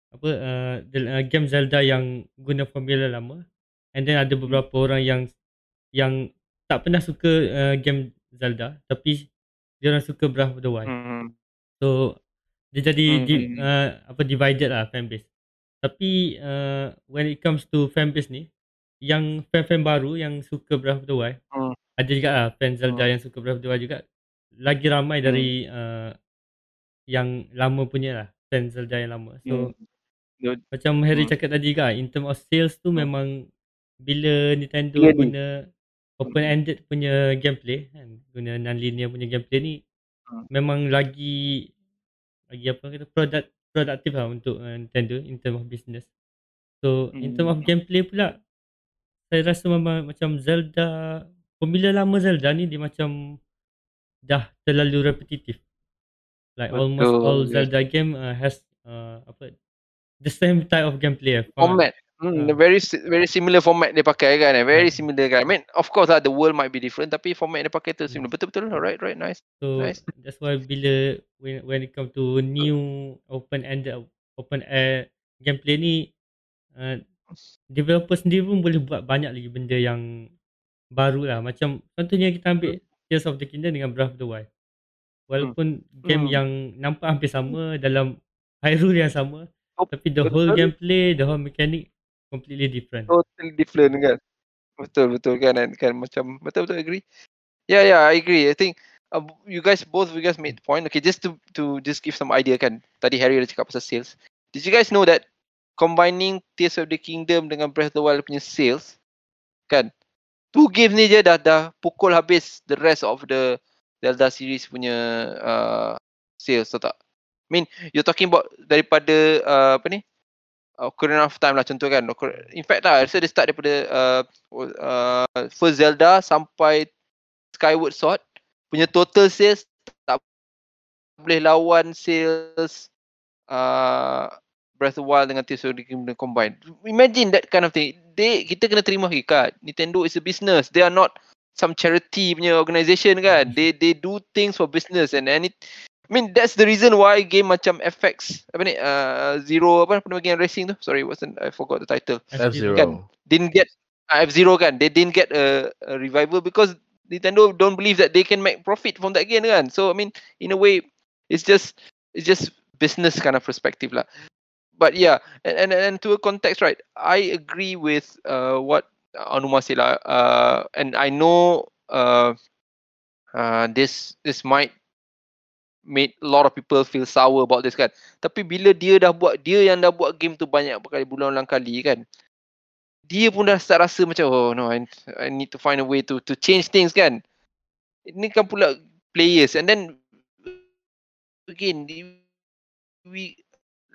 [0.09, 3.45] apa uh, the, uh, game Zelda yang guna formula lama.
[3.93, 5.21] And then ada beberapa orang yang
[5.93, 6.29] yang
[6.69, 9.29] tak pernah suka uh, game Zelda tapi
[9.81, 10.89] dia orang suka Breath of the Wild.
[10.89, 11.33] Hmm.
[11.81, 12.17] So
[12.69, 13.61] dia jadi Hmm, di, hmm, hmm.
[13.61, 15.25] uh, apa divided lah fanbase.
[15.81, 18.49] Tapi uh, when it comes to fanbase ni
[18.99, 21.73] yang fan-fan baru yang suka Breath of the Wild Hmm.
[21.99, 23.11] ada juga lah fan Zelda Hmm.
[23.15, 23.97] yang suka Breath of the Wild juga.
[24.59, 26.11] Lagi ramai dari uh,
[27.07, 29.39] yang lama punya lah fan Zelda yang lama.
[29.47, 29.87] So Hmm.
[30.39, 30.59] Good.
[30.71, 31.31] macam Harry Hmm.
[31.35, 33.03] cakap tadi kan in term of sales tu Hmm.
[33.07, 33.27] memang
[33.99, 35.19] bila Nintendo Clearly.
[35.31, 35.45] guna
[36.19, 39.73] open ended punya gameplay kan guna non linear punya gameplay ni
[40.27, 40.45] Hmm.
[40.51, 41.71] memang lagi
[42.51, 46.07] lagi apa kata product produktif lah untuk uh, Nintendo in term of business.
[46.83, 47.67] So in term of Hmm.
[47.67, 48.39] gameplay pula
[49.29, 51.23] saya rasa memang macam Zelda
[51.55, 53.37] formula lama Zelda ni dia macam
[54.19, 55.61] dah terlalu repetitif.
[56.57, 57.51] Like almost all Betul, yes.
[57.55, 59.55] Zelda game uh, has uh, apa
[60.19, 61.39] the same type of gameplay.
[61.39, 61.45] eh.
[61.55, 61.95] format.
[62.19, 62.51] Hmm, Ah.
[62.51, 64.51] very very similar format dia pakai kan.
[64.51, 64.95] eh, Very Ah.
[64.95, 65.39] similar kan.
[65.39, 68.03] I mean, of course lah the world might be different tapi format dia pakai tu
[68.03, 68.11] Hmm.
[68.11, 68.27] similar.
[68.27, 68.67] Betul betul.
[68.67, 69.39] Alright, right, nice.
[69.63, 70.03] So Nice.
[70.19, 72.75] that's why bila when when it come to new
[73.31, 73.95] open ended
[74.35, 75.07] open air
[75.39, 75.93] gameplay ni
[76.75, 76.99] uh,
[77.69, 80.31] developer sendiri pun boleh buat banyak lagi benda yang
[80.89, 81.39] baru lah.
[81.39, 84.49] Macam contohnya kita ambil Tears of the Kingdom dengan Breath of the Wild.
[85.29, 86.05] Walaupun hmm.
[86.05, 86.33] game hmm.
[86.33, 88.17] yang nampak hampir sama dalam
[88.59, 89.47] Hyrule yang sama,
[89.79, 90.33] oh, tapi the betul.
[90.33, 91.93] whole gameplay, the whole mechanic
[92.33, 93.05] completely different.
[93.07, 94.17] Totally different kan.
[94.79, 97.03] Betul betul kan kan macam betul betul agree.
[97.69, 98.49] Yeah yeah I agree.
[98.49, 100.83] I think uh, you guys both you guys made the point.
[100.89, 102.81] Okay just to to just give some idea kan.
[103.03, 104.17] Tadi Harry ada cakap pasal sales.
[104.51, 105.29] Did you guys know that
[105.79, 108.99] combining Tears of the Kingdom dengan Breath of the Wild punya sales
[109.71, 109.87] kan
[110.51, 113.55] two games ni je dah dah pukul habis the rest of the
[114.03, 114.95] Zelda series punya
[115.39, 115.95] uh,
[116.35, 116.91] sales tak?
[116.91, 117.65] I mean
[117.95, 119.99] you're talking about daripada uh, apa ni?
[120.79, 122.07] Ocarina of Time lah contoh kan.
[122.55, 124.21] In fact lah, rasa dia start daripada uh,
[124.79, 126.87] uh, first Zelda sampai
[127.51, 128.23] Skyward Sword
[128.71, 129.65] punya total sales
[130.05, 130.21] tak
[131.19, 132.87] boleh lawan sales
[133.51, 134.31] uh,
[134.79, 136.55] Breath of the Wild dengan Tears of the Kingdom combine.
[136.87, 137.99] Imagine that kind of thing.
[138.15, 139.59] They, kita kena terima hakikat.
[139.59, 140.71] Nintendo is a business.
[140.71, 141.19] They are not
[141.59, 143.51] some charity punya organisation kan.
[143.51, 145.51] They they do things for business and any
[146.09, 150.23] I mean that's the reason why game macam FX apa ni uh, Zero apa nama
[150.23, 150.75] game racing tu?
[150.79, 152.23] Sorry, wasn't I forgot the title.
[152.31, 152.73] F Zero.
[152.73, 153.03] Kan?
[153.27, 153.67] Didn't get
[154.09, 154.79] uh, F Zero kan.
[154.79, 156.73] They didn't get a, a revival because
[157.11, 159.69] Nintendo don't believe that they can make profit from that game kan.
[159.69, 160.81] So I mean in a way
[161.29, 161.77] it's just
[162.17, 164.07] it's just business kind of perspective lah.
[164.79, 166.79] But yeah, and, and and to a context, right?
[166.95, 169.99] I agree with uh, what Anuma said lah.
[170.07, 172.39] Uh, and I know uh,
[173.35, 174.71] uh, this this might
[175.83, 177.91] made a lot of people feel sour about this kan.
[178.23, 181.83] Tapi bila dia dah buat dia yang dah buat game tu banyak kali berulang-ulang kali
[181.83, 182.07] kan.
[183.09, 184.85] Dia pun dah start rasa macam oh no I,
[185.17, 187.19] I need to find a way to to change things kan.
[188.07, 188.79] Ini kan pula
[189.11, 189.97] players and then
[191.49, 191.83] again
[193.03, 193.35] we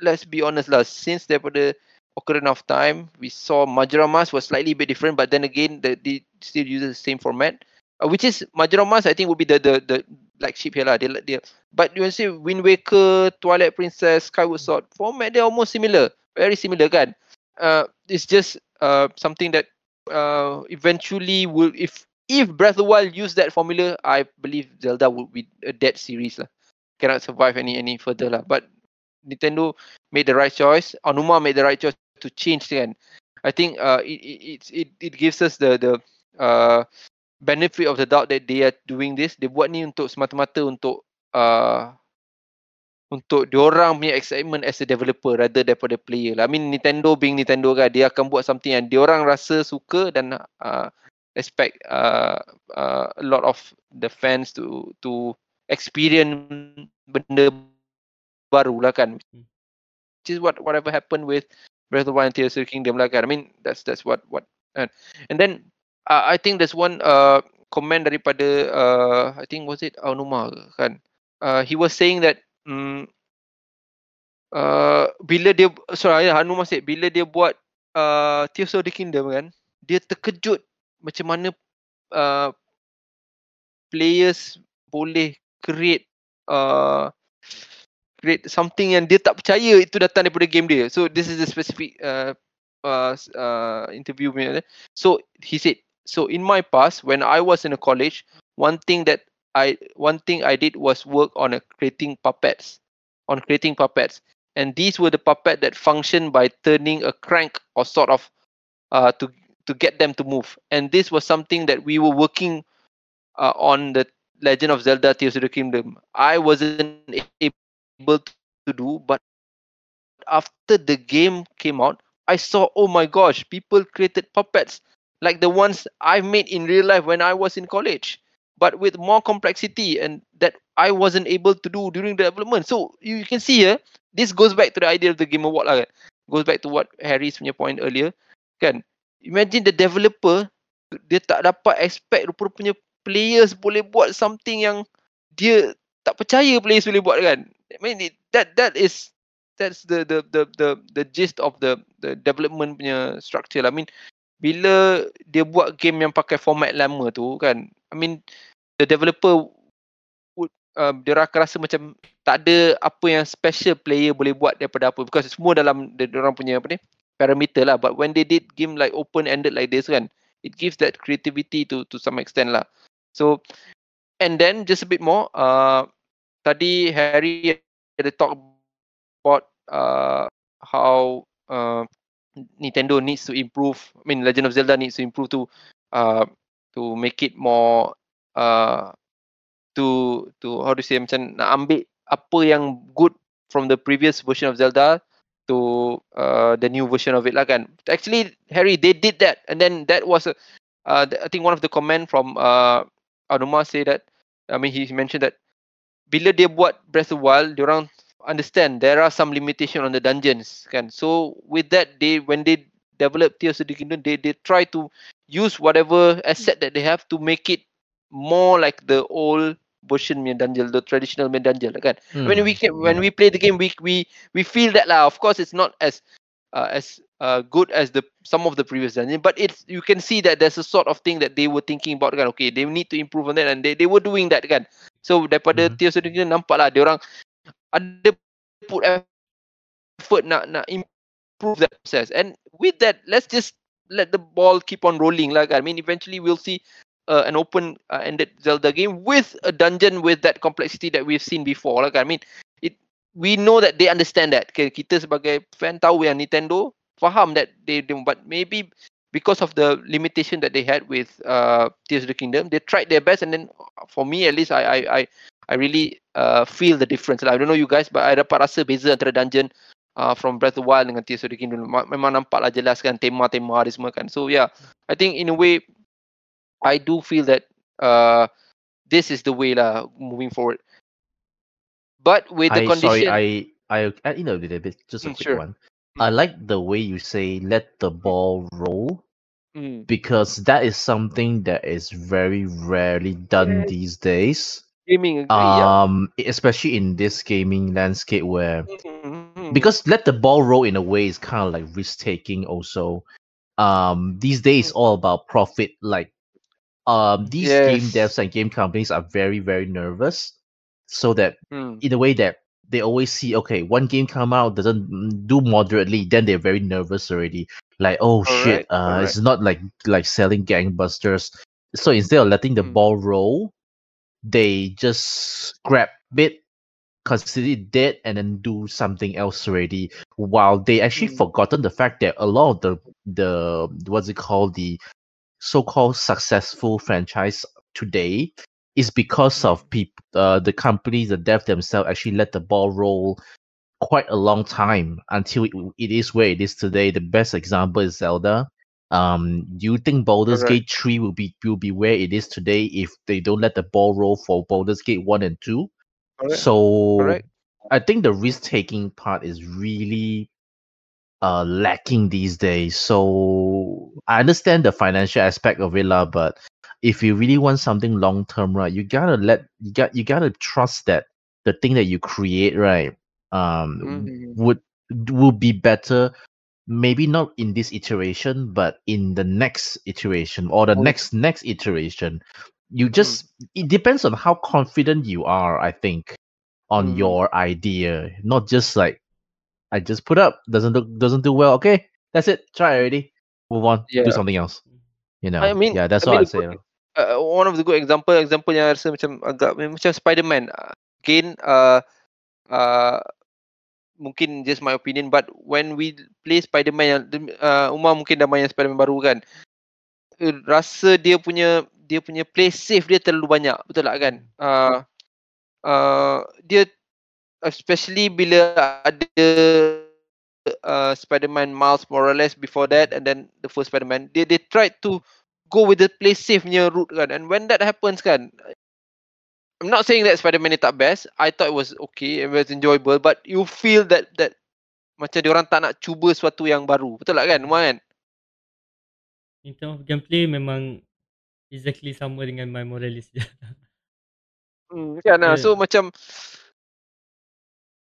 [0.04, 1.72] let's be honest lah, since daripada
[2.14, 5.98] Ocarina of Time, we saw Majora Mask was slightly bit different, but then again, the,
[5.98, 7.64] they still use the same format,
[7.98, 9.06] uh, which is Majora Mask.
[9.08, 10.04] I think would be the the the
[10.38, 10.96] like sheep here lah.
[10.96, 11.40] They, they,
[11.72, 16.86] but you see Wind Waker, Twilight Princess, Skyward Sword format, they're almost similar, very similar
[16.88, 17.14] kan.
[17.58, 19.66] Uh, it's just uh something that
[20.10, 25.10] uh eventually will if if Breath of the Wild use that formula, I believe Zelda
[25.10, 26.46] would be a dead series lah.
[26.98, 28.42] Cannot survive any any further lah.
[28.46, 28.70] But
[29.24, 29.74] Nintendo
[30.12, 30.94] made the right choice.
[31.04, 32.94] Anuma made the right choice to change kan.
[33.44, 35.92] I think uh, it, it it it gives us the the
[36.40, 36.84] uh,
[37.44, 39.36] benefit of the doubt that they are doing this.
[39.36, 41.04] Dia buat ni untuk semata-mata untuk
[41.36, 41.92] uh,
[43.12, 46.48] untuk diorang punya excitement as a developer rather daripada player lah.
[46.48, 50.40] I mean Nintendo being Nintendo kan, dia akan buat something yang diorang rasa suka dan
[50.40, 50.88] uh,
[51.36, 52.40] expect uh,
[52.74, 53.60] uh, a lot of
[53.92, 55.36] the fans to to
[55.68, 56.48] experience
[57.06, 57.52] benda
[58.54, 59.18] baru lah kan.
[59.34, 59.44] Hmm.
[60.22, 61.50] Which is what whatever happened with
[61.90, 63.26] Breath of the Wild and Tears of the Kingdom lah kan.
[63.26, 64.46] I mean that's that's what what
[64.78, 64.86] and
[65.26, 65.66] and then
[66.06, 67.42] uh, I think there's one uh
[67.74, 71.02] comment daripada uh I think was it Aonuma kan.
[71.42, 73.04] Uh, he was saying that um,
[74.54, 77.58] uh, bila dia sorry Hanu masih bila dia buat
[77.92, 79.46] uh, Tears of the Kingdom kan
[79.84, 80.64] dia terkejut
[81.04, 81.48] macam mana
[82.16, 82.48] uh,
[83.92, 84.56] players
[84.88, 86.08] boleh create
[86.48, 87.12] uh,
[88.24, 90.88] create something yang dia tak percaya itu datang daripada game dia.
[90.88, 92.32] So this is a specific uh,
[92.80, 94.32] uh, uh, interview.
[94.96, 95.76] So he said,
[96.08, 98.24] so in my past when I was in a college,
[98.56, 102.80] one thing that I one thing I did was work on a creating puppets,
[103.28, 104.24] on creating puppets,
[104.56, 108.24] and these were the puppet that function by turning a crank or sort of
[108.90, 109.28] uh, to
[109.68, 110.56] to get them to move.
[110.72, 112.64] And this was something that we were working
[113.36, 114.08] uh, on the
[114.42, 115.96] Legend of Zelda Tears of the Kingdom.
[116.14, 117.00] I wasn't
[117.40, 117.63] able
[118.00, 119.20] able to do but
[120.26, 124.80] after the game came out i saw oh my gosh people created puppets
[125.20, 128.20] like the ones i made in real life when i was in college
[128.58, 132.66] but with more complexity and that i wasn't able to do during the development.
[132.66, 133.78] So you can see here
[134.14, 135.84] this goes back to the idea of the game award lah
[136.30, 138.14] goes back to what harry's punya point earlier
[138.62, 138.82] kan?
[139.24, 140.48] Imagine the developer
[141.10, 144.86] dia tak dapat expect rupanya players boleh buat something yang
[145.34, 145.74] dia
[146.06, 149.10] tak percaya players boleh buat kan I mean it, that that is
[149.58, 153.70] that's the the the the the gist of the the development punya structure lah.
[153.70, 153.88] I mean
[154.38, 158.22] bila dia buat game yang pakai format lama tu kan I mean
[158.78, 159.46] the developer
[160.34, 161.94] would uh, dia rasa macam
[162.26, 165.06] tak ada apa yang special player boleh buat daripada apa.
[165.06, 166.78] Because semua dalam dia orang punya apa ni
[167.18, 167.78] parameter lah.
[167.78, 170.10] But when they did game like open ended like this kan
[170.42, 172.66] it gives that creativity to to some extent lah.
[173.14, 173.40] So
[174.18, 175.86] and then just a bit more uh,
[176.44, 177.63] tadi Harry
[177.98, 178.34] ada talk
[179.22, 180.26] about uh,
[180.62, 181.84] how uh,
[182.58, 183.78] Nintendo needs to improve.
[183.96, 185.48] I mean, Legend of Zelda needs to improve to
[185.92, 186.26] uh,
[186.74, 187.94] to make it more
[188.34, 188.90] uh,
[189.78, 191.80] to to how to say macam nak ambil
[192.10, 193.14] apa yang good
[193.50, 194.98] from the previous version of Zelda
[195.46, 197.70] to uh, the new version of it lah kan.
[197.86, 200.34] Actually, Harry, they did that, and then that was uh,
[200.86, 202.84] I think one of the comment from uh,
[203.30, 204.10] Anuma say that,
[204.48, 205.38] I mean he mentioned that
[206.10, 207.88] bila dia buat Breath of the Wild, orang
[208.26, 210.88] understand there are some limitation on the dungeons kan.
[210.90, 212.66] So with that, they when they
[212.98, 214.90] develop Tears of the Kingdom, they they try to
[215.28, 217.62] use whatever asset that they have to make it
[218.10, 219.56] more like the old
[219.88, 221.96] version main dungeon, the traditional main dungeon lah kan.
[222.12, 222.26] Hmm.
[222.26, 225.06] When we can, when we play the game, we we we feel that lah.
[225.06, 226.00] Of course, it's not as
[226.52, 230.00] uh, as uh, good as the some of the previous dungeon, but it's you can
[230.00, 232.28] see that there's a sort of thing that they were thinking about kan.
[232.32, 234.64] Okay, they need to improve on that, and they they were doing that kan.
[235.04, 235.76] So daripada hmm.
[235.76, 236.98] Tears of the Kingdom nampak lah, dia orang
[237.76, 238.10] ada
[238.64, 243.60] put effort nak nak improve that process, and with that, let's just
[243.92, 245.60] let the ball keep on rolling lah kan.
[245.60, 246.64] I mean, eventually we'll see
[247.08, 251.22] uh, an open uh, ended Zelda game with a dungeon with that complexity that we've
[251.22, 252.06] seen before lah kan.
[252.06, 252.22] I mean
[252.64, 252.76] it
[253.12, 254.50] we know that they understand that.
[254.56, 258.70] Okay, kita sebagai fan tahu yang Nintendo faham that they do but maybe
[259.14, 262.90] because of the limitation that they had with uh, Tears of the Kingdom, they tried
[262.90, 263.48] their best and then
[263.86, 265.00] for me at least I I I,
[265.48, 267.22] I really uh, feel the difference.
[267.22, 269.54] I don't know you guys but I dapat rasa beza antara dungeon
[269.94, 271.62] uh, from Breath of the Wild dengan Tears of the Kingdom.
[271.70, 274.10] Memang nampak lah jelas kan tema-tema dia semua kan.
[274.10, 274.50] So yeah,
[274.90, 275.62] I think in a way
[276.66, 277.46] I do feel that
[277.78, 278.26] uh,
[278.90, 280.58] this is the way lah moving forward.
[282.02, 283.24] But with the I, condition, sorry, I
[283.70, 285.38] I add in a little bit, just a Mm, quick sure.
[285.38, 285.54] one.
[286.00, 289.03] I like the way you say let the ball roll
[289.54, 293.66] mm, because that is something that is very rarely done Yes.
[293.66, 294.62] these days.
[294.86, 295.78] gaming yeah.
[295.82, 298.68] Um, especially in this gaming landscape where
[299.36, 299.52] Mhm.
[299.52, 303.04] because let the ball roll in a way is kind of like risk taking also.
[303.58, 305.72] Um, these days all about profit.
[305.82, 306.12] Like,
[306.86, 310.32] um, these game devs and game companies are very very nervous,
[310.86, 314.56] so that Mm, in a way that they always see okay one game come out
[314.56, 317.46] doesn't mm, do moderately then they're very nervous already
[317.78, 321.30] like oh shit Correct, uh it's not like like selling gangbusters
[321.74, 322.72] so instead of letting the Mm.
[322.72, 323.50] ball roll
[324.22, 326.40] they just grab it
[327.04, 331.16] consider it dead and then do something else already while they actually Mm.
[331.16, 334.78] forgotten the fact that a lot of the the what's it called the
[335.40, 337.44] so-called successful franchise
[337.74, 338.32] today
[338.76, 343.18] is because of people uh, the companies the dev themselves actually let the ball roll
[343.84, 347.82] quite a long time until it, it is where it is today the best example
[347.82, 348.48] is zelda
[348.90, 350.68] um do you think Baldur's Correct.
[350.68, 353.62] Gate 3 will be will be where it is today if they don't let the
[353.62, 355.68] ball roll for Baldur's Gate 1 and 2
[356.20, 356.38] correct.
[356.40, 357.28] so Correct.
[357.70, 360.30] I think the risk taking part is really
[361.22, 362.76] uh lacking these days.
[362.76, 366.38] So I understand the financial aspect of it, lah, but
[366.82, 370.30] if you really want something long term, right, you gotta let you got you gotta
[370.30, 371.06] trust that
[371.44, 372.94] the thing that you create, right,
[373.34, 374.38] um Mhm.
[374.38, 374.60] would
[375.10, 376.14] would be better
[376.70, 380.82] maybe not in this iteration but in the next iteration or the Oh.
[380.86, 382.22] next next iteration.
[382.72, 383.28] You just
[383.58, 386.14] it depends on how confident you are i think
[386.72, 386.98] on Mm.
[386.98, 388.10] your idea.
[388.24, 389.02] Not just like
[389.74, 391.58] i just put up doesn't look doesn't do well.
[391.60, 393.10] Okay that's it try already
[393.50, 394.62] move on do something else.
[395.20, 395.42] You know?
[395.42, 396.44] I mean- yeah that's I what mean, i say
[396.96, 400.72] uh, one of the good example example yang I rasa macam agak macam Spider-Man uh,
[401.02, 401.82] again uh,
[402.48, 403.00] uh,
[404.04, 407.02] mungkin just my opinion but when we play Spider-Man yang
[407.40, 409.16] uh, Umar mungkin dah main yang Spider-Man baru kan
[410.20, 414.14] uh, rasa dia punya dia punya play safe dia terlalu banyak betul tak kan?
[414.40, 414.76] Uh,
[415.64, 416.68] uh, dia
[417.44, 419.08] especially bila ada
[420.64, 425.00] uh, Spider-Man Miles Morales before that and then the first Spider-Man they they tried to
[425.52, 428.32] go with the play safe punya route kan and when that happens kan
[429.64, 432.52] I'm not saying that Spider-Man ni tak best I thought it was okay it was
[432.52, 434.36] enjoyable but you feel that that
[435.00, 437.78] macam dia orang tak nak cuba sesuatu yang baru betul tak kan Umar kan
[439.44, 440.84] In terms of gameplay memang
[441.48, 443.24] exactly sama dengan My Morales je.
[444.68, 445.40] hmm, kan yeah.
[445.40, 445.60] so Yeah.
[445.64, 445.84] macam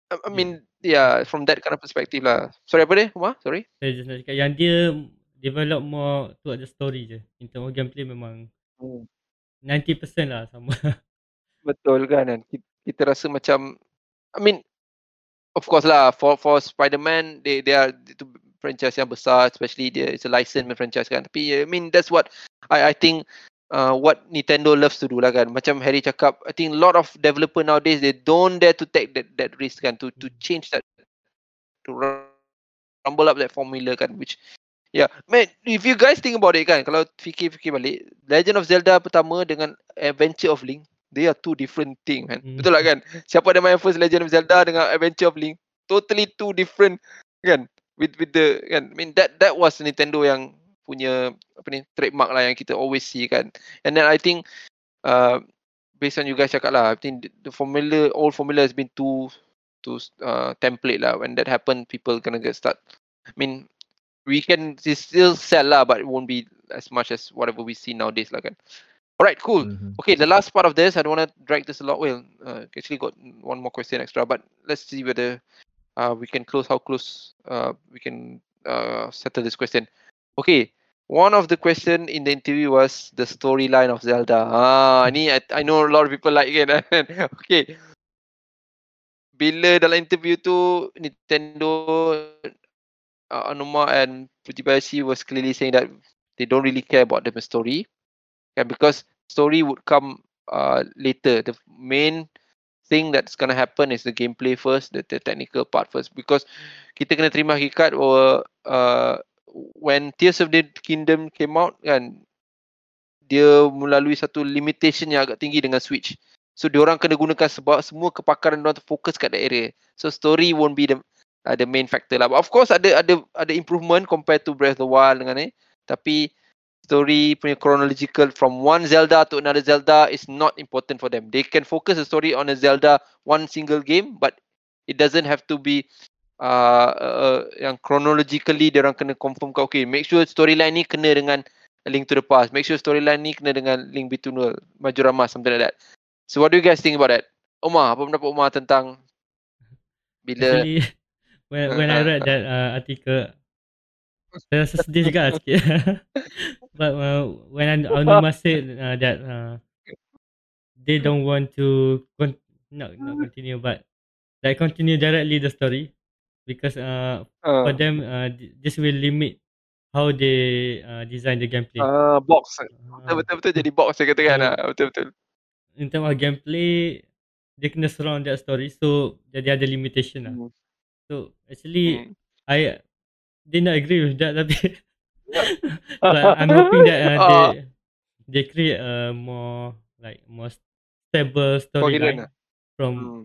[0.09, 0.33] I, Yeah.
[0.33, 0.51] mean
[0.81, 4.25] yeah from that kind of perspective lah sorry apa dia Umar sorry Saya just nak
[4.25, 4.97] cakap yang dia
[5.39, 7.19] develop more towards the story je.
[7.39, 8.51] In terms of gameplay memang
[8.83, 9.07] hmm.
[9.63, 10.75] 90% lah sama.
[11.63, 12.41] Betul kan kan.
[12.47, 13.77] Kita, kita rasa macam
[14.37, 14.65] I mean
[15.57, 18.25] of course lah for for Spider-Man they they are itu
[18.59, 21.27] franchise yang besar especially dia it's a licensed franchise kan.
[21.27, 22.31] Tapi I mean that's what
[22.71, 23.27] I I think
[23.75, 25.51] uh, what Nintendo loves to do lah kan.
[25.51, 29.13] Macam Harry cakap I think a lot of developer nowadays they don't dare to take
[29.19, 30.83] that that risk kan to to change that
[31.87, 34.39] to rumble up that formula kan which
[34.89, 38.97] Yeah, man, if you guys think about it kan, kalau fikir-fikir balik, Legend of Zelda
[38.97, 42.41] pertama dengan Adventure of Link, they are two different thing kan.
[42.41, 42.57] Hmm.
[42.61, 42.99] Betul tak kan?
[43.25, 45.57] Siapa ada main first Legend of Zelda dengan Adventure of Link,
[45.89, 47.01] totally two different
[47.45, 47.69] kan.
[47.99, 50.55] With with the kan, I mean that that was Nintendo yang
[50.89, 53.53] punya apa ni trademark lah yang kita always see kan.
[53.85, 54.47] And then I think
[55.05, 55.43] uh,
[55.99, 59.29] based on you guys cakap lah, I think the formula, all formula has been too
[59.83, 61.19] too uh, template lah.
[61.19, 62.79] When that happen, people gonna get start.
[63.27, 63.69] I mean,
[64.25, 67.93] we can still sell lah, but it won't be as much as whatever we see
[67.93, 68.57] nowadays lah kan.
[69.19, 69.67] Alright, cool.
[69.67, 69.99] Mm-hmm.
[69.99, 71.99] Okay, the last part of this, I don't want to drag this a lot.
[71.99, 75.43] Well, uh, actually got one more question extra, but let's see whether
[75.97, 79.89] uh, we can close how close uh, we can uh, settle this question.
[80.39, 80.71] Okay,
[81.09, 84.47] one of the question in the interview was the storyline of Zelda.
[84.47, 86.71] Ah, ni I, I know a lot of people like it.
[87.43, 87.75] okay.
[89.35, 91.71] Bila dalam interview tu Nintendo
[93.35, 95.91] uh, Anuma and Futibayashi was clearly saying that
[96.39, 97.83] they don't really care about the story.
[98.59, 101.43] And because story would come uh, later.
[101.45, 102.29] The main
[102.89, 106.15] thing that's gonna happen is the gameplay first, the, the technical part first.
[106.17, 106.49] Because
[106.97, 109.21] kita kena terima hakikat or uh,
[109.79, 112.25] when Tears of the Kingdom came out kan,
[113.29, 116.17] dia melalui satu limitation yang agak tinggi dengan Switch.
[116.57, 119.71] So dia orang kena gunakan sebab semua kepakaran dia fokus kat that area.
[119.95, 120.99] So story won't be the
[121.45, 122.27] uh, the main factor lah.
[122.27, 125.49] But of course ada ada ada improvement compared to Breath of the Wild dengan ni.
[125.85, 126.33] Tapi
[126.89, 131.29] story punya chronological from one Zelda to another Zelda is not important for them.
[131.29, 132.97] They can focus the story on a Zelda
[133.29, 134.41] one single game but
[134.89, 135.85] it doesn't have to be
[136.41, 141.13] uh, uh, yang chronologically dia orang kena confirm kau okay make sure storyline ni kena
[141.13, 141.45] dengan
[141.89, 142.53] Link to the Past.
[142.53, 145.75] Make sure storyline ni kena dengan Link Between World, Majorama something like that.
[146.29, 147.25] So what do you guys think about that?
[147.65, 149.01] Omar, apa pendapat Omar tentang
[150.23, 150.85] bila Actually,
[151.53, 153.33] when when I read that uh, article
[154.47, 155.61] saya rasa sedih juga lah sikit.
[156.79, 159.53] But uh, when Anuma said uh, that uh,
[160.79, 162.39] they don't want to con-
[162.71, 163.85] not not continue but
[164.41, 165.93] like continue directly the story
[166.49, 167.63] because uh, uh.
[167.67, 168.33] for them uh,
[168.63, 169.37] this will limit
[169.93, 171.81] how they uh, design the gameplay.
[171.81, 172.57] Uh, box.
[173.05, 175.09] Betul betul jadi box saya katakan uh, betul betul.
[175.77, 177.05] In terms of gameplay
[177.59, 180.35] dia kena surround that story so jadi ada limitation lah.
[180.35, 180.51] Hmm.
[181.11, 182.13] So actually hmm.
[182.49, 182.81] I
[183.49, 184.77] did not agree with that tapi
[186.05, 187.53] but I'm hoping that uh, they ah.
[188.29, 190.53] they create a more like more
[191.09, 192.29] stable storyline
[192.77, 193.25] from hmm.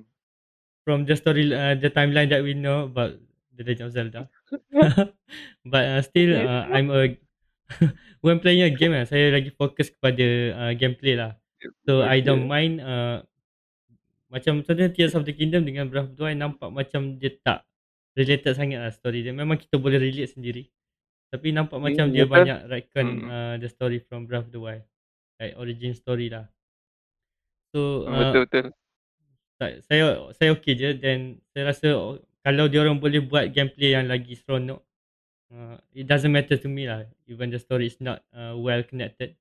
[0.87, 3.19] from the story uh, the timeline that we know about
[3.55, 4.21] the Legend of Zelda.
[5.71, 7.15] but uh, still uh, I'm a
[8.25, 10.25] when playing a game uh, saya lagi fokus kepada
[10.55, 11.37] uh, gameplay lah.
[11.87, 13.23] So I don't mind uh,
[14.27, 17.63] macam contohnya Tears of the Kingdom dengan Breath of the Wild nampak macam dia tak
[18.13, 19.33] related sangat lah story dia.
[19.33, 20.69] Memang kita boleh relate sendiri.
[21.33, 23.29] Tapi nampak hmm, macam dia banyak reckon hmm.
[23.29, 24.85] uh, the story from Breath of the Wild.
[25.41, 26.45] Like origin story lah.
[27.73, 28.65] So uh, betul betul.
[29.89, 30.03] Saya
[30.37, 31.87] saya okey je dan saya rasa
[32.45, 34.83] kalau dia orang boleh buat gameplay yang lagi seronok
[35.55, 39.33] uh, it doesn't matter to me lah even the story is not uh, well connected.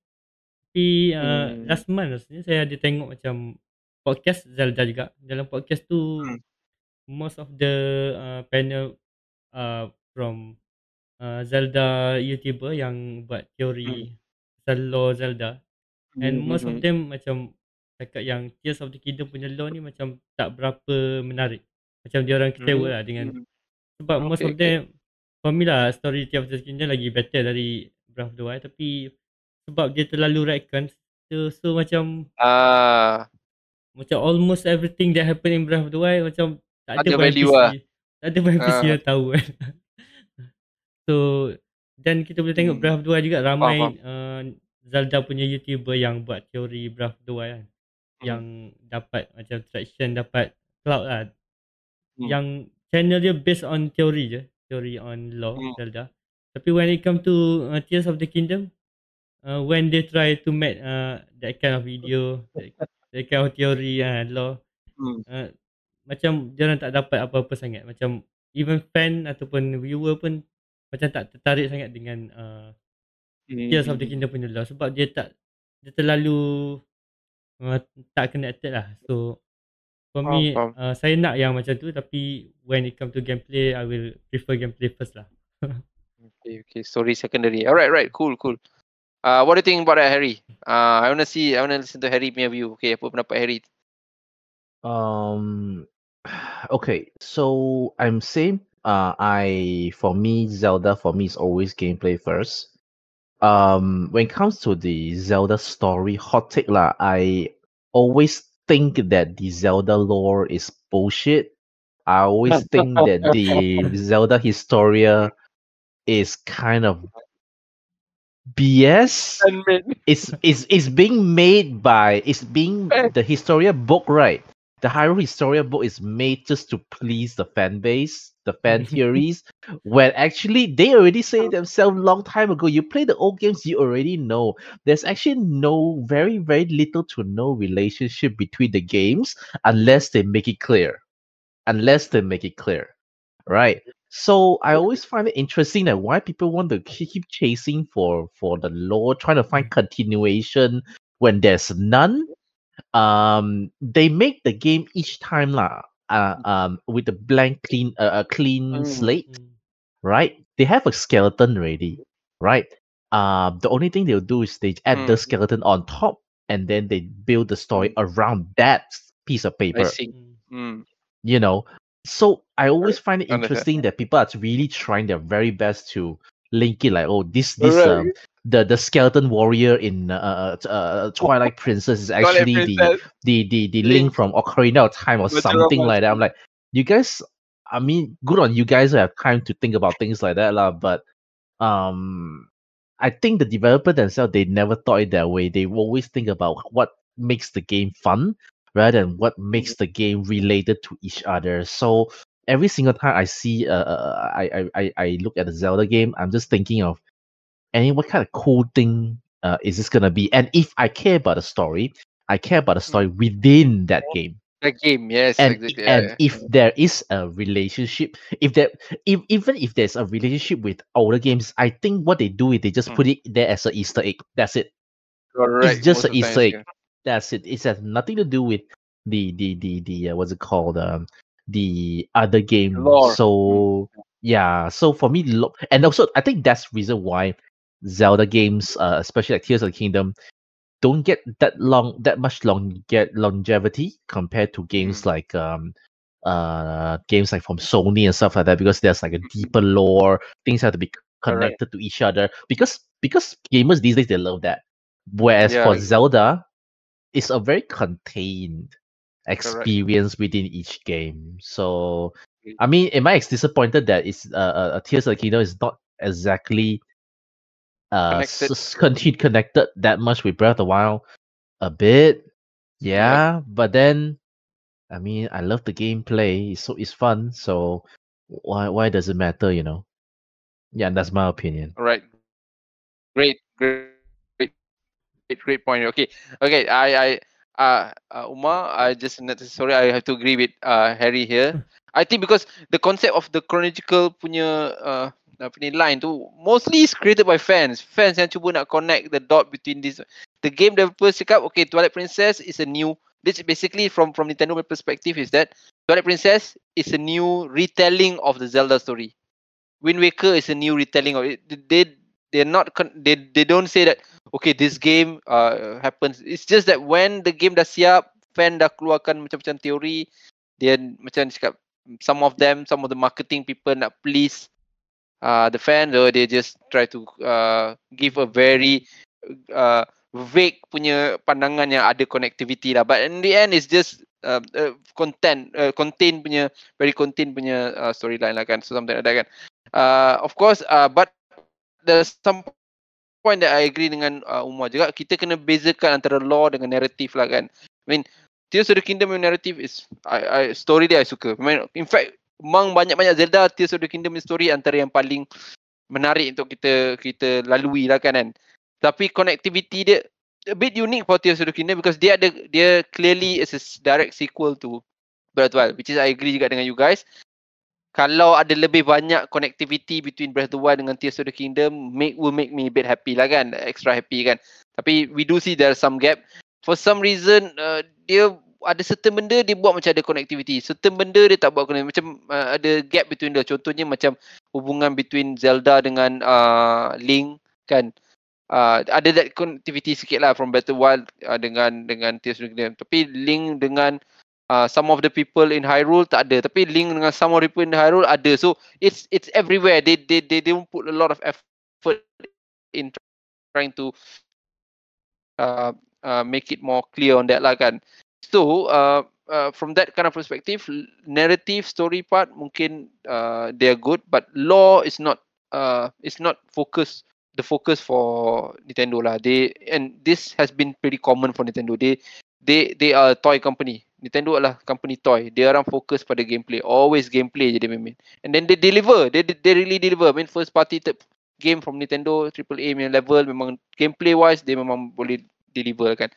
[0.73, 1.69] Tapi uh, hmm.
[1.69, 3.61] last month rasanya saya ada tengok macam
[4.01, 5.13] podcast Zelda juga.
[5.21, 6.52] Dalam podcast tu hmm
[7.07, 7.75] most of the
[8.15, 8.99] uh, panel
[9.53, 10.57] uh, from
[11.23, 14.13] uh, Zelda YouTuber yang buat teori
[14.63, 14.91] pasal hmm.
[14.91, 15.51] law Zelda
[16.21, 16.49] and mm-hmm.
[16.49, 16.83] most of hmm.
[16.83, 17.37] them macam
[17.99, 21.63] cakap yang Tears of the Kingdom punya law ni macam tak berapa menarik
[22.03, 22.93] macam dia orang kecewa mm-hmm.
[22.93, 23.45] lah dengan hmm.
[24.03, 24.79] sebab okay, most of them
[25.43, 28.63] for me lah story Tears of the Kingdom lagi better dari Breath of the Wild
[28.63, 29.11] tapi
[29.71, 30.91] sebab dia terlalu retcon
[31.31, 33.17] so, so macam ah uh.
[33.93, 37.51] macam almost everything that happen in Breath of the Wild macam tak ada, ada value
[37.51, 37.73] lah.
[38.23, 38.99] Tak ada privacy uh.
[39.03, 39.47] tahu kan.
[41.07, 41.15] so
[41.99, 42.83] dan kita boleh tengok hmm.
[42.83, 44.41] Breath of the Wild juga ramai uh,
[44.87, 47.63] Zelda punya YouTuber yang buat teori Breath of the Wild kan.
[47.63, 48.23] Hmm.
[48.23, 48.43] Yang
[48.87, 50.47] dapat macam traction dapat
[50.87, 51.23] cloud lah.
[52.19, 52.29] Hmm.
[52.31, 52.47] Yang
[52.95, 54.43] channel dia based on teori je.
[54.71, 55.75] Teori on law hmm.
[55.79, 56.11] Zelda.
[56.53, 58.69] Tapi when it come to uh, Tears of the Kingdom,
[59.41, 62.77] uh, when they try to make uh, that kind of video, that,
[63.13, 64.51] that kind of theory and uh, law,
[65.01, 65.25] hmm.
[65.33, 65.49] uh,
[66.07, 67.87] macam dia orang tak dapat apa-apa sangat.
[67.87, 68.23] Macam
[68.53, 70.45] even fan ataupun viewer pun
[70.93, 72.69] macam tak tertarik sangat dengan uh,
[73.49, 73.73] hmm.
[73.73, 75.33] Tears of the Kingdom punya law sebab dia tak
[75.81, 76.79] dia terlalu
[77.65, 77.81] uh,
[78.13, 78.93] tak connected lah.
[79.09, 79.41] So
[80.13, 83.89] for me uh, saya nak yang macam tu tapi when it come to gameplay I
[83.89, 85.27] will prefer gameplay first lah.
[86.43, 86.83] Okay okay.
[86.87, 87.67] Story secondary.
[87.67, 88.11] Alright right.
[88.11, 88.59] Cool cool.
[89.23, 90.43] Uh, what do you think about that Harry?
[90.67, 92.75] Uh, I want to see I want to listen to Harry punya view.
[92.79, 93.59] Okay apa pendapat Harry?
[94.83, 95.87] Um
[96.71, 102.69] Okay, so I'm same uh, I for me Zelda for me is always gameplay first.
[103.41, 107.51] Um, when it comes to the Zelda story, hot take lah, I
[107.93, 111.55] always think that the Zelda lore is bullshit.
[112.07, 115.33] I always think that the Zelda Historia
[116.07, 117.07] is kind of
[118.55, 119.41] BS.
[120.07, 124.43] It's it's it's being made by it's being the Historia book, right?
[124.83, 129.45] The Hyrule Historia book is made just to please the fan base, the fan theories,
[129.85, 131.51] when actually they already say oh.
[131.51, 132.67] themselves long time ago.
[132.67, 134.55] You play the old games, you already know.
[134.85, 140.49] There's actually no very, very little to no relationship between the games unless they make
[140.49, 140.99] it clear.
[141.69, 142.89] Unless they make it clear.
[143.47, 143.83] Right.
[144.09, 148.59] So I always find it interesting that why people want to keep chasing for for
[148.59, 149.71] the lore, trying to find mm.
[149.71, 150.83] continuation
[151.19, 152.27] when there's none
[152.95, 158.23] um they make the game each time lah uh, um with a blank clean uh,
[158.23, 159.51] a clean Mm, slate mm.
[160.03, 162.01] right they have a skeleton ready
[162.41, 162.67] right
[163.13, 165.17] um the only thing they'll do is they add the Mm.
[165.17, 168.85] skeleton on top and then they build the story around that
[169.27, 169.81] piece of paper.
[169.81, 170.15] I paper see.
[170.15, 170.37] Mm.
[170.53, 170.85] Mm.
[171.23, 171.65] you know
[172.05, 176.19] so i always find it interesting that people are really trying their very best to
[176.53, 178.17] link it like oh this this um, Alright.
[178.45, 183.01] The the skeleton warrior in uh, uh, uh twilight princess is actually the Princess.
[183.23, 183.95] the the the Link.
[183.95, 186.11] link from Ocarina of Time or something like that.
[186.11, 186.35] I'm like,
[186.73, 187.23] you guys,
[187.71, 190.55] I mean, good on you guys who have time to think about things like that,
[190.55, 190.73] lah.
[190.73, 191.03] But
[191.61, 192.49] um,
[192.99, 195.49] I think the developer themselves they never thought it that way.
[195.49, 198.35] They always think about what makes the game fun
[198.75, 201.65] rather than what makes the game related to each other.
[201.65, 202.11] So
[202.49, 205.87] every single time I see, uh, uh, I, I I I look at the Zelda
[205.87, 206.99] game, I'm just thinking of,
[207.75, 210.33] any what kind of cool thing uh, is this gonna be?
[210.33, 211.93] And if I care about the story,
[212.29, 214.41] I care about the story within that game.
[214.63, 215.85] The game, yes, And exactly.
[215.87, 218.71] and yeah, if there is a relationship, if there,
[219.07, 222.61] if even if there's a relationship with older games, I think what they do is
[222.61, 222.97] they just Mm.
[222.97, 224.17] put it there as an Easter egg.
[224.37, 224.71] That's it.
[225.35, 225.61] correct.
[225.61, 226.57] It's just most an Easter egg.
[227.05, 227.47] That's it.
[227.47, 228.63] It has nothing to do with
[229.07, 231.07] the the the the uh, what's it called um
[231.49, 232.85] the other game.
[232.85, 233.17] Lore.
[233.17, 233.89] So
[234.23, 237.35] yeah, so for me, lo- and also I think that's reason why
[237.87, 240.15] Zelda games, uh, especially like Tears of the Kingdom,
[240.81, 245.73] don't get that long, that much long get longevity compared to games like um
[246.25, 250.21] uh games like from Sony and stuff like that because there's like a deeper lore.
[250.45, 250.91] Things have to be
[251.23, 251.61] Correct.
[251.61, 254.63] connected to each other because because gamers these days they love that.
[255.13, 255.63] Whereas Yeah.
[255.63, 256.45] for Zelda,
[257.13, 258.77] it's a very contained
[259.27, 261.37] experience within each game.
[261.41, 262.13] So,
[262.47, 262.59] Mm.
[262.59, 265.57] I mean, am I disappointed that it's uh, uh, uh, Tears of the Kingdom is
[265.61, 266.81] not exactly
[267.93, 268.51] uh Connected.
[268.51, 271.03] s- conti- connected that much with Breath of the Wild?
[271.61, 272.25] A bit,
[272.81, 274.19] yeah, but then,
[274.91, 276.53] I mean, I love the gameplay.
[276.53, 277.33] It's so it's fun.
[277.33, 277.85] So
[278.29, 279.53] why why does it matter?
[279.53, 279.85] You know?
[280.73, 281.77] Yeah, that's my opinion.
[281.77, 282.03] All right.
[283.15, 283.87] Great, great,
[284.39, 284.55] great,
[285.27, 285.85] great, great point.
[285.85, 286.09] Okay,
[286.43, 286.67] okay.
[286.69, 287.09] I, I,
[287.59, 289.75] uh, uh Umar, I just not sorry.
[289.75, 291.57] I have to agree with uh Harry here.
[291.95, 295.11] I think because the concept of the chronological punya uh
[295.43, 297.83] apa ni line tu mostly is created by fans.
[297.83, 299.99] Fans yang cuba nak connect the dot between this.
[300.47, 302.95] The game developers cakap, okay, Twilight Princess is a new.
[303.23, 305.55] This basically from from Nintendo perspective is that
[305.87, 309.15] Twilight Princess is a new retelling of the Zelda story.
[309.83, 311.43] Wind Waker is a new retelling of it.
[311.47, 311.99] They
[312.31, 314.03] they're not they they don't say that
[314.35, 316.23] okay this game uh happens.
[316.23, 320.11] It's just that when the game dah siap, fan dah keluarkan macam-macam teori,
[320.59, 321.55] dia macam cakap
[322.03, 324.51] some of them, some of the marketing people nak please
[325.23, 328.85] uh so they just try to uh give a very
[329.55, 332.85] uh vague punya pandangan yang ada connectivity lah.
[332.85, 337.73] But in the end, it's just uh, uh, content, uh, contain punya very contain punya
[337.75, 338.61] uh, storyline lah kan.
[338.61, 339.27] So something like that kan.
[339.73, 341.09] Uh, of course, uh, but
[341.89, 342.45] there's some
[343.25, 344.93] point that I agree dengan uh, Umar juga.
[344.93, 347.49] Kita kena bezakan antara law dengan narrative lah kan.
[347.49, 348.05] I mean,
[348.53, 351.33] Tears of the Kingdom narrative is I, I story dia I suka.
[351.33, 355.29] I mean, in fact, among banyak-banyak Zelda, Tears of the Kingdom story antara yang paling
[355.93, 358.29] menarik untuk kita kita lalui lah kan kan.
[358.81, 359.99] Tapi connectivity dia
[360.49, 363.61] a bit unique for Tears of the Kingdom because dia ada dia clearly is a
[363.85, 364.83] direct sequel to
[365.37, 367.07] Breath of the Wild which is I agree juga dengan you guys.
[367.93, 371.93] Kalau ada lebih banyak connectivity between Breath of the Wild dengan Tears of the Kingdom
[371.93, 374.41] make will make me a bit happy lah kan, extra happy kan.
[374.81, 376.25] Tapi we do see there some gap.
[376.65, 378.33] For some reason uh, dia
[378.67, 380.63] ada certain benda dia buat macam ada connectivity.
[380.63, 381.93] Certain benda dia tak buat connectivity.
[381.99, 383.45] Macam uh, ada gap between dia.
[383.47, 384.17] Contohnya macam
[384.55, 387.91] hubungan between Zelda dengan uh, Link kan.
[388.53, 392.53] Uh, ada that connectivity sikit lah from Battle Wild uh, dengan dengan Tears of the
[392.53, 392.77] Kingdom.
[392.77, 393.97] Tapi Link dengan
[394.53, 397.49] uh, some of the people in Hyrule tak ada tapi link dengan some of the
[397.49, 401.09] people in Hyrule ada so it's it's everywhere they they they don't put a lot
[401.09, 402.05] of effort
[402.77, 402.93] in
[403.57, 403.97] trying to
[405.41, 405.73] uh,
[406.05, 407.81] uh, make it more clear on that lah kan
[408.25, 410.65] so uh, uh, from that kind of perspective
[411.07, 415.21] narrative story part mungkin uh, they are good but law is not
[415.53, 417.05] uh, it's not focus
[417.37, 419.17] the focus for Nintendo lah.
[419.17, 421.79] They and this has been pretty common for Nintendo.
[421.79, 422.01] They
[422.45, 423.85] they they are a toy company.
[424.03, 425.31] Nintendo adalah company toy.
[425.31, 426.61] Dia orang fokus pada gameplay.
[426.61, 427.97] Always gameplay je dia main.
[428.27, 429.09] And then they deliver.
[429.09, 430.11] They they really deliver.
[430.11, 431.01] I mean first party third
[431.41, 435.23] game from Nintendo triple A punya level memang gameplay wise dia memang boleh
[435.57, 436.11] deliver kan.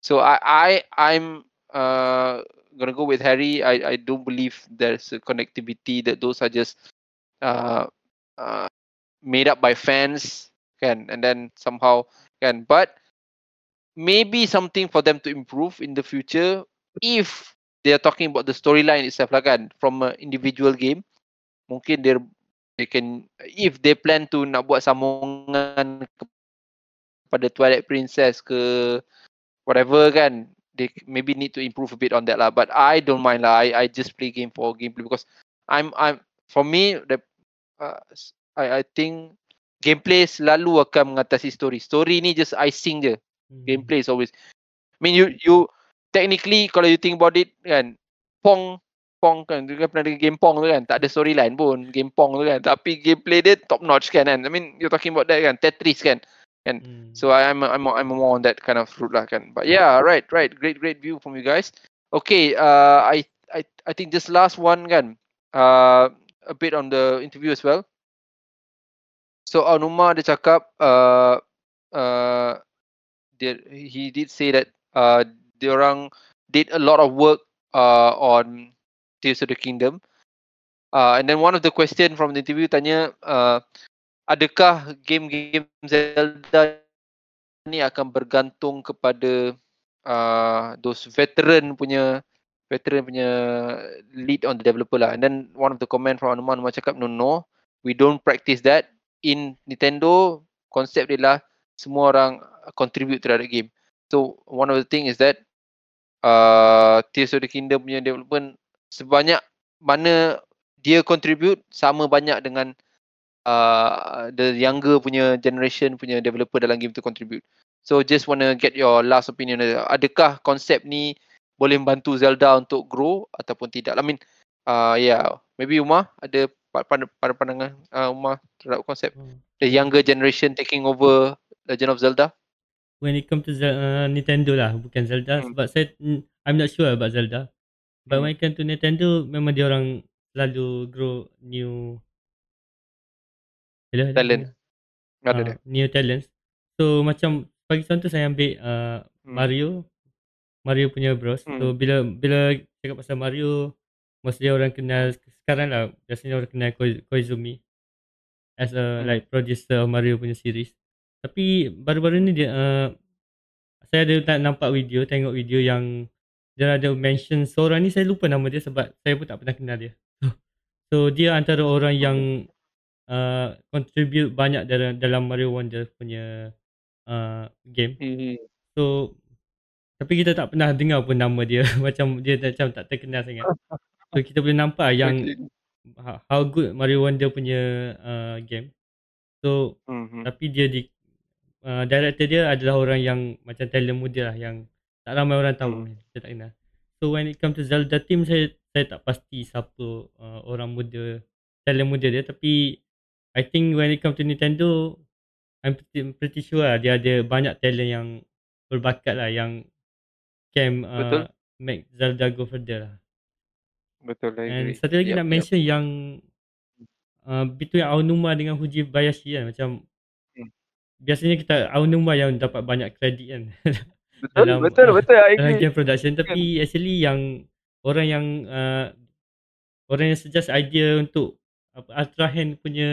[0.00, 2.44] So I I I'm uh
[2.78, 3.62] gonna go with Harry.
[3.64, 6.78] I I don't believe there's a connectivity that those are just
[7.40, 7.86] uh
[8.38, 8.68] uh
[9.22, 10.50] made up by fans
[10.80, 11.08] kan?
[11.10, 12.04] And then somehow
[12.40, 12.64] kan?
[12.68, 12.96] But
[13.96, 16.64] maybe something for them to improve in the future
[17.00, 17.52] if
[17.84, 19.72] they are talking about the storyline itself lah kan?
[19.80, 21.04] From an individual game
[21.70, 22.14] mungkin they
[22.76, 26.04] they can if they plan to nak buat sambungan
[27.32, 29.00] pada Twilight Princess ke
[29.64, 30.44] whatever kan
[30.74, 33.60] they maybe need to improve a bit on that lah but I don't mind lah
[33.60, 35.28] I I just play game for gameplay because
[35.68, 37.20] I'm I'm for me the
[37.80, 38.00] uh,
[38.56, 39.36] I I think
[39.82, 41.82] gameplay selalu akan mengatasi story.
[41.82, 43.14] Story ni just icing je.
[43.50, 43.64] Hmm.
[43.66, 44.30] Gameplay is always.
[44.32, 45.66] I mean you you
[46.14, 47.98] technically kalau you think about it kan
[48.40, 48.78] Pong
[49.18, 52.10] Pong kan tu kan pernah dengar game Pong tu kan tak ada storyline pun game
[52.10, 55.26] Pong tu kan tapi gameplay dia top notch kan kan I mean you talking about
[55.26, 56.22] that kan Tetris kan
[56.62, 57.10] kan hmm.
[57.14, 60.26] so I'm I'm I'm more on that kind of route lah kan but yeah right
[60.30, 61.74] right great great view from you guys
[62.14, 65.18] okay uh I I I think this last one kan
[65.54, 66.10] uh
[66.46, 67.86] a bit on the interview as well
[69.52, 71.36] So Anuma dia cakap uh,
[71.92, 72.56] uh,
[73.36, 75.28] dia, he did say that uh,
[75.60, 76.08] dia orang
[76.48, 77.44] did a lot of work
[77.76, 78.72] uh, on
[79.20, 80.00] Tears of the Kingdom.
[80.96, 83.60] Uh, and then one of the question from the interview tanya, uh,
[84.32, 86.80] adakah game-game Zelda
[87.68, 89.52] ni akan bergantung kepada
[90.08, 92.24] uh, those veteran punya
[92.72, 93.28] veteran punya
[94.16, 95.12] lead on the developer lah.
[95.12, 97.44] And then one of the comment from Anuma, Anuma cakap, no, no,
[97.84, 98.88] we don't practice that
[99.20, 100.40] in Nintendo
[100.72, 101.36] konsep dia lah
[101.76, 102.40] semua orang
[102.72, 103.68] contribute terhadap game.
[104.08, 105.44] So one of the thing is that
[106.24, 108.56] uh, Tears of the Kingdom punya development
[108.88, 109.44] sebanyak
[109.76, 110.40] mana
[110.80, 112.72] dia contribute sama banyak dengan
[113.46, 117.42] uh, the younger punya generation punya developer dalam game tu contribute.
[117.82, 119.62] So just wanna get your last opinion.
[119.90, 121.18] Adakah konsep ni
[121.58, 123.98] boleh membantu Zelda untuk grow ataupun tidak?
[123.98, 124.18] I mean,
[124.66, 129.36] uh, yeah, maybe Umar ada pada pada pandangan uh, Umar terhadap konsep hmm.
[129.60, 131.36] the younger generation taking over
[131.68, 132.32] Legend of Zelda?
[133.02, 135.52] When it come to uh, Nintendo lah, bukan Zelda hmm.
[135.52, 137.50] sebab saya mm, I'm not sure about Zelda.
[138.06, 138.22] But hmm.
[138.26, 141.14] when it come to Nintendo, memang dia orang selalu grow
[141.44, 141.98] new
[143.92, 144.48] Hello, talent.
[145.20, 146.32] Uh, new talents.
[146.80, 149.36] So macam bagi contoh saya ambil uh, hmm.
[149.36, 149.68] Mario
[150.64, 151.44] Mario punya bros.
[151.44, 151.60] Hmm.
[151.60, 153.76] So bila bila cakap pasal Mario
[154.24, 155.12] mostly orang kenal
[155.44, 157.60] sekarang lah biasanya orang kenal Ko- Koizumi
[158.56, 159.12] as a hmm.
[159.12, 160.72] like producer of Mario punya series
[161.20, 162.88] tapi baru-baru ni dia uh,
[163.92, 166.08] saya ada tak nampak video tengok video yang
[166.56, 169.76] dia ada mention seorang ni saya lupa nama dia sebab saya pun tak pernah kenal
[169.76, 169.92] dia
[170.88, 172.18] so dia antara orang yang
[173.12, 176.48] uh, contribute banyak dalam dalam Mario Wonder punya
[177.04, 178.40] uh, game hmm.
[178.72, 179.12] so
[180.00, 183.46] tapi kita tak pernah dengar pun nama dia macam dia macam tak terkenal sangat
[184.12, 186.20] So kita boleh nampak yang okay.
[186.28, 188.76] how good Mario Wonder punya uh, game.
[189.40, 190.22] So mm-hmm.
[190.28, 190.84] tapi dia di
[191.64, 194.68] uh, director dia adalah orang yang macam talent muda lah yang
[195.00, 195.88] tak ramai orang tahu.
[195.88, 195.96] Mm.
[196.12, 196.50] Saya tak kenal.
[197.00, 201.24] So when it come to Zelda team saya saya tak pasti siapa uh, orang muda
[201.64, 202.81] talent muda dia tapi
[203.32, 204.96] I think when it come to Nintendo
[205.62, 208.06] I'm pretty, pretty sure lah, dia ada banyak talent yang
[208.66, 209.62] berbakat lah yang
[210.50, 211.30] can uh,
[211.62, 212.94] make Zelda go further lah.
[214.02, 214.50] Betul lagi.
[214.50, 215.70] And satu lagi yep, nak mention yep.
[215.70, 215.84] yang
[217.30, 219.86] uh, between Aonuma dengan Fuji Bayashi kan macam
[220.34, 220.50] hmm.
[220.98, 223.42] biasanya kita Aonuma yang dapat banyak kredit kan.
[224.22, 225.18] Betul dalam, betul uh, betul.
[225.18, 226.62] Dalam game production tapi kan.
[226.62, 227.42] actually yang
[227.82, 228.94] orang yang uh,
[229.90, 231.41] orang yang suggest idea untuk
[231.72, 232.90] apa Ultra Hand punya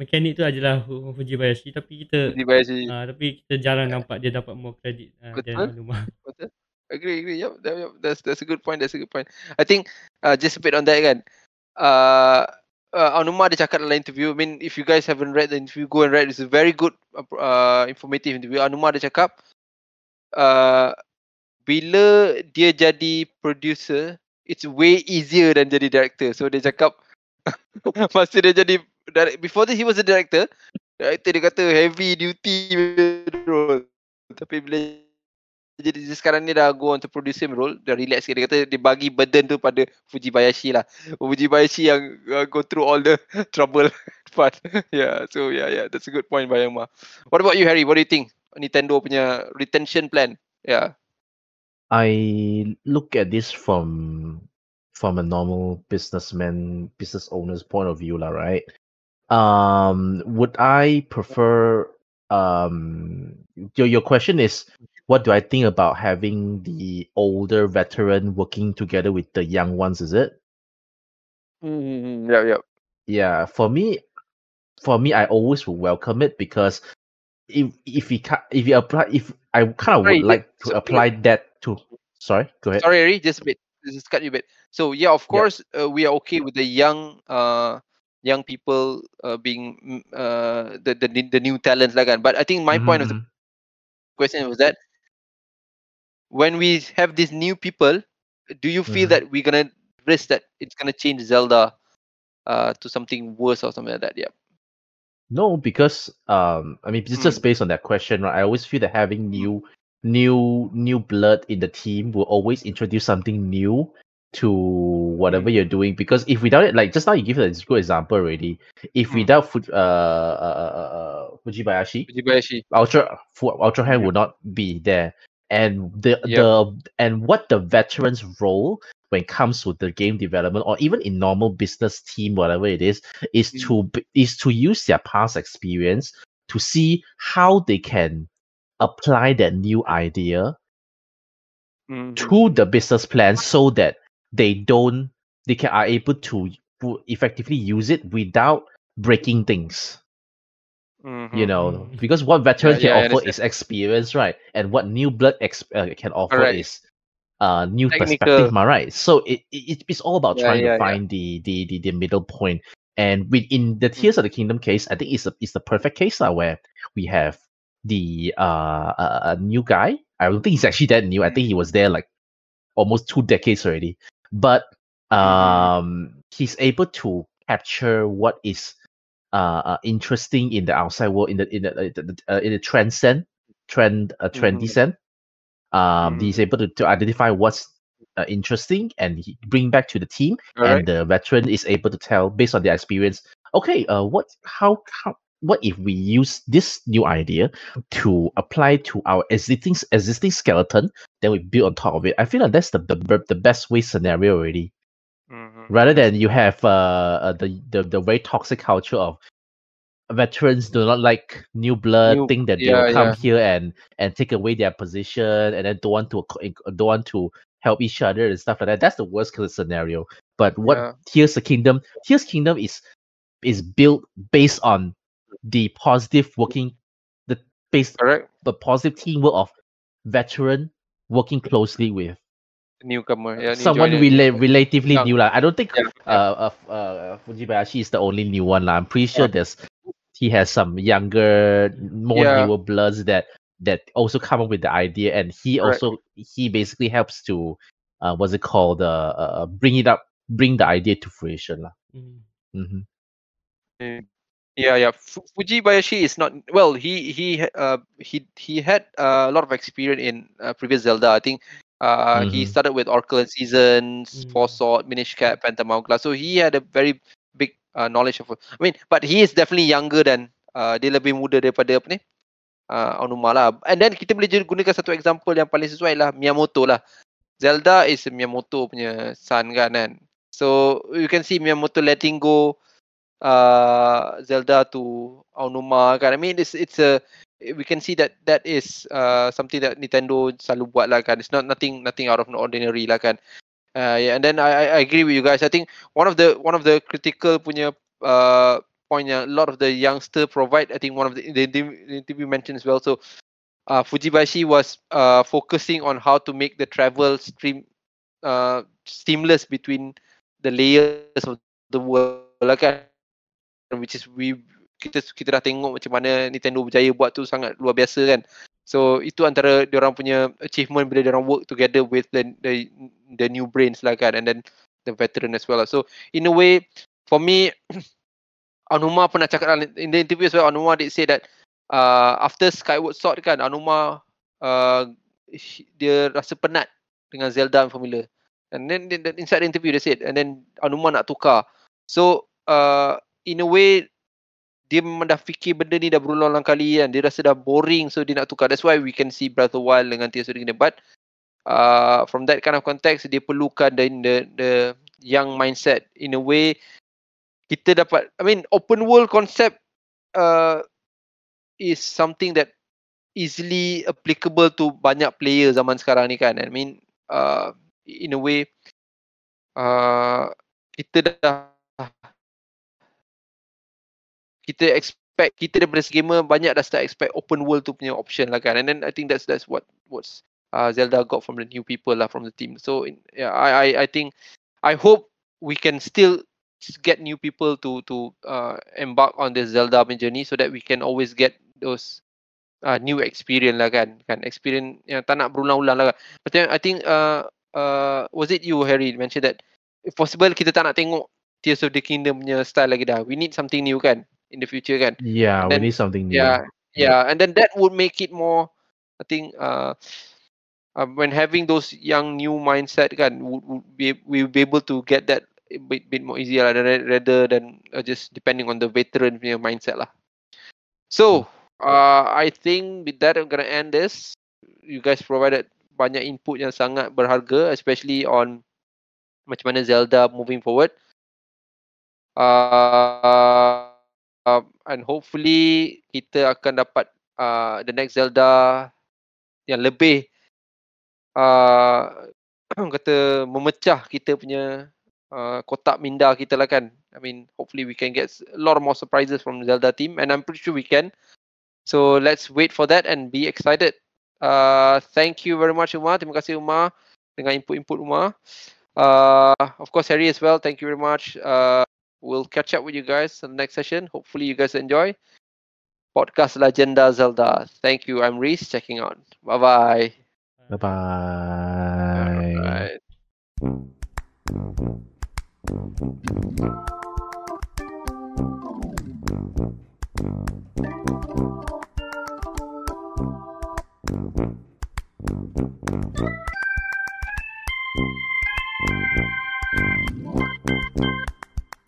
[0.00, 2.78] mekanik tu adalah Fuji Bayashi tapi kita Fuji Bayashi.
[2.88, 5.58] Uh, tapi kita jarang nampak dia dapat more credit uh, betul.
[5.58, 6.06] Aonuma.
[6.26, 6.48] Betul.
[6.90, 7.38] Agree agree.
[7.38, 9.30] Yep, yep that's that's a good point that's a good point.
[9.54, 9.86] I think
[10.26, 11.22] uh, just a bit on that kan.
[11.78, 12.42] Uh
[12.90, 15.86] uh, Anuma ada cakap dalam interview I mean if you guys haven't read the interview
[15.86, 16.26] go and read.
[16.26, 18.58] It's a very good uh, informative interview.
[18.58, 19.38] Anuma ada cakap
[20.34, 20.90] uh,
[21.62, 24.18] bila dia jadi producer
[24.50, 26.34] it's way easier than jadi director.
[26.34, 26.98] So dia cakap
[28.16, 28.80] masa dia jadi
[29.40, 30.46] before this he was a director.
[31.00, 32.56] Director dia kata heavy duty
[33.48, 33.84] role.
[34.36, 34.78] Tapi bila
[35.80, 38.36] jadi sekarang ni dah go on to producer role dah relax sikit.
[38.36, 40.84] Dia kata dia bagi burden tu pada Fujibayashi lah.
[41.16, 43.16] Fujibayashi yang uh, go through all the
[43.56, 43.88] trouble
[44.36, 44.60] part.
[44.92, 46.86] Yeah so yeah yeah that's a good point Bayama
[47.32, 47.82] what about you Harry?
[47.82, 48.30] What do you think?
[48.58, 50.36] Nintendo punya retention plan?
[50.66, 50.98] Yeah.
[51.90, 54.46] I look at this from
[55.00, 58.64] from a normal businessman business owner's point of view lah right
[59.32, 61.88] um would I prefer
[62.28, 63.32] um
[63.76, 64.68] your your question is
[65.10, 70.00] what do I think about having the older veteran working together with the young ones?
[70.00, 70.40] Is it?
[71.64, 72.30] Mm-hmm.
[72.30, 72.62] Yeah, yeah,
[73.08, 73.46] yeah.
[73.46, 73.98] For me,
[74.80, 76.80] for me, I always will welcome it because
[77.48, 78.22] if if we
[78.52, 81.76] if you apply, if I kind of would like to apply that to.
[82.20, 82.82] Sorry, go ahead.
[82.82, 83.58] Sorry, just a bit.
[83.84, 84.44] Just cut you a bit.
[84.70, 85.84] So yeah, of course, yeah.
[85.84, 87.80] Uh, we are okay with the young uh
[88.22, 92.22] young people uh, being mm, uh the, the the new talents like that.
[92.22, 92.86] But I think my mm-hmm.
[92.86, 94.16] point of the mm-hmm.
[94.16, 94.76] question was that
[96.28, 98.02] when we have these new people,
[98.60, 99.24] do you feel mm-hmm.
[99.26, 99.70] that we're gonna
[100.06, 101.74] risk that it's gonna change Zelda
[102.46, 104.16] uh, to something worse or something like that?
[104.16, 104.32] Yeah.
[105.30, 107.42] No, because um, I mean, just mm.
[107.42, 108.38] based on that question, right?
[108.38, 109.30] I always feel that having hmm.
[109.30, 109.64] new,
[110.02, 113.90] new, new blood in the team will always introduce something new
[114.32, 115.54] to whatever mm.
[115.54, 115.94] you're doing.
[115.94, 118.58] Because if without it, like just now, you give a good example already.
[118.94, 119.20] If mm.
[119.20, 124.06] without uh, uh, uh, uh, Fujibayashi, Fujibayashi, Ultra Ultra Hand yeah.
[124.06, 125.14] would not be there
[125.50, 130.64] and the the and what the veterans role when it comes to the game development
[130.66, 133.02] or even in normal business team whatever it is
[133.34, 133.66] is mm.
[133.92, 136.12] to is to use their past experience
[136.48, 138.28] to see how they can
[138.80, 140.56] apply that new idea
[141.90, 142.14] mm-hmm.
[142.14, 143.96] to the business plan so that
[144.32, 145.10] they don't
[145.46, 146.50] they can are able to
[147.06, 148.64] effectively use it without
[148.96, 150.00] breaking things
[151.04, 151.36] Mm-hmm.
[151.36, 151.96] You know, mm-hmm.
[151.96, 154.36] because what veterans yeah, can yeah, offer is experience, right?
[154.54, 156.56] And what new blood ex- uh, can offer right.
[156.56, 156.80] is
[157.40, 158.18] uh new Technical.
[158.18, 158.92] perspective, my right?
[158.92, 162.20] So it, it it's all about yeah, trying to find the, the the the middle
[162.20, 162.60] point.
[162.98, 164.20] And within the Tears mm-hmm.
[164.20, 166.60] of the Kingdom case, I think it's a, it's the perfect case uh, where
[166.94, 167.38] we have
[167.84, 169.98] the uh a, a new guy.
[170.18, 171.24] I don't think he's actually that new.
[171.24, 172.06] I think he was there like
[172.74, 173.96] almost two decades already.
[174.32, 174.64] But
[175.12, 175.18] mm-hmm.
[175.18, 178.74] um he's able to capture what is
[179.32, 182.58] uh, uh, interesting in the outside world in the in the, uh, uh in the
[182.58, 183.26] transcend
[183.68, 184.92] trend uh, trendy mm-hmm.
[185.72, 186.24] Um, mm-hmm.
[186.24, 187.68] he's able to, to identify what's
[188.16, 190.86] uh, interesting and he bring back to the team, All and right.
[190.86, 193.22] the veteran is able to tell based on their experience.
[193.54, 197.50] Okay, uh, what how how what if we use this new idea
[197.90, 200.90] to apply to our existing existing skeleton
[201.22, 203.70] then we build on top of it i feel like that's the the, the best
[203.70, 204.72] way scenario already
[205.32, 205.72] Mm-hmm.
[205.72, 209.16] Rather than you have uh, uh, the, the the very toxic culture of
[210.10, 213.14] veterans do not like new blood, new, think that they will come yeah.
[213.14, 216.24] here and and take away their position, and then don't want to
[216.74, 217.30] don't want to
[217.60, 218.80] help each other and stuff like that.
[218.80, 220.04] That's the worst case scenario.
[220.36, 220.92] But what yeah.
[221.06, 222.80] Tears the Kingdom, Tears Kingdom is
[223.44, 224.02] is built
[224.32, 224.94] based on
[225.44, 226.74] the positive working,
[227.26, 227.38] the
[227.70, 228.30] based Correct.
[228.42, 229.50] the positive teamwork of
[230.04, 230.70] veteran
[231.08, 232.16] working closely with
[232.82, 233.40] newcomer.
[233.40, 235.30] Yeah, someone rela- relatively new lah.
[235.32, 235.88] I don't think yeah.
[236.06, 238.76] uh, uh, uh, Fujibayashi is the only new one lah.
[238.76, 239.44] I'm pretty sure yeah.
[239.44, 239.56] there's
[240.16, 242.44] he has some younger, more yeah.
[242.44, 243.26] newer bloods that
[243.60, 245.72] that also come up with the idea, and he right.
[245.72, 247.56] also he basically helps to
[248.00, 251.74] uh, what's it called uh, uh bring it up, bring the idea to fruition lah.
[251.94, 252.20] Mm.
[252.56, 253.98] Mm-hmm.
[254.60, 254.92] Yeah, yeah.
[254.92, 256.76] Fujibayashi is not well.
[256.76, 261.16] He he uh he he had uh, a lot of experience in uh, previous Zelda.
[261.16, 261.40] I think
[261.80, 262.30] uh, mm-hmm.
[262.30, 264.30] He started with Oracle and Seasons, mm-hmm.
[264.30, 266.04] Four Sword, Minish Cap, Phantom Hourglass.
[266.04, 267.00] So he had a very
[267.36, 268.30] big uh, knowledge of.
[268.30, 270.28] I mean, but he is definitely younger than.
[270.50, 271.98] Uh, dia lebih muda daripada apa ni?
[272.66, 273.54] Uh, Onuma lah.
[273.70, 276.82] And then kita boleh gunakan satu example yang paling sesuai lah Miyamoto lah.
[277.38, 279.90] Zelda is Miyamoto punya son kan kan.
[280.34, 282.58] So you can see Miyamoto letting go
[283.22, 286.12] uh, Zelda to Onuma kan.
[286.12, 287.00] I mean it's it's a
[287.40, 291.20] we can see that that is uh, something that Nintendo selalu buat lah kan.
[291.20, 293.16] It's not nothing nothing out of the ordinary lah kan.
[293.72, 295.42] Uh, yeah, and then I, I agree with you guys.
[295.42, 297.72] I think one of the one of the critical punya
[298.02, 298.60] uh,
[298.90, 300.74] point yang a lot of the youngster provide.
[300.74, 302.82] I think one of the the, the interview mentioned as well.
[302.82, 302.98] So
[303.70, 307.64] uh, Fujibashi was uh, focusing on how to make the travel stream
[308.26, 309.94] uh, seamless between
[310.42, 311.38] the layers of
[311.70, 312.89] the world lah kan.
[313.74, 314.38] Which is we
[314.80, 318.20] kita kita dah tengok macam mana Nintendo berjaya buat tu sangat luar biasa kan.
[318.64, 322.70] So itu antara orang punya achievement bila orang work together with the, the
[323.20, 324.38] the new brains lah kan and then
[324.88, 325.60] the veteran as well.
[325.60, 325.68] Lah.
[325.68, 325.84] So
[326.16, 326.64] in a way
[327.06, 327.52] for me
[328.74, 331.26] Anuma pernah cakap in the interview as well Anuma did say that
[331.74, 334.00] uh, after Skyward Sword kan Anuma
[334.38, 334.82] uh,
[335.76, 336.70] dia rasa penat
[337.10, 338.06] dengan Zelda formula.
[338.50, 341.44] And then inside the interview they said and then Anuma nak tukar.
[341.90, 343.88] So uh, in a way
[344.70, 346.94] dia memang dah fikir benda ni dah berulang-ulang kali kan.
[346.94, 348.46] Dia rasa dah boring so dia nak tukar.
[348.46, 350.62] That's why we can see Breath of Wild dengan Tears of the Kingdom.
[350.62, 350.78] But
[351.42, 354.50] uh, from that kind of context, dia perlukan the, the, the
[355.02, 355.90] young mindset.
[355.98, 356.54] In a way,
[357.50, 359.58] kita dapat, I mean, open world concept
[360.14, 360.62] uh,
[361.58, 362.54] is something that
[363.18, 366.38] easily applicable to banyak player zaman sekarang ni kan.
[366.38, 366.78] I mean,
[367.10, 367.50] uh,
[367.90, 368.46] in a way,
[369.58, 370.30] uh,
[370.78, 371.50] kita dah
[374.50, 378.42] kita expect kita daripada gamer banyak dah start expect open world tu punya option lah
[378.42, 378.58] kan.
[378.58, 381.94] And then I think that's that's what what's uh, Zelda got from the new people
[381.94, 382.58] lah from the team.
[382.58, 384.16] So yeah I I I think
[384.66, 385.06] I hope
[385.38, 386.24] we can still
[386.82, 390.82] get new people to to uh, embark on this Zelda journey so that we can
[390.82, 392.02] always get those
[392.64, 394.00] uh, new experience lah kan.
[394.08, 395.96] Kan experience yang tak nak berulang-ulang lah kan.
[396.24, 399.44] but then I think uh, uh, was it you Harry mentioned that
[399.84, 401.08] if possible kita tak nak tengok
[401.40, 403.00] Tears of the Kingdom punya style lagi dah.
[403.00, 404.96] We need something new kan in the future kan.
[405.02, 406.16] Yeah, then, we need something new.
[406.16, 408.50] Yeah, yeah, and then that would make it more.
[409.00, 409.74] I think uh,
[410.76, 414.62] uh when having those young new mindset kan, would, would be we will be able
[414.70, 418.58] to get that a bit, bit more easier lah, rather than uh, just depending on
[418.62, 419.90] the veteran punya mindset lah.
[420.90, 421.26] So,
[421.62, 424.14] uh, I think with that I'm gonna end this.
[424.62, 428.44] You guys provided banyak input yang sangat berharga, especially on
[429.26, 430.70] macam mana Zelda moving forward.
[432.18, 433.69] Uh,
[434.26, 438.68] uh, and hopefully kita akan dapat uh, the next Zelda
[439.48, 440.08] yang lebih
[441.16, 442.08] uh,
[442.74, 444.68] kata memecah kita punya
[445.14, 446.70] uh, kotak minda kita lah kan.
[446.90, 450.26] I mean, hopefully we can get a lot more surprises from Zelda team and I'm
[450.26, 450.90] pretty sure we can.
[451.62, 453.78] So let's wait for that and be excited.
[454.18, 456.02] Uh, thank you very much Umar.
[456.02, 456.74] Terima kasih Umar
[457.14, 458.18] dengan input-input Umar.
[458.74, 460.42] Uh, of course Harry as well.
[460.42, 461.14] Thank you very much.
[461.14, 461.62] Uh,
[462.00, 463.88] we'll catch up with you guys in the next session.
[463.92, 464.94] Hopefully, you guys enjoy.
[465.96, 467.48] Podcast Legenda Zelda.
[467.62, 468.02] Thank you.
[468.02, 468.98] I'm Reese checking out.
[469.22, 469.92] Bye bye.
[470.48, 472.78] Bye bye.
[490.80, 491.19] Thank